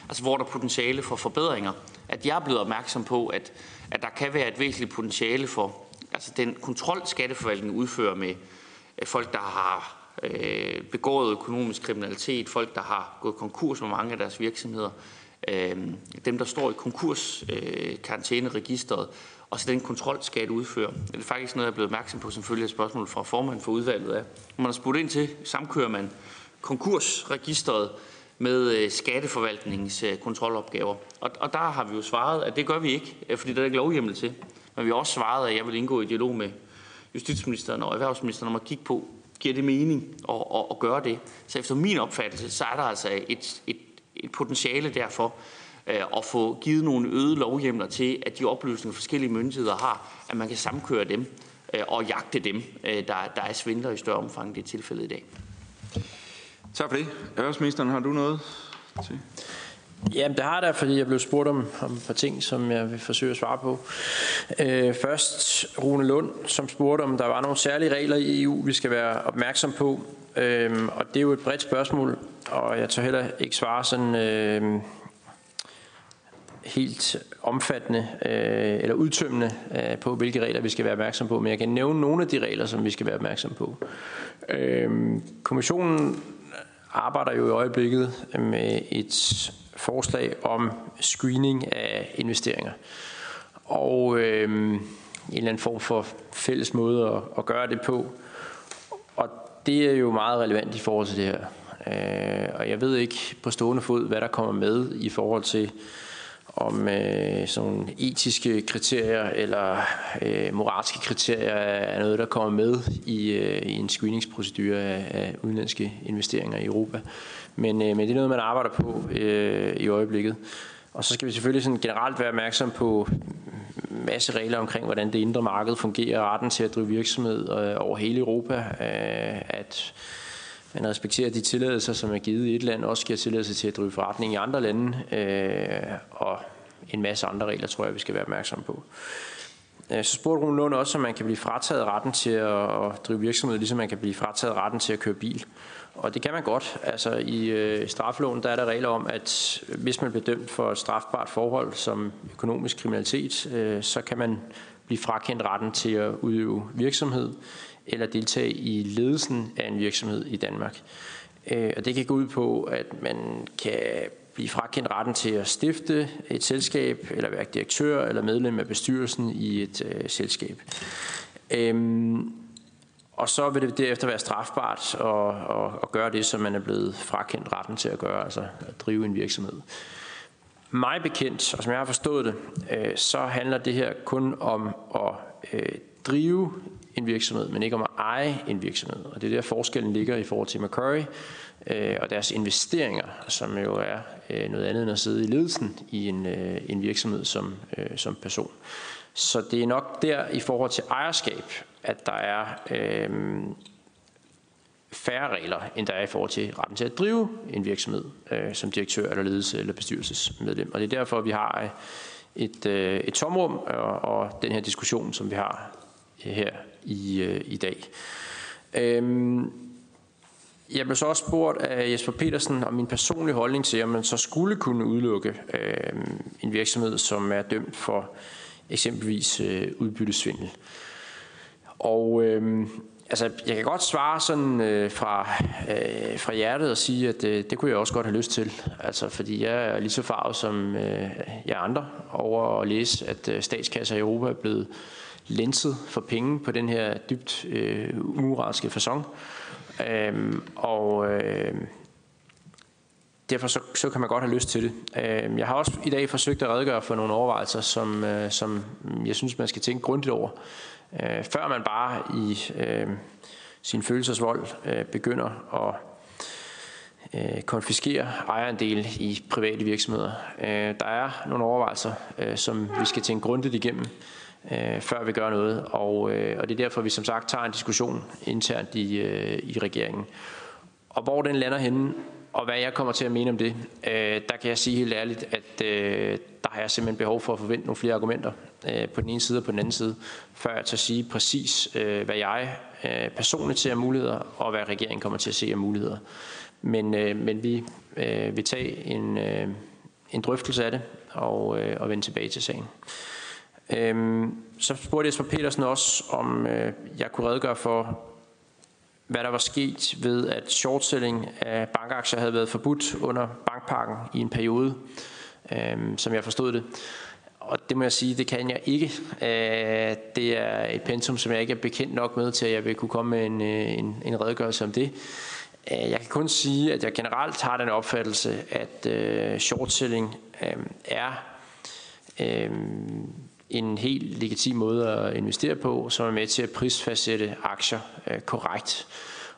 [0.09, 1.73] altså hvor der er potentiale for forbedringer,
[2.09, 3.53] at jeg er blevet opmærksom på, at,
[3.91, 5.77] at der kan være et væsentligt potentiale for
[6.13, 8.35] altså den kontrol, skatteforvaltningen udfører med
[8.99, 14.13] øh, folk, der har øh, begået økonomisk kriminalitet, folk, der har gået konkurs med mange
[14.13, 14.91] af deres virksomheder,
[15.49, 15.77] øh,
[16.25, 19.15] dem, der står i konkurskarantæneregisteret, øh,
[19.51, 20.89] og så den kontrol skal udfører.
[20.89, 21.07] udføre.
[21.07, 23.65] Det er faktisk noget, jeg er blevet opmærksom på, som følge af spørgsmål fra formanden
[23.65, 24.23] for udvalget af.
[24.57, 26.11] Man har spurgt ind til, samkører man
[26.61, 27.91] konkursregisteret
[28.39, 30.95] med øh, skatteforvaltningens øh, kontrolopgaver.
[31.21, 33.61] Og, og der har vi jo svaret, at det gør vi ikke, øh, fordi der
[33.61, 34.35] er ikke lovhjemmel til.
[34.77, 36.51] Men vi har også svaret, at jeg vil indgå i dialog med
[37.15, 39.09] justitsministeren og erhvervsministeren om at kigge på,
[39.41, 41.19] giver det mening at, at, at gøre det.
[41.47, 43.77] Så efter min opfattelse, så er der altså et, et,
[44.17, 45.35] et potentiale derfor
[45.87, 50.49] at få givet nogle øgede lovhjemler til, at de oplysninger, forskellige myndigheder har, at man
[50.49, 51.37] kan samkøre dem
[51.89, 55.09] og jagte dem, der, der er svindler i større omfang, end det er tilfældet i
[55.09, 55.25] dag.
[56.75, 57.07] Tak for det.
[57.37, 58.41] Erhvervsministeren, har du noget
[59.07, 59.19] til?
[60.15, 62.91] Jamen, det har der, fordi jeg blev spurgt om, om et par ting, som jeg
[62.91, 63.79] vil forsøge at svare på.
[64.59, 68.73] Øh, først Rune Lund, som spurgte, om der var nogle særlige regler i EU, vi
[68.73, 70.01] skal være opmærksom på.
[70.37, 72.19] Øh, og det er jo et bredt spørgsmål,
[72.51, 74.81] og jeg tør heller ikke svare sådan øh,
[76.65, 81.41] helt omfattende øh, eller udtømmende øh, på, hvilke regler vi skal være opmærksom på.
[81.41, 83.77] Men jeg kan nævne nogle af de regler, som vi skal være opmærksom på.
[84.49, 84.91] Øh,
[85.43, 86.23] kommissionen
[86.93, 90.71] arbejder jo i øjeblikket med et forslag om
[91.01, 92.73] screening af investeringer.
[93.65, 94.81] Og øh, en
[95.33, 98.07] eller anden form for fælles måde at, at gøre det på.
[99.17, 99.29] Og
[99.67, 101.45] det er jo meget relevant i forhold til det her.
[101.87, 105.73] Øh, og jeg ved ikke på stående fod, hvad der kommer med i forhold til
[106.61, 109.77] om øh, sådan etiske kriterier eller
[110.23, 115.35] øh, moralske kriterier er noget, der kommer med i, øh, i en screeningsprocedure af, af
[115.43, 117.01] udenlandske investeringer i Europa.
[117.57, 120.37] Men, øh, men det er noget, man arbejder på øh, i øjeblikket.
[120.95, 123.09] Og så skal vi selvfølgelig sådan generelt være opmærksom på
[123.91, 127.97] masse regler omkring, hvordan det indre marked fungerer, retten til at drive virksomhed øh, over
[127.97, 129.95] hele Europa, øh, at
[130.75, 133.77] man respekterer de tilladelser, som er givet i et land, også giver tilladelse til at
[133.77, 136.39] drive forretning i andre lande, øh, og
[136.95, 138.83] en masse andre regler, tror jeg, vi skal være opmærksomme på.
[139.93, 143.21] Øh, så spurgte Rune Lund også, om man kan blive frataget retten til at drive
[143.21, 145.45] virksomhed, ligesom man kan blive frataget retten til at køre bil.
[145.95, 146.79] Og det kan man godt.
[146.83, 150.73] Altså i øh, straffeloven, der er der regler om, at hvis man bliver dømt for
[150.73, 154.39] et strafbart forhold som økonomisk kriminalitet, øh, så kan man
[154.87, 157.33] blive frakendt retten til at udøve virksomhed
[157.87, 160.81] eller deltage i ledelsen af en virksomhed i Danmark.
[161.51, 163.17] Øh, og det kan gå ud på, at man
[163.63, 163.81] kan
[164.35, 169.31] blive frakendt retten til at stifte et selskab, eller være direktør eller medlem af bestyrelsen
[169.31, 170.63] i et øh, selskab.
[171.51, 172.33] Øhm,
[173.13, 176.61] og så vil det derefter være strafbart at, at, at gøre det, som man er
[176.61, 179.61] blevet frakendt retten til at gøre, altså at drive en virksomhed.
[180.71, 182.35] mig bekendt, og som jeg har forstået det,
[182.71, 185.13] øh, så handler det her kun om at
[185.53, 185.69] øh,
[186.05, 186.53] drive
[186.95, 189.05] en virksomhed, men ikke om at eje en virksomhed.
[189.05, 191.03] Og det er der forskellen ligger i forhold til McCurry,
[191.67, 193.99] øh, og deres investeringer, som jo er
[194.31, 197.97] øh, noget andet end at sidde i ledelsen i en, øh, en virksomhed som, øh,
[197.97, 198.51] som person.
[199.15, 201.45] Så det er nok der i forhold til ejerskab,
[201.83, 203.11] at der er øh,
[204.93, 208.55] færre regler, end der er i forhold til retten til at drive en virksomhed øh,
[208.55, 210.75] som direktør eller ledelse eller bestyrelsesmedlem.
[210.75, 211.71] Og det er derfor, vi har øh,
[212.45, 215.77] et, øh, et tomrum og, og den her diskussion, som vi har
[216.19, 216.51] her
[216.83, 217.85] i, øh, i dag.
[218.75, 219.43] Øh,
[220.75, 224.05] jeg blev så også spurgt af Jesper Petersen om min personlige holdning til, om man
[224.05, 225.93] så skulle kunne udelukke øh,
[226.41, 228.11] en virksomhed, som er dømt for
[228.71, 230.51] eksempelvis øh, udbyttesvindel.
[231.79, 232.67] Og øh,
[233.11, 235.29] altså, jeg kan godt svare sådan øh, fra,
[235.69, 238.53] øh, fra hjertet og sige, at øh, det kunne jeg også godt have lyst til.
[238.81, 241.11] Altså, fordi jeg er lige så farvet som øh,
[241.47, 244.67] jeg andre over at læse, at øh, statskasser i Europa er blevet
[245.29, 249.03] lenset for penge på den her dybt øh, umoralske façon.
[249.89, 251.55] Øhm, og øh,
[253.31, 254.73] derfor så, så kan man godt have lyst til det.
[255.05, 258.65] Øhm, jeg har også i dag forsøgt at redegøre for nogle overvejelser, som, øh, som
[259.07, 260.29] jeg synes, man skal tænke grundigt over,
[261.03, 262.89] øh, før man bare i øh,
[263.63, 265.31] sin følelsesvold øh, begynder
[265.69, 265.75] at
[267.15, 270.13] øh, konfiskere ejerandel i private virksomheder.
[270.41, 273.85] Øh, der er nogle overvejelser, øh, som vi skal tænke grundigt igennem,
[274.53, 275.65] øh, før vi gør noget.
[275.71, 279.39] Og, øh, og det er derfor, vi som sagt tager en diskussion internt i, øh,
[279.43, 280.07] i regeringen.
[280.89, 281.93] Og hvor den lander henne,
[282.33, 283.55] og hvad jeg kommer til at mene om det,
[283.87, 287.33] øh, der kan jeg sige helt ærligt, at øh, der har jeg simpelthen behov for
[287.33, 288.33] at forvente nogle flere argumenter
[288.69, 289.97] øh, på den ene side og på den anden side,
[290.35, 294.69] før jeg tager sige præcis, øh, hvad jeg øh, personligt ser af muligheder, og hvad
[294.69, 295.97] regeringen kommer til at se af muligheder.
[296.63, 297.65] Men, øh, men vi
[297.97, 299.49] øh, vil tage en, øh,
[300.11, 300.81] en drøftelse af det
[301.11, 302.65] og, øh, og vende tilbage til sagen.
[303.77, 308.01] Øhm, så spurgte Jesper Petersen også, om øh, jeg kunne redegøre for,
[309.07, 314.19] hvad der var sket ved, at shortselling af bankaktier havde været forbudt under bankpakken i
[314.19, 314.75] en periode,
[315.53, 316.63] øhm, som jeg forstod det.
[317.41, 318.93] Og det må jeg sige, det kan jeg ikke.
[319.23, 322.65] Øh, det er et pensum, som jeg ikke er bekendt nok med til, at jeg
[322.65, 324.93] vil kunne komme med en, øh, en, en redegørelse om det.
[325.73, 330.57] Øh, jeg kan kun sige, at jeg generelt har den opfattelse, at øh, shortselling øh,
[330.85, 331.13] er
[332.21, 332.51] øh,
[333.51, 338.21] en helt legitim måde at investere på, som er med til at prisfastsætte aktier øh,
[338.21, 338.87] korrekt.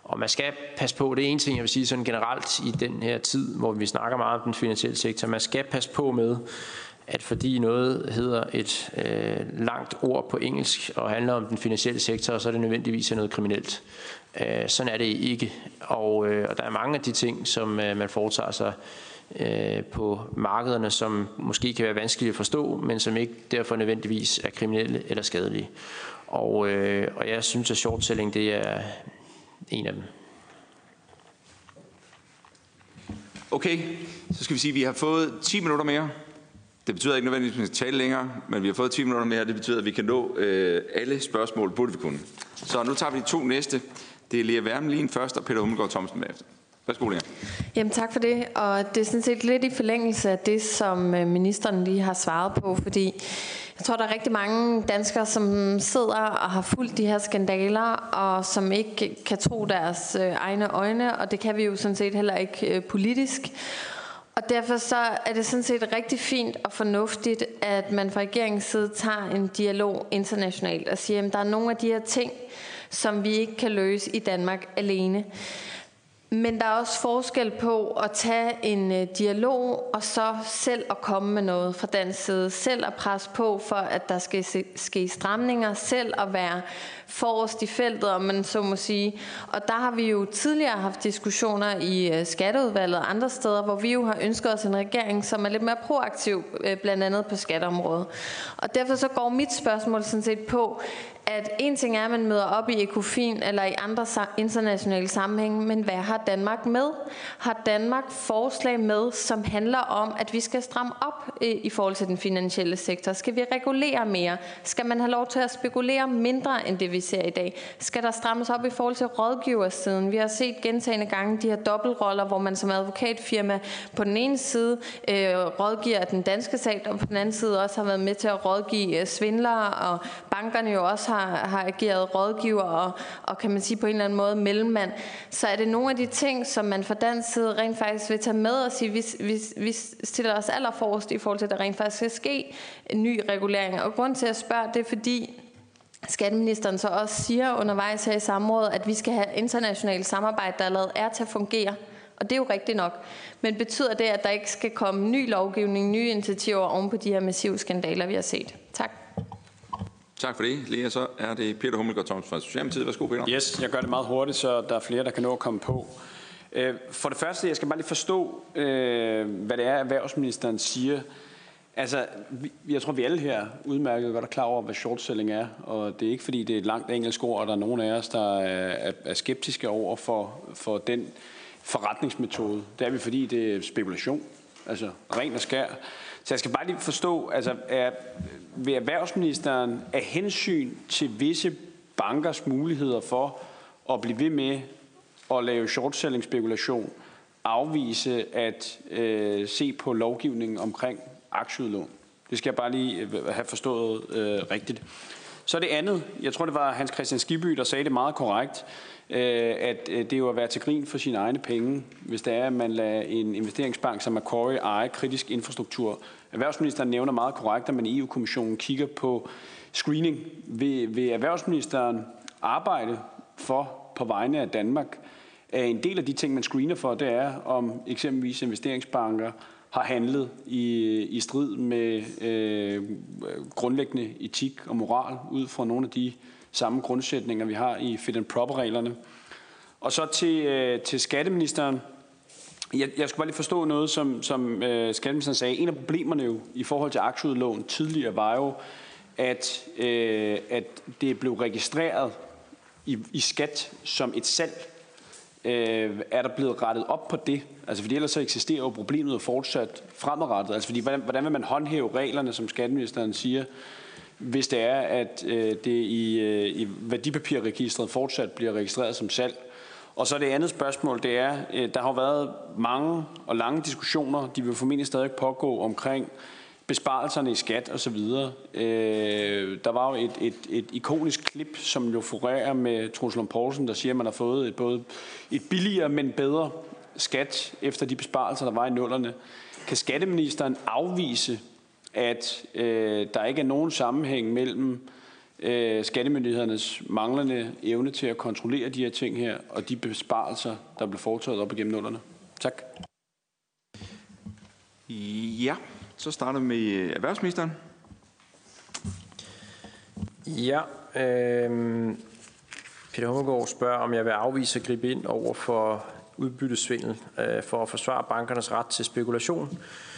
[0.04, 2.70] Og man skal passe på, det er en ting, jeg vil sige sådan generelt i
[2.70, 6.12] den her tid, hvor vi snakker meget om den finansielle sektor, man skal passe på
[6.12, 6.36] med,
[7.06, 12.00] at fordi noget hedder et øh, langt ord på engelsk og handler om den finansielle
[12.00, 13.82] sektor, så er det nødvendigvis noget kriminelt.
[14.40, 15.52] Øh, sådan er det ikke.
[15.80, 18.72] Og, øh, og der er mange af de ting, som øh, man foretager sig
[19.40, 24.40] øh, på markederne, som måske kan være vanskelige at forstå, men som ikke derfor nødvendigvis
[24.44, 25.70] er kriminelle eller skadelige.
[26.26, 28.80] Og, øh, og jeg synes, at short selling det er
[29.70, 30.02] en af dem.
[33.50, 33.78] Okay,
[34.32, 36.10] så skal vi sige, at vi har fået 10 minutter mere.
[36.86, 39.26] Det betyder ikke nødvendigvis, at vi skal tale længere, men vi har fået 10 minutter
[39.26, 42.18] mere, det betyder, at vi kan nå øh, alle spørgsmål, burde vi kunne.
[42.54, 43.80] Så nu tager vi de to næste.
[44.30, 46.44] Det er Lea Wermelin først, og Peter Hummelgaard Thomsen bagefter.
[46.86, 47.20] Værsgo, Lea.
[47.76, 51.14] Jamen tak for det, og det er sådan set lidt i forlængelse af det, som
[51.14, 53.04] øh, ministeren lige har svaret på, fordi
[53.78, 57.92] jeg tror, der er rigtig mange danskere, som sidder og har fulgt de her skandaler,
[57.96, 61.96] og som ikke kan tro deres øh, egne øjne, og det kan vi jo sådan
[61.96, 63.40] set heller ikke øh, politisk.
[64.34, 64.96] Og derfor så
[65.26, 69.46] er det sådan set rigtig fint og fornuftigt, at man fra regeringens side tager en
[69.46, 72.32] dialog internationalt og siger, at der er nogle af de her ting,
[72.90, 75.24] som vi ikke kan løse i Danmark alene.
[76.32, 81.00] Men der er også forskel på at tage en øh, dialog og så selv at
[81.00, 82.50] komme med noget fra dansk side.
[82.50, 84.44] Selv at presse på for, at der skal
[84.76, 85.74] ske stramninger.
[85.74, 86.62] Selv at være
[87.06, 89.20] forrest i feltet, om man så må sige.
[89.52, 93.76] Og der har vi jo tidligere haft diskussioner i øh, skatteudvalget og andre steder, hvor
[93.76, 97.26] vi jo har ønsket os en regering, som er lidt mere proaktiv, øh, blandt andet
[97.26, 98.06] på skatteområdet.
[98.56, 100.80] Og derfor så går mit spørgsmål sådan set på,
[101.26, 105.62] at en ting er, at man møder op i ECOFIN eller i andre internationale sammenhænge,
[105.62, 106.90] men hvad har Danmark med?
[107.38, 112.06] Har Danmark forslag med, som handler om, at vi skal stramme op i forhold til
[112.06, 113.12] den finansielle sektor?
[113.12, 114.36] Skal vi regulere mere?
[114.62, 117.60] Skal man have lov til at spekulere mindre end det, vi ser i dag?
[117.78, 120.12] Skal der strammes op i forhold til rådgiversiden?
[120.12, 123.58] Vi har set gentagende gange de her dobbeltroller, hvor man som advokatfirma
[123.96, 124.78] på den ene side
[125.08, 128.28] øh, rådgiver den danske stat, og på den anden side også har været med til
[128.28, 129.98] at rådgive øh, svindlere, og
[130.30, 134.04] bankerne jo også har, har ageret rådgiver og, og kan man sige på en eller
[134.04, 134.92] anden måde mellemmand,
[135.30, 138.18] så er det nogle af de ting, som man fra dansk side rent faktisk vil
[138.18, 139.72] tage med og sige, vi, vi, vi
[140.04, 142.54] stiller os allerforrest i forhold til, at der rent faktisk skal ske
[142.86, 143.82] en ny regulering.
[143.82, 145.42] Og grund til at spørge, det er fordi,
[146.08, 150.64] skatteministeren så også siger undervejs her i samrådet, at vi skal have internationalt samarbejde, der
[150.64, 151.74] allerede er til at fungere.
[152.16, 153.04] Og det er jo rigtigt nok.
[153.40, 157.12] Men betyder det, at der ikke skal komme ny lovgivning, nye initiativer oven på de
[157.12, 158.54] her massive skandaler, vi har set?
[160.22, 160.36] Tak.
[160.36, 160.88] For det, Lea.
[160.88, 162.86] Så er det Peter Hummelgaard Thomsen fra Socialdemokratiet.
[162.86, 163.28] Værsgo, Peter.
[163.28, 165.60] Yes, jeg gør det meget hurtigt, så der er flere, der kan nå at komme
[165.60, 165.86] på.
[166.52, 171.00] Øh, for det første, jeg skal bare lige forstå, øh, hvad det er, erhvervsministeren siger.
[171.76, 172.06] Altså,
[172.68, 175.46] jeg tror, vi alle her udmærket godt er klar over, hvad short selling er.
[175.62, 177.80] Og det er ikke, fordi det er et langt engelsk ord, og der er nogen
[177.80, 181.08] af os, der er, er skeptiske over for, for den
[181.62, 182.62] forretningsmetode.
[182.78, 184.22] Det er vi, fordi det er spekulation.
[184.66, 185.66] Altså, ren og skær.
[186.24, 187.90] Så jeg skal bare lige forstå, altså, er,
[188.56, 191.56] vil erhvervsministeren af hensyn til visse
[191.96, 193.38] bankers muligheder for
[193.90, 194.60] at blive ved med
[195.30, 196.90] at lave short-selling spekulation,
[197.44, 201.00] afvise at øh, se på lovgivningen omkring
[201.32, 201.88] aktieudlån.
[202.30, 204.82] Det skal jeg bare lige øh, have forstået øh, rigtigt.
[205.44, 208.64] Så det andet, jeg tror det var Hans Christian Skiby, der sagde det meget korrekt,
[209.12, 212.22] øh, at øh, det er jo at være til grin for sine egne penge, hvis
[212.22, 215.98] det er, at man lader en investeringsbank som Macquarie eje kritisk infrastruktur.
[216.32, 219.28] Erhvervsministeren nævner meget korrekt, at man i EU-kommissionen kigger på
[219.72, 220.18] screening.
[220.46, 222.00] Vil, vil erhvervsministeren
[222.42, 222.98] arbejde
[223.36, 224.98] for på vegne af Danmark,
[225.48, 229.32] at en del af de ting, man screener for, det er, om eksempelvis investeringsbanker
[229.70, 232.82] har handlet i, i strid med øh,
[233.50, 236.12] grundlæggende etik og moral ud fra nogle af de
[236.52, 238.96] samme grundsætninger, vi har i fit and proper-reglerne.
[239.80, 241.80] Og så til, øh, til skatteministeren.
[242.74, 245.56] Jeg, jeg skulle bare lige forstå noget, som, som øh, skatteministeren sagde.
[245.56, 248.54] En af problemerne jo i forhold til aktieudlån tidligere var jo,
[249.18, 250.64] at, øh, at
[251.00, 252.12] det blev registreret
[252.86, 254.68] i, i skat som et salg.
[255.44, 257.42] Øh, er der blevet rettet op på det?
[257.66, 260.54] Altså fordi ellers så eksisterer jo problemet fortsat fremadrettet.
[260.54, 263.44] Altså fordi hvordan, hvordan vil man håndhæve reglerne, som skatteministeren siger,
[264.22, 269.34] hvis det er, at øh, det i, øh, i værdipapirregistret fortsat bliver registreret som salg.
[269.96, 274.28] Og så det andet spørgsmål, det er, øh, der har været mange og lange diskussioner,
[274.36, 276.10] de vil formentlig stadig pågå omkring
[276.66, 278.32] besparelserne i skat og så videre.
[278.54, 283.28] Øh, der var jo et, et, et ikonisk klip, som jo florerer med Truls Lund
[283.28, 284.84] Poulsen, der siger, at man har fået et, både
[285.30, 286.50] et billigere, men bedre
[286.96, 289.14] skat efter de besparelser, der var i nullerne.
[289.66, 291.40] Kan skatteministeren afvise,
[291.94, 294.88] at øh, der ikke er nogen sammenhæng mellem
[295.38, 300.86] øh, skattemyndighedernes manglende evne til at kontrollere de her ting her, og de besparelser, der
[300.86, 302.00] blev foretaget op igennem nullerne?
[302.40, 302.62] Tak.
[305.44, 305.56] Ja,
[305.96, 307.52] så starter vi med erhvervsministeren.
[310.26, 310.60] Ja,
[310.96, 311.50] øh,
[312.94, 315.86] Peter Hummelgaard spørger, om jeg vil afvise at gribe ind over for
[316.16, 319.48] udbyttesvindel øh, for at forsvare bankernes ret til spekulation.
[319.52, 319.91] Øh,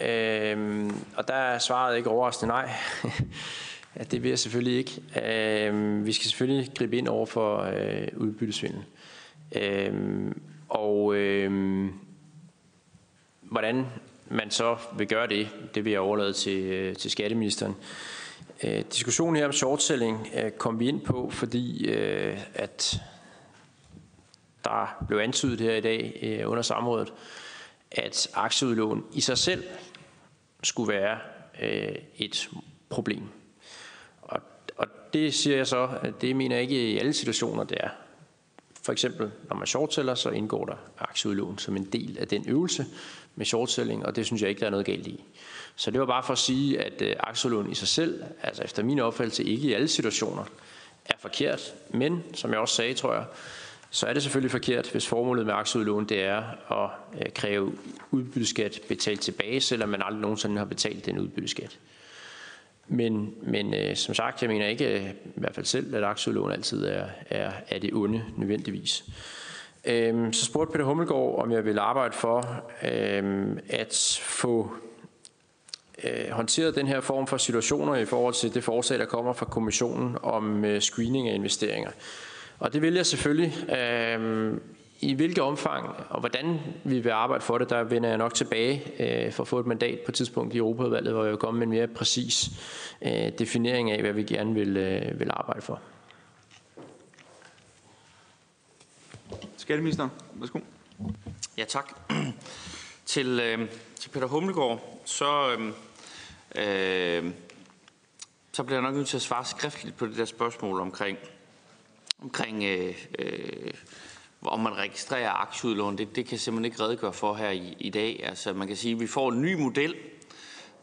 [0.00, 2.70] Øhm, og der er svaret ikke overraskende nej.
[3.96, 5.02] ja, det vil jeg selvfølgelig ikke.
[5.26, 8.84] Øh, vi skal selvfølgelig gribe ind over for øh, udbyttesvindel.
[9.56, 10.32] Øh,
[10.68, 11.90] og øh,
[13.40, 13.86] hvordan
[14.28, 17.74] man så vil gøre det, det vil jeg overlade til, øh, til skatteministeren.
[18.64, 23.00] Øh, diskussionen her om shortselling øh, kom vi ind på, fordi øh, at
[24.64, 27.12] der blev antydet her i dag øh, under samrådet,
[27.90, 29.64] at aktieudlån i sig selv
[30.62, 31.18] skulle være
[31.62, 32.50] øh, et
[32.88, 33.22] problem.
[34.22, 34.40] Og,
[34.76, 37.88] og det siger jeg så, at det mener jeg ikke i alle situationer, det er.
[38.82, 42.86] For eksempel, når man shortseller, så indgår der aktieudlån som en del af den øvelse
[43.34, 45.24] med shortselling, og det synes jeg ikke, der er noget galt i.
[45.76, 48.82] Så det var bare for at sige, at øh, aktieudlån i sig selv, altså efter
[48.82, 50.44] min opfattelse ikke i alle situationer,
[51.04, 51.74] er forkert.
[51.90, 53.24] Men, som jeg også sagde, tror jeg,
[53.90, 56.42] så er det selvfølgelig forkert, hvis formålet med aktieudlån det er
[56.72, 56.90] at
[57.20, 57.72] øh, kræve
[58.10, 61.78] udbytteskat betalt tilbage, selvom man aldrig nogensinde har betalt den udbytteskat.
[62.88, 66.52] Men, men øh, som sagt, jeg mener ikke, øh, i hvert fald selv, at aktieudlån
[66.52, 69.04] altid er, er, er det onde nødvendigvis.
[69.84, 74.72] Øhm, så spurgte Peter Hummelgaard, om jeg ville arbejde for øhm, at få
[76.04, 79.46] øh, håndteret den her form for situationer i forhold til det forslag, der kommer fra
[79.46, 81.90] kommissionen om øh, screening af investeringer.
[82.60, 83.70] Og det vil jeg selvfølgelig.
[83.70, 84.60] Øh,
[85.02, 88.82] I hvilket omfang og hvordan vi vil arbejde for det, der vender jeg nok tilbage
[89.00, 91.58] øh, for at få et mandat på et tidspunkt i Europaudvalget, hvor jeg vil komme
[91.58, 92.50] med en mere præcis
[93.02, 95.80] øh, definering af, hvad vi gerne vil, øh, vil arbejde for.
[99.56, 100.60] Skatteministeren, værsgo.
[101.58, 101.92] Ja, tak.
[103.06, 103.68] til, øh,
[104.00, 105.66] til Peter Hummelgaard, så, øh,
[106.56, 107.32] øh,
[108.52, 111.18] så bliver jeg nok nødt til at svare skriftligt på det der spørgsmål omkring,
[112.22, 113.72] omkring øh, øh,
[114.42, 117.90] om man registrerer aktieudlån, det, det kan jeg simpelthen ikke redegøre for her i, i
[117.90, 118.20] dag.
[118.24, 119.94] Altså man kan sige, at vi får en ny model,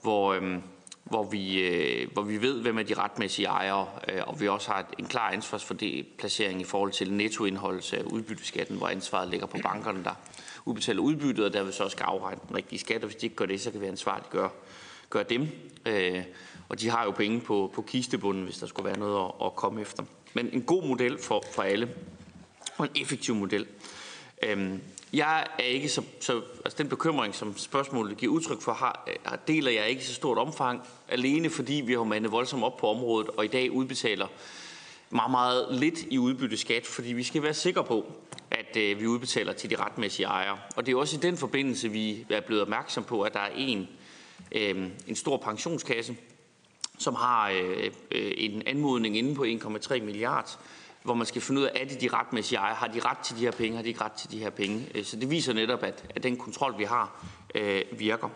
[0.01, 0.57] hvor, øh,
[1.03, 4.71] hvor, vi, øh, hvor vi ved, hvem er de retmæssige ejere, øh, og vi også
[4.71, 9.57] har et, en klar ansvarsfordeling i forhold til nettoindholdelse af udbytteskatten, hvor ansvaret ligger på
[9.63, 10.13] bankerne, der
[10.65, 13.35] udbetaler udbyttet, og derved så også skal afregne den rigtige skat, og hvis de ikke
[13.35, 14.49] gør det, så kan vi ansvarligt gøre,
[15.09, 15.47] gøre dem.
[15.85, 16.23] Øh,
[16.69, 19.55] og de har jo penge på, på kistebunden, hvis der skulle være noget at, at
[19.55, 20.03] komme efter.
[20.37, 21.89] Men en god model for, for alle,
[22.77, 23.65] og en effektiv model.
[24.43, 24.81] Øhm,
[25.13, 29.35] jeg er ikke så, så altså den bekymring, som spørgsmålet giver udtryk for, har, har,
[29.47, 33.29] deler jeg ikke så stort omfang, alene fordi vi har mandet voldsomt op på området,
[33.29, 34.27] og i dag udbetaler
[35.09, 38.11] meget, meget lidt i udbytteskat, fordi vi skal være sikre på,
[38.51, 40.57] at øh, vi udbetaler til de retmæssige ejere.
[40.75, 43.51] Og det er også i den forbindelse, vi er blevet opmærksom på, at der er
[43.55, 43.87] en,
[44.51, 46.15] øh, en stor pensionskasse,
[46.97, 50.59] som har øh, øh, en anmodning inde på 1,3 milliard,
[51.03, 52.75] hvor man skal finde ud af, er det de retmæssige ejere?
[52.75, 53.75] Har de ret til de her penge?
[53.75, 54.87] Har de ikke ret til de her penge?
[54.95, 57.25] Øh, så det viser netop, at, at den kontrol, vi har,
[57.55, 58.29] øh, virker.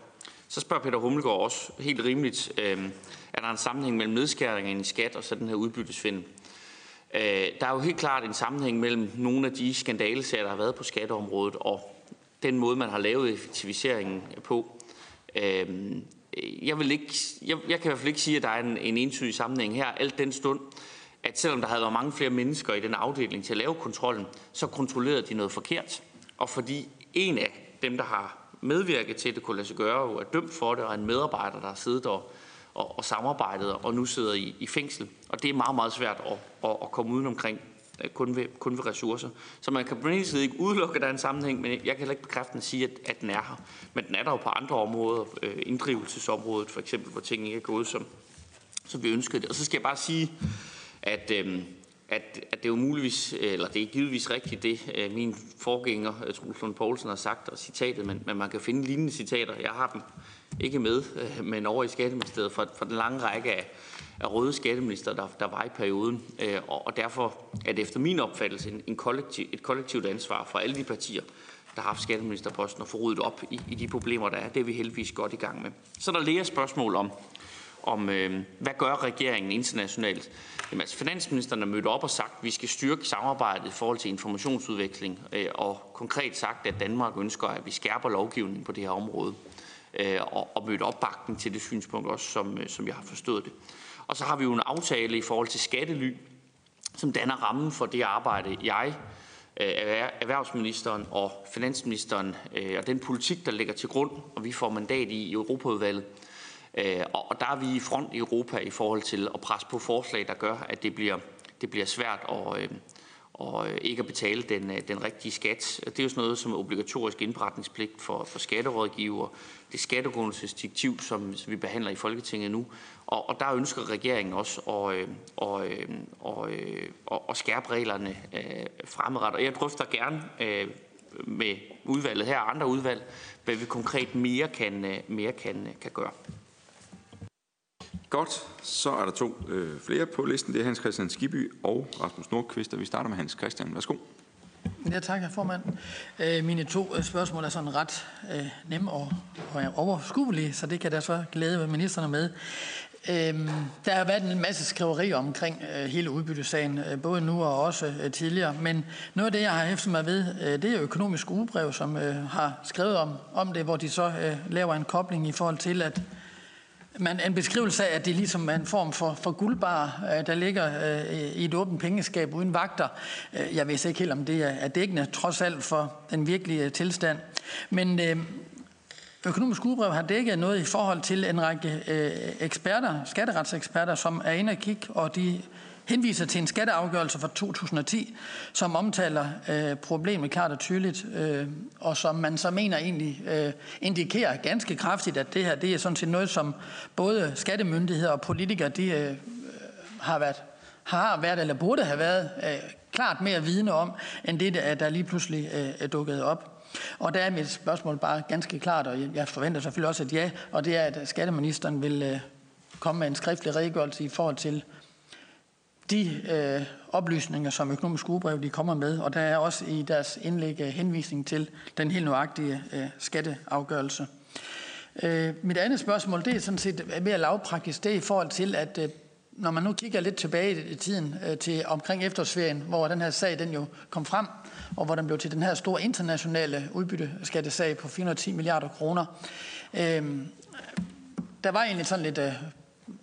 [0.47, 2.89] Så spørger Peter Hummelgaard også helt rimeligt, øh,
[3.33, 6.23] er der en sammenhæng mellem nedskæringen i skat og så den her udbyttesvindel?
[7.13, 10.57] Øh, der er jo helt klart en sammenhæng mellem nogle af de skandalesager, der har
[10.57, 11.95] været på skatteområdet, og
[12.43, 14.81] den måde, man har lavet effektiviseringen på.
[15.35, 15.91] Øh,
[16.61, 18.77] jeg, vil ikke, jeg, jeg kan i hvert fald ikke sige, at der er en,
[18.77, 20.59] en entydig sammenhæng her, alt den stund,
[21.23, 24.25] at selvom der havde været mange flere mennesker i den afdeling til at lave kontrollen,
[24.53, 26.03] så kontrollerede de noget forkert.
[26.37, 30.19] Og fordi en af dem, der har medvirket til, at det kunne lade sig gøre,
[30.19, 32.31] er dømt for det, og en medarbejder, der har siddet og,
[32.73, 35.09] og, og samarbejdet, og nu sidder i, i fængsel.
[35.29, 36.37] Og det er meget, meget svært at,
[36.69, 37.59] at, at komme uden omkring
[38.03, 39.29] Øh, kun ved, kun ved ressourcer.
[39.61, 41.71] Så man kan på den ene side ikke udelukke, at der er en sammenhæng, men
[41.71, 43.61] jeg kan heller ikke bekræfte at sige, at, at den er her.
[43.93, 47.57] Men den er der jo på andre områder, øh, inddrivelsesområdet for eksempel, hvor tingene ikke
[47.57, 48.05] er gået, som,
[48.85, 49.49] som vi ønskede det.
[49.49, 50.31] Og så skal jeg bare sige,
[51.01, 51.61] at, øh,
[52.09, 56.13] at, at det er jo muligvis, eller det er givetvis rigtigt, det øh, min forgænger,
[56.27, 59.53] øh, Truls Lund Poulsen, har sagt, og citatet, men, men man kan finde lignende citater.
[59.61, 60.01] Jeg har dem
[60.59, 63.71] ikke med, øh, men over i Skatteministeriet fra, fra den lange række af
[64.27, 66.23] røde skatteminister, der, der var i perioden.
[66.39, 67.33] Øh, og, og derfor
[67.65, 71.21] er det efter min opfattelse en, en kollektiv, et kollektivt ansvar for alle de partier,
[71.75, 74.49] der har haft skatteministerposten, at få ryddet op i, i de problemer, der er.
[74.49, 75.71] Det er vi heldigvis godt i gang med.
[75.99, 77.11] Så der ligger spørgsmål om,
[77.83, 80.31] om øh, hvad gør regeringen internationalt?
[80.71, 83.97] Jamen, altså, finansministeren er mødt op og sagt, at vi skal styrke samarbejdet i forhold
[83.97, 88.83] til informationsudveksling, øh, og konkret sagt, at Danmark ønsker, at vi skærper lovgivningen på det
[88.83, 89.33] her område,
[89.99, 93.45] øh, og, og mødt opbakning til det synspunkt også, som, øh, som jeg har forstået
[93.45, 93.51] det.
[94.11, 96.15] Og så har vi jo en aftale i forhold til skattely,
[96.97, 98.93] som danner rammen for det arbejde, jeg,
[99.61, 99.67] øh,
[100.21, 105.07] erhvervsministeren og finansministeren øh, og den politik, der ligger til grund, og vi får mandat
[105.11, 106.03] i Europaudvalget,
[106.77, 109.79] øh, og der er vi i front i Europa i forhold til at presse på
[109.79, 111.17] forslag, der gør, at det bliver,
[111.61, 112.69] det bliver svært at,
[113.33, 115.79] og ikke at betale den, den rigtige skat.
[115.85, 119.27] Det er jo sådan noget som obligatorisk indberetningspligt for, for skatterådgiver,
[119.71, 122.65] det skattegrundelsesdirektiv, som vi behandler i Folketinget nu.
[123.11, 125.07] Og, og der ønsker regeringen også at,
[125.37, 125.65] og,
[126.19, 126.49] og,
[127.05, 129.37] og, og skærpe reglerne øh, fremadrettet.
[129.37, 130.67] Og jeg drøfter gerne øh,
[131.27, 131.55] med
[131.85, 133.03] udvalget her og andre udvalg,
[133.45, 136.11] hvad vi konkret mere kan, mere kan, kan gøre.
[138.09, 140.53] Godt, så er der to øh, flere på listen.
[140.53, 143.73] Det er Hans Christian Skiby og Rasmus Nordqvist, og vi starter med Hans Christian.
[143.73, 143.95] Værsgo.
[144.91, 145.61] Ja, tak, formand.
[146.19, 149.11] Øh, mine to øh, spørgsmål er sådan ret øh, nemme og,
[149.53, 152.29] og overskuelige, så det kan der så glæde ministerne med.
[153.09, 153.49] Øh,
[153.85, 157.93] der har været en masse skriverier omkring øh, hele udbyttesagen, øh, både nu og også
[158.03, 158.53] øh, tidligere.
[158.61, 161.97] Men noget af det, jeg har hæftet mig ved, øh, det er økonomisk ugebrev, som
[161.97, 165.57] øh, har skrevet om, om det, hvor de så øh, laver en kobling i forhold
[165.57, 166.01] til, at
[166.99, 170.35] man, en beskrivelse af, at det ligesom er en form for, for guldbar, øh, der
[170.35, 172.87] ligger øh, i et åbent pengeskab uden vagter.
[173.33, 176.71] Øh, jeg ved ikke helt, om det er dækkende, trods alt for den virkelige øh,
[176.71, 177.17] tilstand.
[177.69, 178.17] Men øh,
[179.25, 184.31] økonomisk udbrev har dækket noget i forhold til en række øh, eksperter, skatteretseksperter, som er
[184.31, 185.41] inde og kigge, og de
[185.85, 188.15] henviser til en skatteafgørelse fra 2010,
[188.53, 191.47] som omtaler øh, problemet klart og tydeligt, øh,
[191.79, 195.77] og som man så mener egentlig øh, indikerer ganske kraftigt, at det her det er
[195.77, 196.55] sådan set noget, som
[196.95, 199.15] både skattemyndigheder og politikere de, øh, øh
[199.99, 200.43] har været
[200.83, 203.91] har været eller burde have været øh, klart mere vidne om,
[204.25, 206.50] end det, der, der lige pludselig øh, er dukket op.
[206.99, 210.31] Og der er mit spørgsmål bare ganske klart, og jeg forventer selvfølgelig også et ja,
[210.51, 212.19] og det er, at skatteministeren vil øh,
[212.79, 214.63] komme med en skriftlig redegørelse i forhold til
[215.91, 220.19] de øh, oplysninger, som økonomisk ugebrev de kommer med, og der er også i deres
[220.21, 224.07] indlæg øh, henvisning til den helt nøjagtige øh, skatteafgørelse.
[225.03, 228.55] Øh, mit andet spørgsmål, det er sådan set mere lavpraktisk, det er i forhold til,
[228.55, 228.89] at øh,
[229.41, 233.09] når man nu kigger lidt tilbage i tiden øh, til omkring efterårsferien, hvor den her
[233.09, 234.25] sag den jo kom frem,
[234.77, 239.05] og hvor den blev til den her store internationale udbytteskattesag på 410 milliarder kroner.
[239.73, 240.17] Øh,
[241.43, 242.33] der var egentlig sådan lidt øh,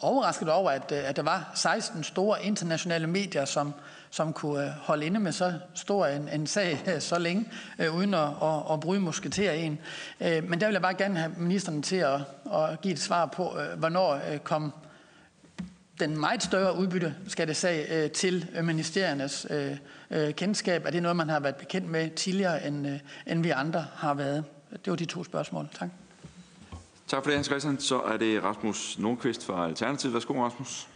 [0.01, 3.75] overrasket over, at, øh, at der var 16 store internationale medier, som,
[4.11, 7.49] som kunne øh, holde inde med så stor en, en sag øh, så længe,
[7.79, 9.79] øh, uden at, at, at bryde musketer en.
[10.21, 12.21] Øh, men der vil jeg bare gerne have ministeren til at,
[12.55, 14.73] at give et svar på, øh, hvornår øh, kom
[16.01, 19.77] den meget større udbytteskatesag øh, til ministeriernes øh,
[20.11, 20.87] øh, kendskab.
[20.87, 24.15] Er det noget, man har været bekendt med tidligere, end, øh, end vi andre har
[24.15, 24.45] været?
[24.71, 25.69] Det var de to spørgsmål.
[25.79, 25.89] Tak.
[27.09, 27.81] Tak for det, Hans Christian.
[27.81, 30.15] Så er det Rasmus Nordqvist fra Alternativet.
[30.15, 30.89] Værsgo, Rasmus.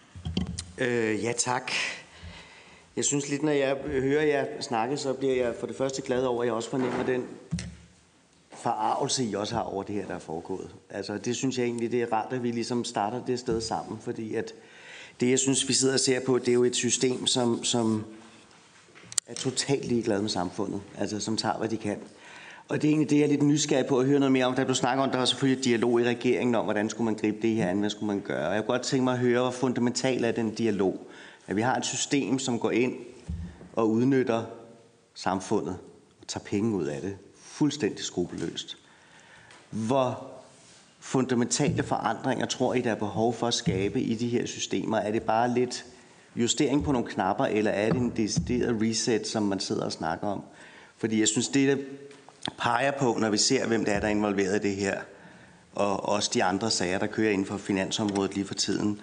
[0.79, 1.73] Øh, ja, tak.
[2.97, 6.23] Jeg synes lidt, når jeg hører jer snakke, så bliver jeg for det første glad
[6.25, 7.27] over, at jeg også fornemmer den
[8.53, 10.71] forarvelse, I også har over det her, der er foregået.
[10.91, 13.99] Altså, det synes jeg egentlig, det er rart, at vi ligesom starter det sted sammen,
[14.01, 14.53] fordi at
[15.21, 18.05] det, jeg synes, vi sidder og ser på, det er jo et system, som, som
[19.27, 21.99] er totalt ligeglad med samfundet, altså som tager, hvad de kan.
[22.69, 24.55] Og det er egentlig det, jeg er lidt nysgerrig på at høre noget mere om.
[24.55, 27.15] Der blev snakket om, der var selvfølgelig et dialog i regeringen om, hvordan skulle man
[27.15, 28.49] gribe det her an, hvad skulle man gøre.
[28.49, 31.07] Og jeg kunne godt tænke mig at høre, hvor fundamental er den dialog.
[31.47, 32.95] At vi har et system, som går ind
[33.73, 34.45] og udnytter
[35.15, 35.79] samfundet
[36.21, 37.17] og tager penge ud af det.
[37.41, 38.77] Fuldstændig skrupelløst.
[39.71, 40.32] Hvor
[41.03, 44.99] fundamentale forandringer tror I, der er behov for at skabe i de her systemer?
[44.99, 45.85] Er det bare lidt
[46.37, 50.27] justering på nogle knapper, eller er det en decideret reset, som man sidder og snakker
[50.27, 50.43] om?
[50.97, 51.85] Fordi jeg synes, det der
[52.59, 55.01] peger på, når vi ser, hvem det er, der er involveret i det her,
[55.73, 59.01] og også de andre sager, der kører inden for finansområdet lige for tiden,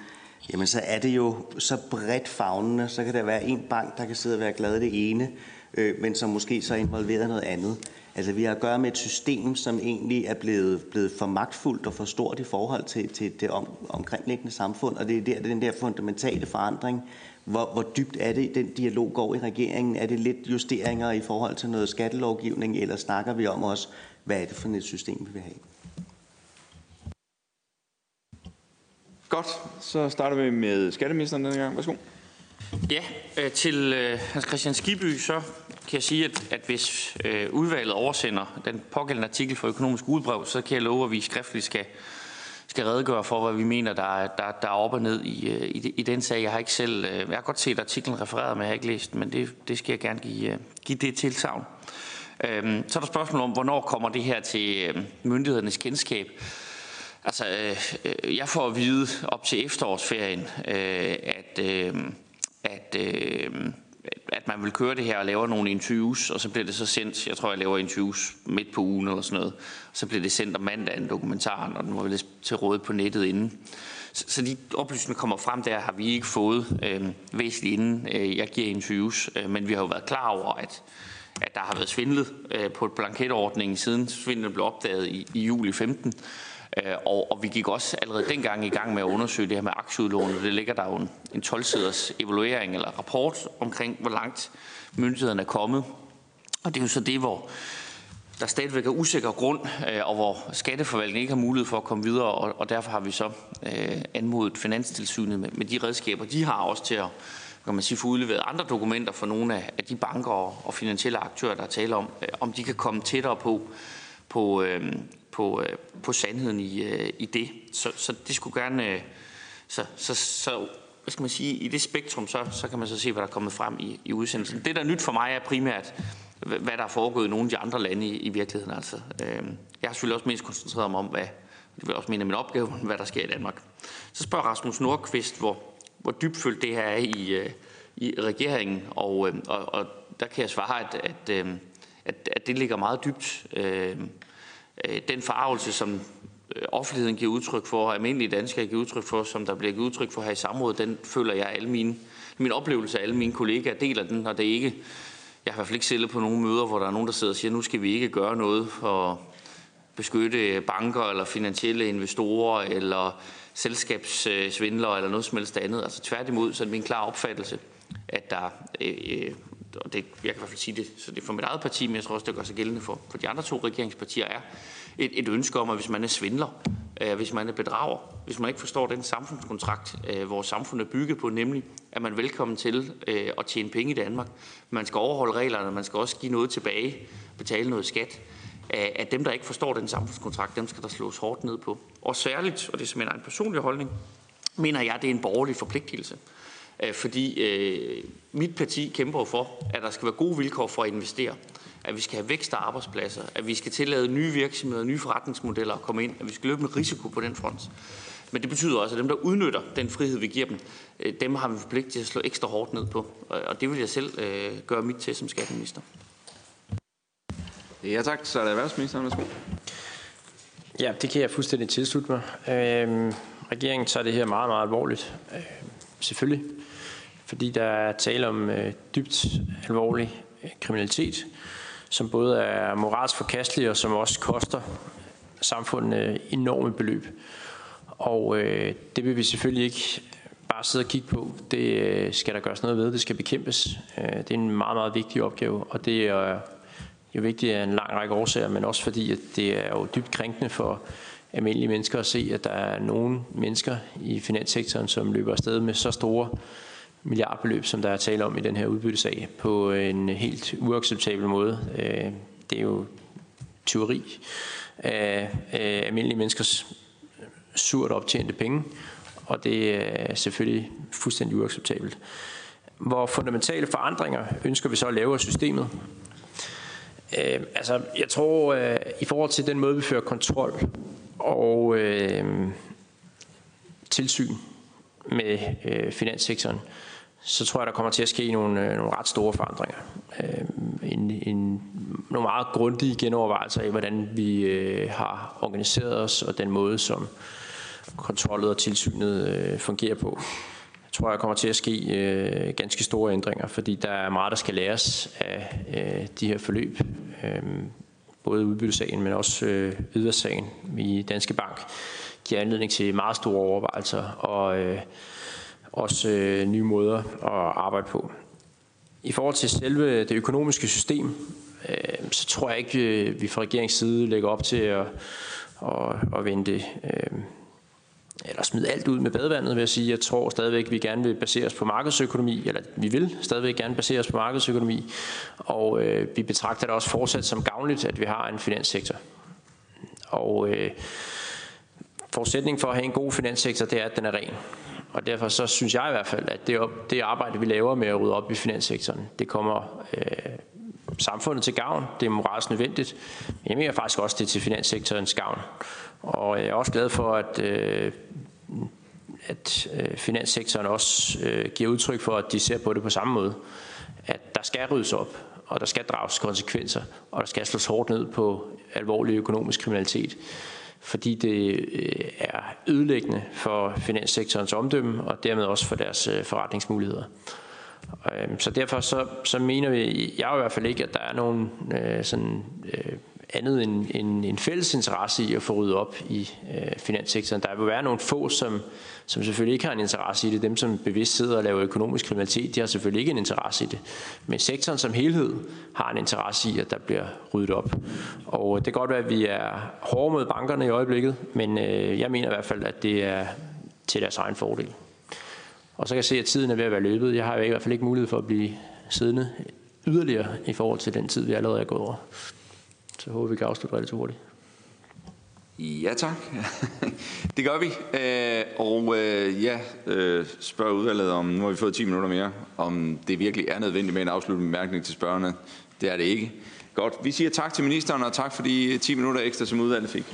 [0.53, 4.05] jamen så er det jo så bredt fagnende, så kan der være en bank, der
[4.05, 5.29] kan sidde og være glad det ene,
[5.73, 7.77] øh, men som måske så er involveret noget andet.
[8.15, 11.87] Altså vi har at gøre med et system, som egentlig er blevet, blevet for magtfuldt
[11.87, 15.41] og for stort i forhold til, til det om, omkringliggende samfund, og det er der,
[15.41, 17.01] den der fundamentale forandring,
[17.45, 19.95] hvor, hvor dybt er det, den dialog går i regeringen?
[19.95, 23.87] Er det lidt justeringer i forhold til noget skattelovgivning, eller snakker vi om også,
[24.23, 25.55] hvad er det for et system, vi vil have?
[29.29, 29.47] Godt,
[29.79, 31.75] så starter vi med skatteministeren denne gang.
[31.75, 31.93] Værsgo.
[32.91, 33.03] Ja,
[33.37, 35.33] øh, til øh, Hans Christian Skiby, så
[35.87, 40.45] kan jeg sige, at, at hvis øh, udvalget oversender den pågældende artikel for økonomisk udbrev,
[40.45, 41.85] så kan jeg love, at vi skriftligt skal,
[42.67, 45.61] skal redegøre for, hvad vi mener, der der, der er op og ned i, øh,
[45.61, 46.41] i, i den sag.
[46.43, 49.15] Jeg har ikke selv, jeg har godt set artiklen refereret, men jeg har ikke læst
[49.15, 51.63] men det, det skal jeg gerne give, give det tilsavn.
[52.43, 54.93] Øhm, så er der spørgsmål om, hvornår kommer det her til
[55.23, 56.27] myndighedernes kendskab?
[57.23, 57.45] Altså,
[58.05, 61.93] øh, jeg får at vide op til efterårsferien, øh, at, øh,
[62.63, 63.71] at, øh,
[64.27, 66.85] at man vil køre det her og laver nogle interviews, og så bliver det så
[66.85, 69.53] sendt, jeg tror, jeg laver interviews midt på ugen eller sådan noget,
[69.93, 73.25] så bliver det sendt om mandagen, dokumentaren, og den var lidt til råd på nettet
[73.25, 73.59] inden.
[74.13, 78.37] Så, så de oplysninger, kommer frem der, har vi ikke fået øh, væsentligt inden øh,
[78.37, 80.83] jeg giver interviews, øh, men vi har jo været klar over, at
[81.41, 85.39] at der har været svindlet øh, på et blanketordning siden svindlen blev opdaget i, i
[85.45, 86.13] juli 15.
[86.77, 89.61] Øh, og, og vi gik også allerede dengang i gang med at undersøge det her
[89.61, 90.43] med aktieudlån.
[90.43, 94.51] Det ligger der jo en, en 12-siders evaluering eller rapport omkring, hvor langt
[94.97, 95.83] myndighederne er kommet.
[96.63, 97.49] Og det er jo så det, hvor
[98.39, 99.59] der stadigvæk er usikker grund,
[99.89, 102.99] øh, og hvor skatteforvaltningen ikke har mulighed for at komme videre, og, og derfor har
[102.99, 103.31] vi så
[103.63, 107.07] øh, anmodet Finanstilsynet med, med de redskaber, de har også til at
[107.65, 110.73] kan man sige, få udleveret andre dokumenter for nogle af, af de banker og, og
[110.73, 113.61] finansielle aktører, der taler om, øh, om de kan komme tættere på,
[114.29, 114.93] på, øh,
[115.39, 117.49] på, øh, på sandheden i, øh, i det.
[117.73, 118.87] Så, så det skulle gerne...
[118.87, 119.01] Øh,
[119.67, 120.67] så, så, så
[121.03, 123.27] hvad skal man sige, i det spektrum, så, så kan man så se, hvad der
[123.27, 124.61] er kommet frem i, i udsendelsen.
[124.65, 125.93] Det, der er nyt for mig, er primært,
[126.39, 128.75] hvad der er foregået i nogle af de andre lande i, i virkeligheden.
[128.75, 129.43] Altså, øh,
[129.81, 131.27] jeg har selvfølgelig også mest koncentreret mig om, hvad,
[131.75, 133.61] det vil også mene min opgave, hvad der sker i Danmark.
[134.13, 135.63] Så spørger Rasmus Nordqvist, hvor,
[135.97, 137.49] hvor dybfølt det her er i, øh,
[137.97, 139.85] i regeringen, og, øh, og, og
[140.19, 141.53] der kan jeg svare, at, at, øh,
[142.05, 143.47] at, at det ligger meget dybt.
[143.53, 143.97] Øh, Øh,
[144.87, 146.01] Øh, den forarvelse, som
[146.55, 149.85] øh, offentligheden giver udtryk for, og almindelige danskere giver udtryk for, som der bliver givet
[149.85, 151.95] udtryk for her i samrådet, den føler jeg alle mine,
[152.37, 154.75] min oplevelse af alle mine kollegaer deler den, og det er ikke,
[155.45, 157.13] jeg har i hvert fald ikke siddet på nogle møder, hvor der er nogen, der
[157.13, 159.17] sidder og siger, nu skal vi ikke gøre noget for at
[159.95, 163.21] beskytte banker eller finansielle investorer eller
[163.53, 165.83] selskabssvindlere eller noget som helst andet.
[165.83, 167.59] Altså tværtimod, så er det min klare opfattelse,
[168.07, 168.49] at der,
[168.81, 169.31] øh, øh
[169.75, 171.61] og det, jeg kan i hvert fald sige det, så det er for mit eget
[171.61, 174.25] parti, men jeg tror også, det gør sig gældende for, for de andre to regeringspartier,
[174.25, 174.41] er
[174.97, 176.61] et, et ønske om, at hvis man er svindler,
[177.01, 180.85] øh, hvis man er bedrager, hvis man ikke forstår den samfundskontrakt, øh, vores samfund er
[180.85, 184.27] bygget på, nemlig at man er velkommen til øh, at tjene penge i Danmark.
[184.69, 188.21] Man skal overholde reglerne, man skal også give noget tilbage, betale noget skat.
[188.69, 191.77] At dem, der ikke forstår den samfundskontrakt, dem skal der slås hårdt ned på.
[192.01, 193.89] Og særligt, og det er simpelthen en personlig holdning,
[194.55, 196.17] mener jeg, det er en borgerlig forpligtelse.
[196.83, 200.89] Øh, fordi øh, mit parti kæmper for, at der skal være gode vilkår for at
[200.89, 201.35] investere
[201.83, 205.73] at vi skal have vækst af arbejdspladser, at vi skal tillade nye virksomheder, nye forretningsmodeller
[205.73, 207.61] at komme ind, at vi skal løbe med risiko på den front.
[208.31, 210.59] Men det betyder også, at dem, der udnytter den frihed, vi giver dem,
[210.99, 213.05] øh, dem har vi forpligtet til at slå ekstra hårdt ned på.
[213.29, 215.81] Og det vil jeg selv øh, gøre mit til som skatteminister.
[217.83, 219.05] Ja tak, så er det erhvervsministeren.
[219.05, 219.21] Værsgo.
[220.79, 222.21] Ja, det kan jeg fuldstændig tilslutte mig.
[222.47, 223.13] Øhm,
[223.51, 225.13] regeringen tager det her meget, meget alvorligt.
[225.35, 225.41] Øh,
[225.99, 226.43] selvfølgelig.
[227.29, 229.25] Fordi der er tale om øh, dybt
[229.67, 231.25] alvorlig øh, kriminalitet,
[231.89, 234.61] som både er moralsk forkastelig og som også koster
[235.41, 237.07] samfundet øh, enorme beløb.
[237.87, 240.01] Og øh, det vil vi selvfølgelig ikke
[240.49, 241.31] bare sidde og kigge på.
[241.51, 242.91] Det øh, skal der gøres noget ved.
[242.91, 243.79] Det skal bekæmpes.
[243.97, 246.39] Øh, det er en meget, meget vigtig opgave, og det er øh,
[247.15, 250.11] jo vigtigt af en lang række årsager, men også fordi, at det er jo dybt
[250.11, 250.81] krænkende for
[251.33, 255.73] almindelige mennesker at se, at der er nogle mennesker i finanssektoren, som løber afsted med
[255.73, 256.29] så store
[257.03, 261.59] milliardbeløb, som der er tale om i den her udbyttesag, på en helt uacceptabel måde.
[261.77, 262.11] Øh,
[262.49, 262.85] det er jo
[263.65, 264.19] tyveri
[264.77, 266.65] af almindelige menneskers
[267.55, 268.63] surt optjente penge,
[269.25, 271.97] og det er selvfølgelig fuldstændig uacceptabelt.
[272.77, 275.69] Hvor fundamentale forandringer ønsker vi så at lave af systemet?
[277.17, 280.53] Øh, altså, jeg tror, øh, i forhold til den måde, vi fører kontrol
[281.19, 282.47] og øh,
[283.89, 284.33] tilsyn
[285.11, 286.59] med øh, finanssektoren,
[287.21, 289.77] så tror jeg, der kommer til at ske nogle, øh, nogle ret store forandringer.
[290.19, 290.45] Øh,
[290.91, 291.61] en, en,
[292.09, 297.07] nogle meget grundige genovervejelser af, hvordan vi øh, har organiseret os, og den måde, som
[297.97, 300.19] kontrollet og tilsynet øh, fungerer på.
[300.85, 304.31] Jeg tror, der kommer til at ske øh, ganske store ændringer, fordi der er meget,
[304.31, 306.79] der skal læres af øh, de her forløb.
[307.23, 307.43] Øh,
[308.23, 310.45] både udbyttesagen, men også øh, ydersagen
[310.77, 311.61] i Danske Bank
[312.25, 314.79] giver anledning til meget store overvejelser og øh,
[315.79, 318.11] også øh, nye måder at arbejde på.
[319.03, 321.15] I forhold til selve det økonomiske system,
[321.69, 324.85] øh, så tror jeg ikke, øh, vi fra regeringens side lægger op til at,
[325.61, 326.53] at, at vente
[326.83, 327.19] øh,
[328.25, 329.89] eller smide alt ud med badevandet, vil jeg sige.
[329.89, 333.75] Jeg tror stadigvæk, vi gerne vil basere os på markedsøkonomi, eller vi vil stadigvæk gerne
[333.75, 334.91] basere os på markedsøkonomi,
[335.37, 338.95] og øh, vi betragter det også fortsat som gavnligt, at vi har en finanssektor.
[340.09, 340.71] Og øh,
[342.13, 344.33] forudsætningen for at have en god finanssektor, det er, at den er ren.
[344.93, 346.59] Og derfor så synes jeg i hvert fald, at det,
[346.89, 350.03] det arbejde, vi laver med at rydde op i finanssektoren, det kommer øh,
[350.97, 351.85] samfundet til gavn.
[351.99, 352.95] Det er moralsk nødvendigt.
[353.27, 355.39] Men jeg mener faktisk også, det er til finanssektorens gavn.
[356.01, 357.91] Og jeg er også glad for, at, øh,
[359.27, 363.13] at øh, finanssektoren også øh, giver udtryk for, at de ser på det på samme
[363.13, 363.35] måde.
[364.07, 365.17] At der skal ryddes op,
[365.47, 370.17] og der skal drages konsekvenser, og der skal slås hårdt ned på alvorlig økonomisk kriminalitet
[370.89, 377.03] fordi det øh, er ødelæggende for finanssektorens omdømme og dermed også for deres øh, forretningsmuligheder.
[378.15, 381.13] Øhm, så derfor så, så mener vi, jeg i hvert fald ikke, at der er
[381.13, 382.43] nogen øh, sådan
[382.73, 382.93] øh,
[383.33, 387.41] andet end en, en fælles interesse i at få ryddet op i øh, finanssektoren.
[387.41, 388.61] Der vil være nogle få, som,
[389.09, 390.41] som selvfølgelig ikke har en interesse i det.
[390.41, 393.67] Dem, som bevidst sidder og laver økonomisk kriminalitet, de har selvfølgelig ikke en interesse i
[393.67, 393.79] det.
[394.27, 395.33] Men sektoren som helhed
[395.73, 397.75] har en interesse i, at der bliver ryddet op.
[398.25, 401.99] Og det kan godt være, at vi er hårde mod bankerne i øjeblikket, men øh,
[401.99, 403.25] jeg mener i hvert fald, at det er
[403.87, 404.73] til deres egen fordel.
[405.77, 407.15] Og så kan jeg se, at tiden er ved at være løbet.
[407.15, 408.49] Jeg har i hvert fald ikke mulighed for at blive
[408.89, 409.29] siddende
[409.87, 411.95] yderligere i forhold til den tid, vi allerede er gået over.
[412.99, 414.19] Så håber vi kan afslutte relativt hurtigt.
[415.59, 416.15] Ja tak.
[417.37, 417.65] det gør vi.
[417.99, 422.31] Øh, og øh, ja, øh, spørger udvalget om, nu har vi fået 10 minutter mere,
[422.57, 425.33] om det virkelig er nødvendigt med en afsluttende bemærkning til spørgerne.
[425.81, 426.31] Det er det ikke.
[426.73, 426.93] Godt.
[427.03, 430.05] Vi siger tak til ministeren, og tak for de 10 minutter ekstra, som udvalget fik.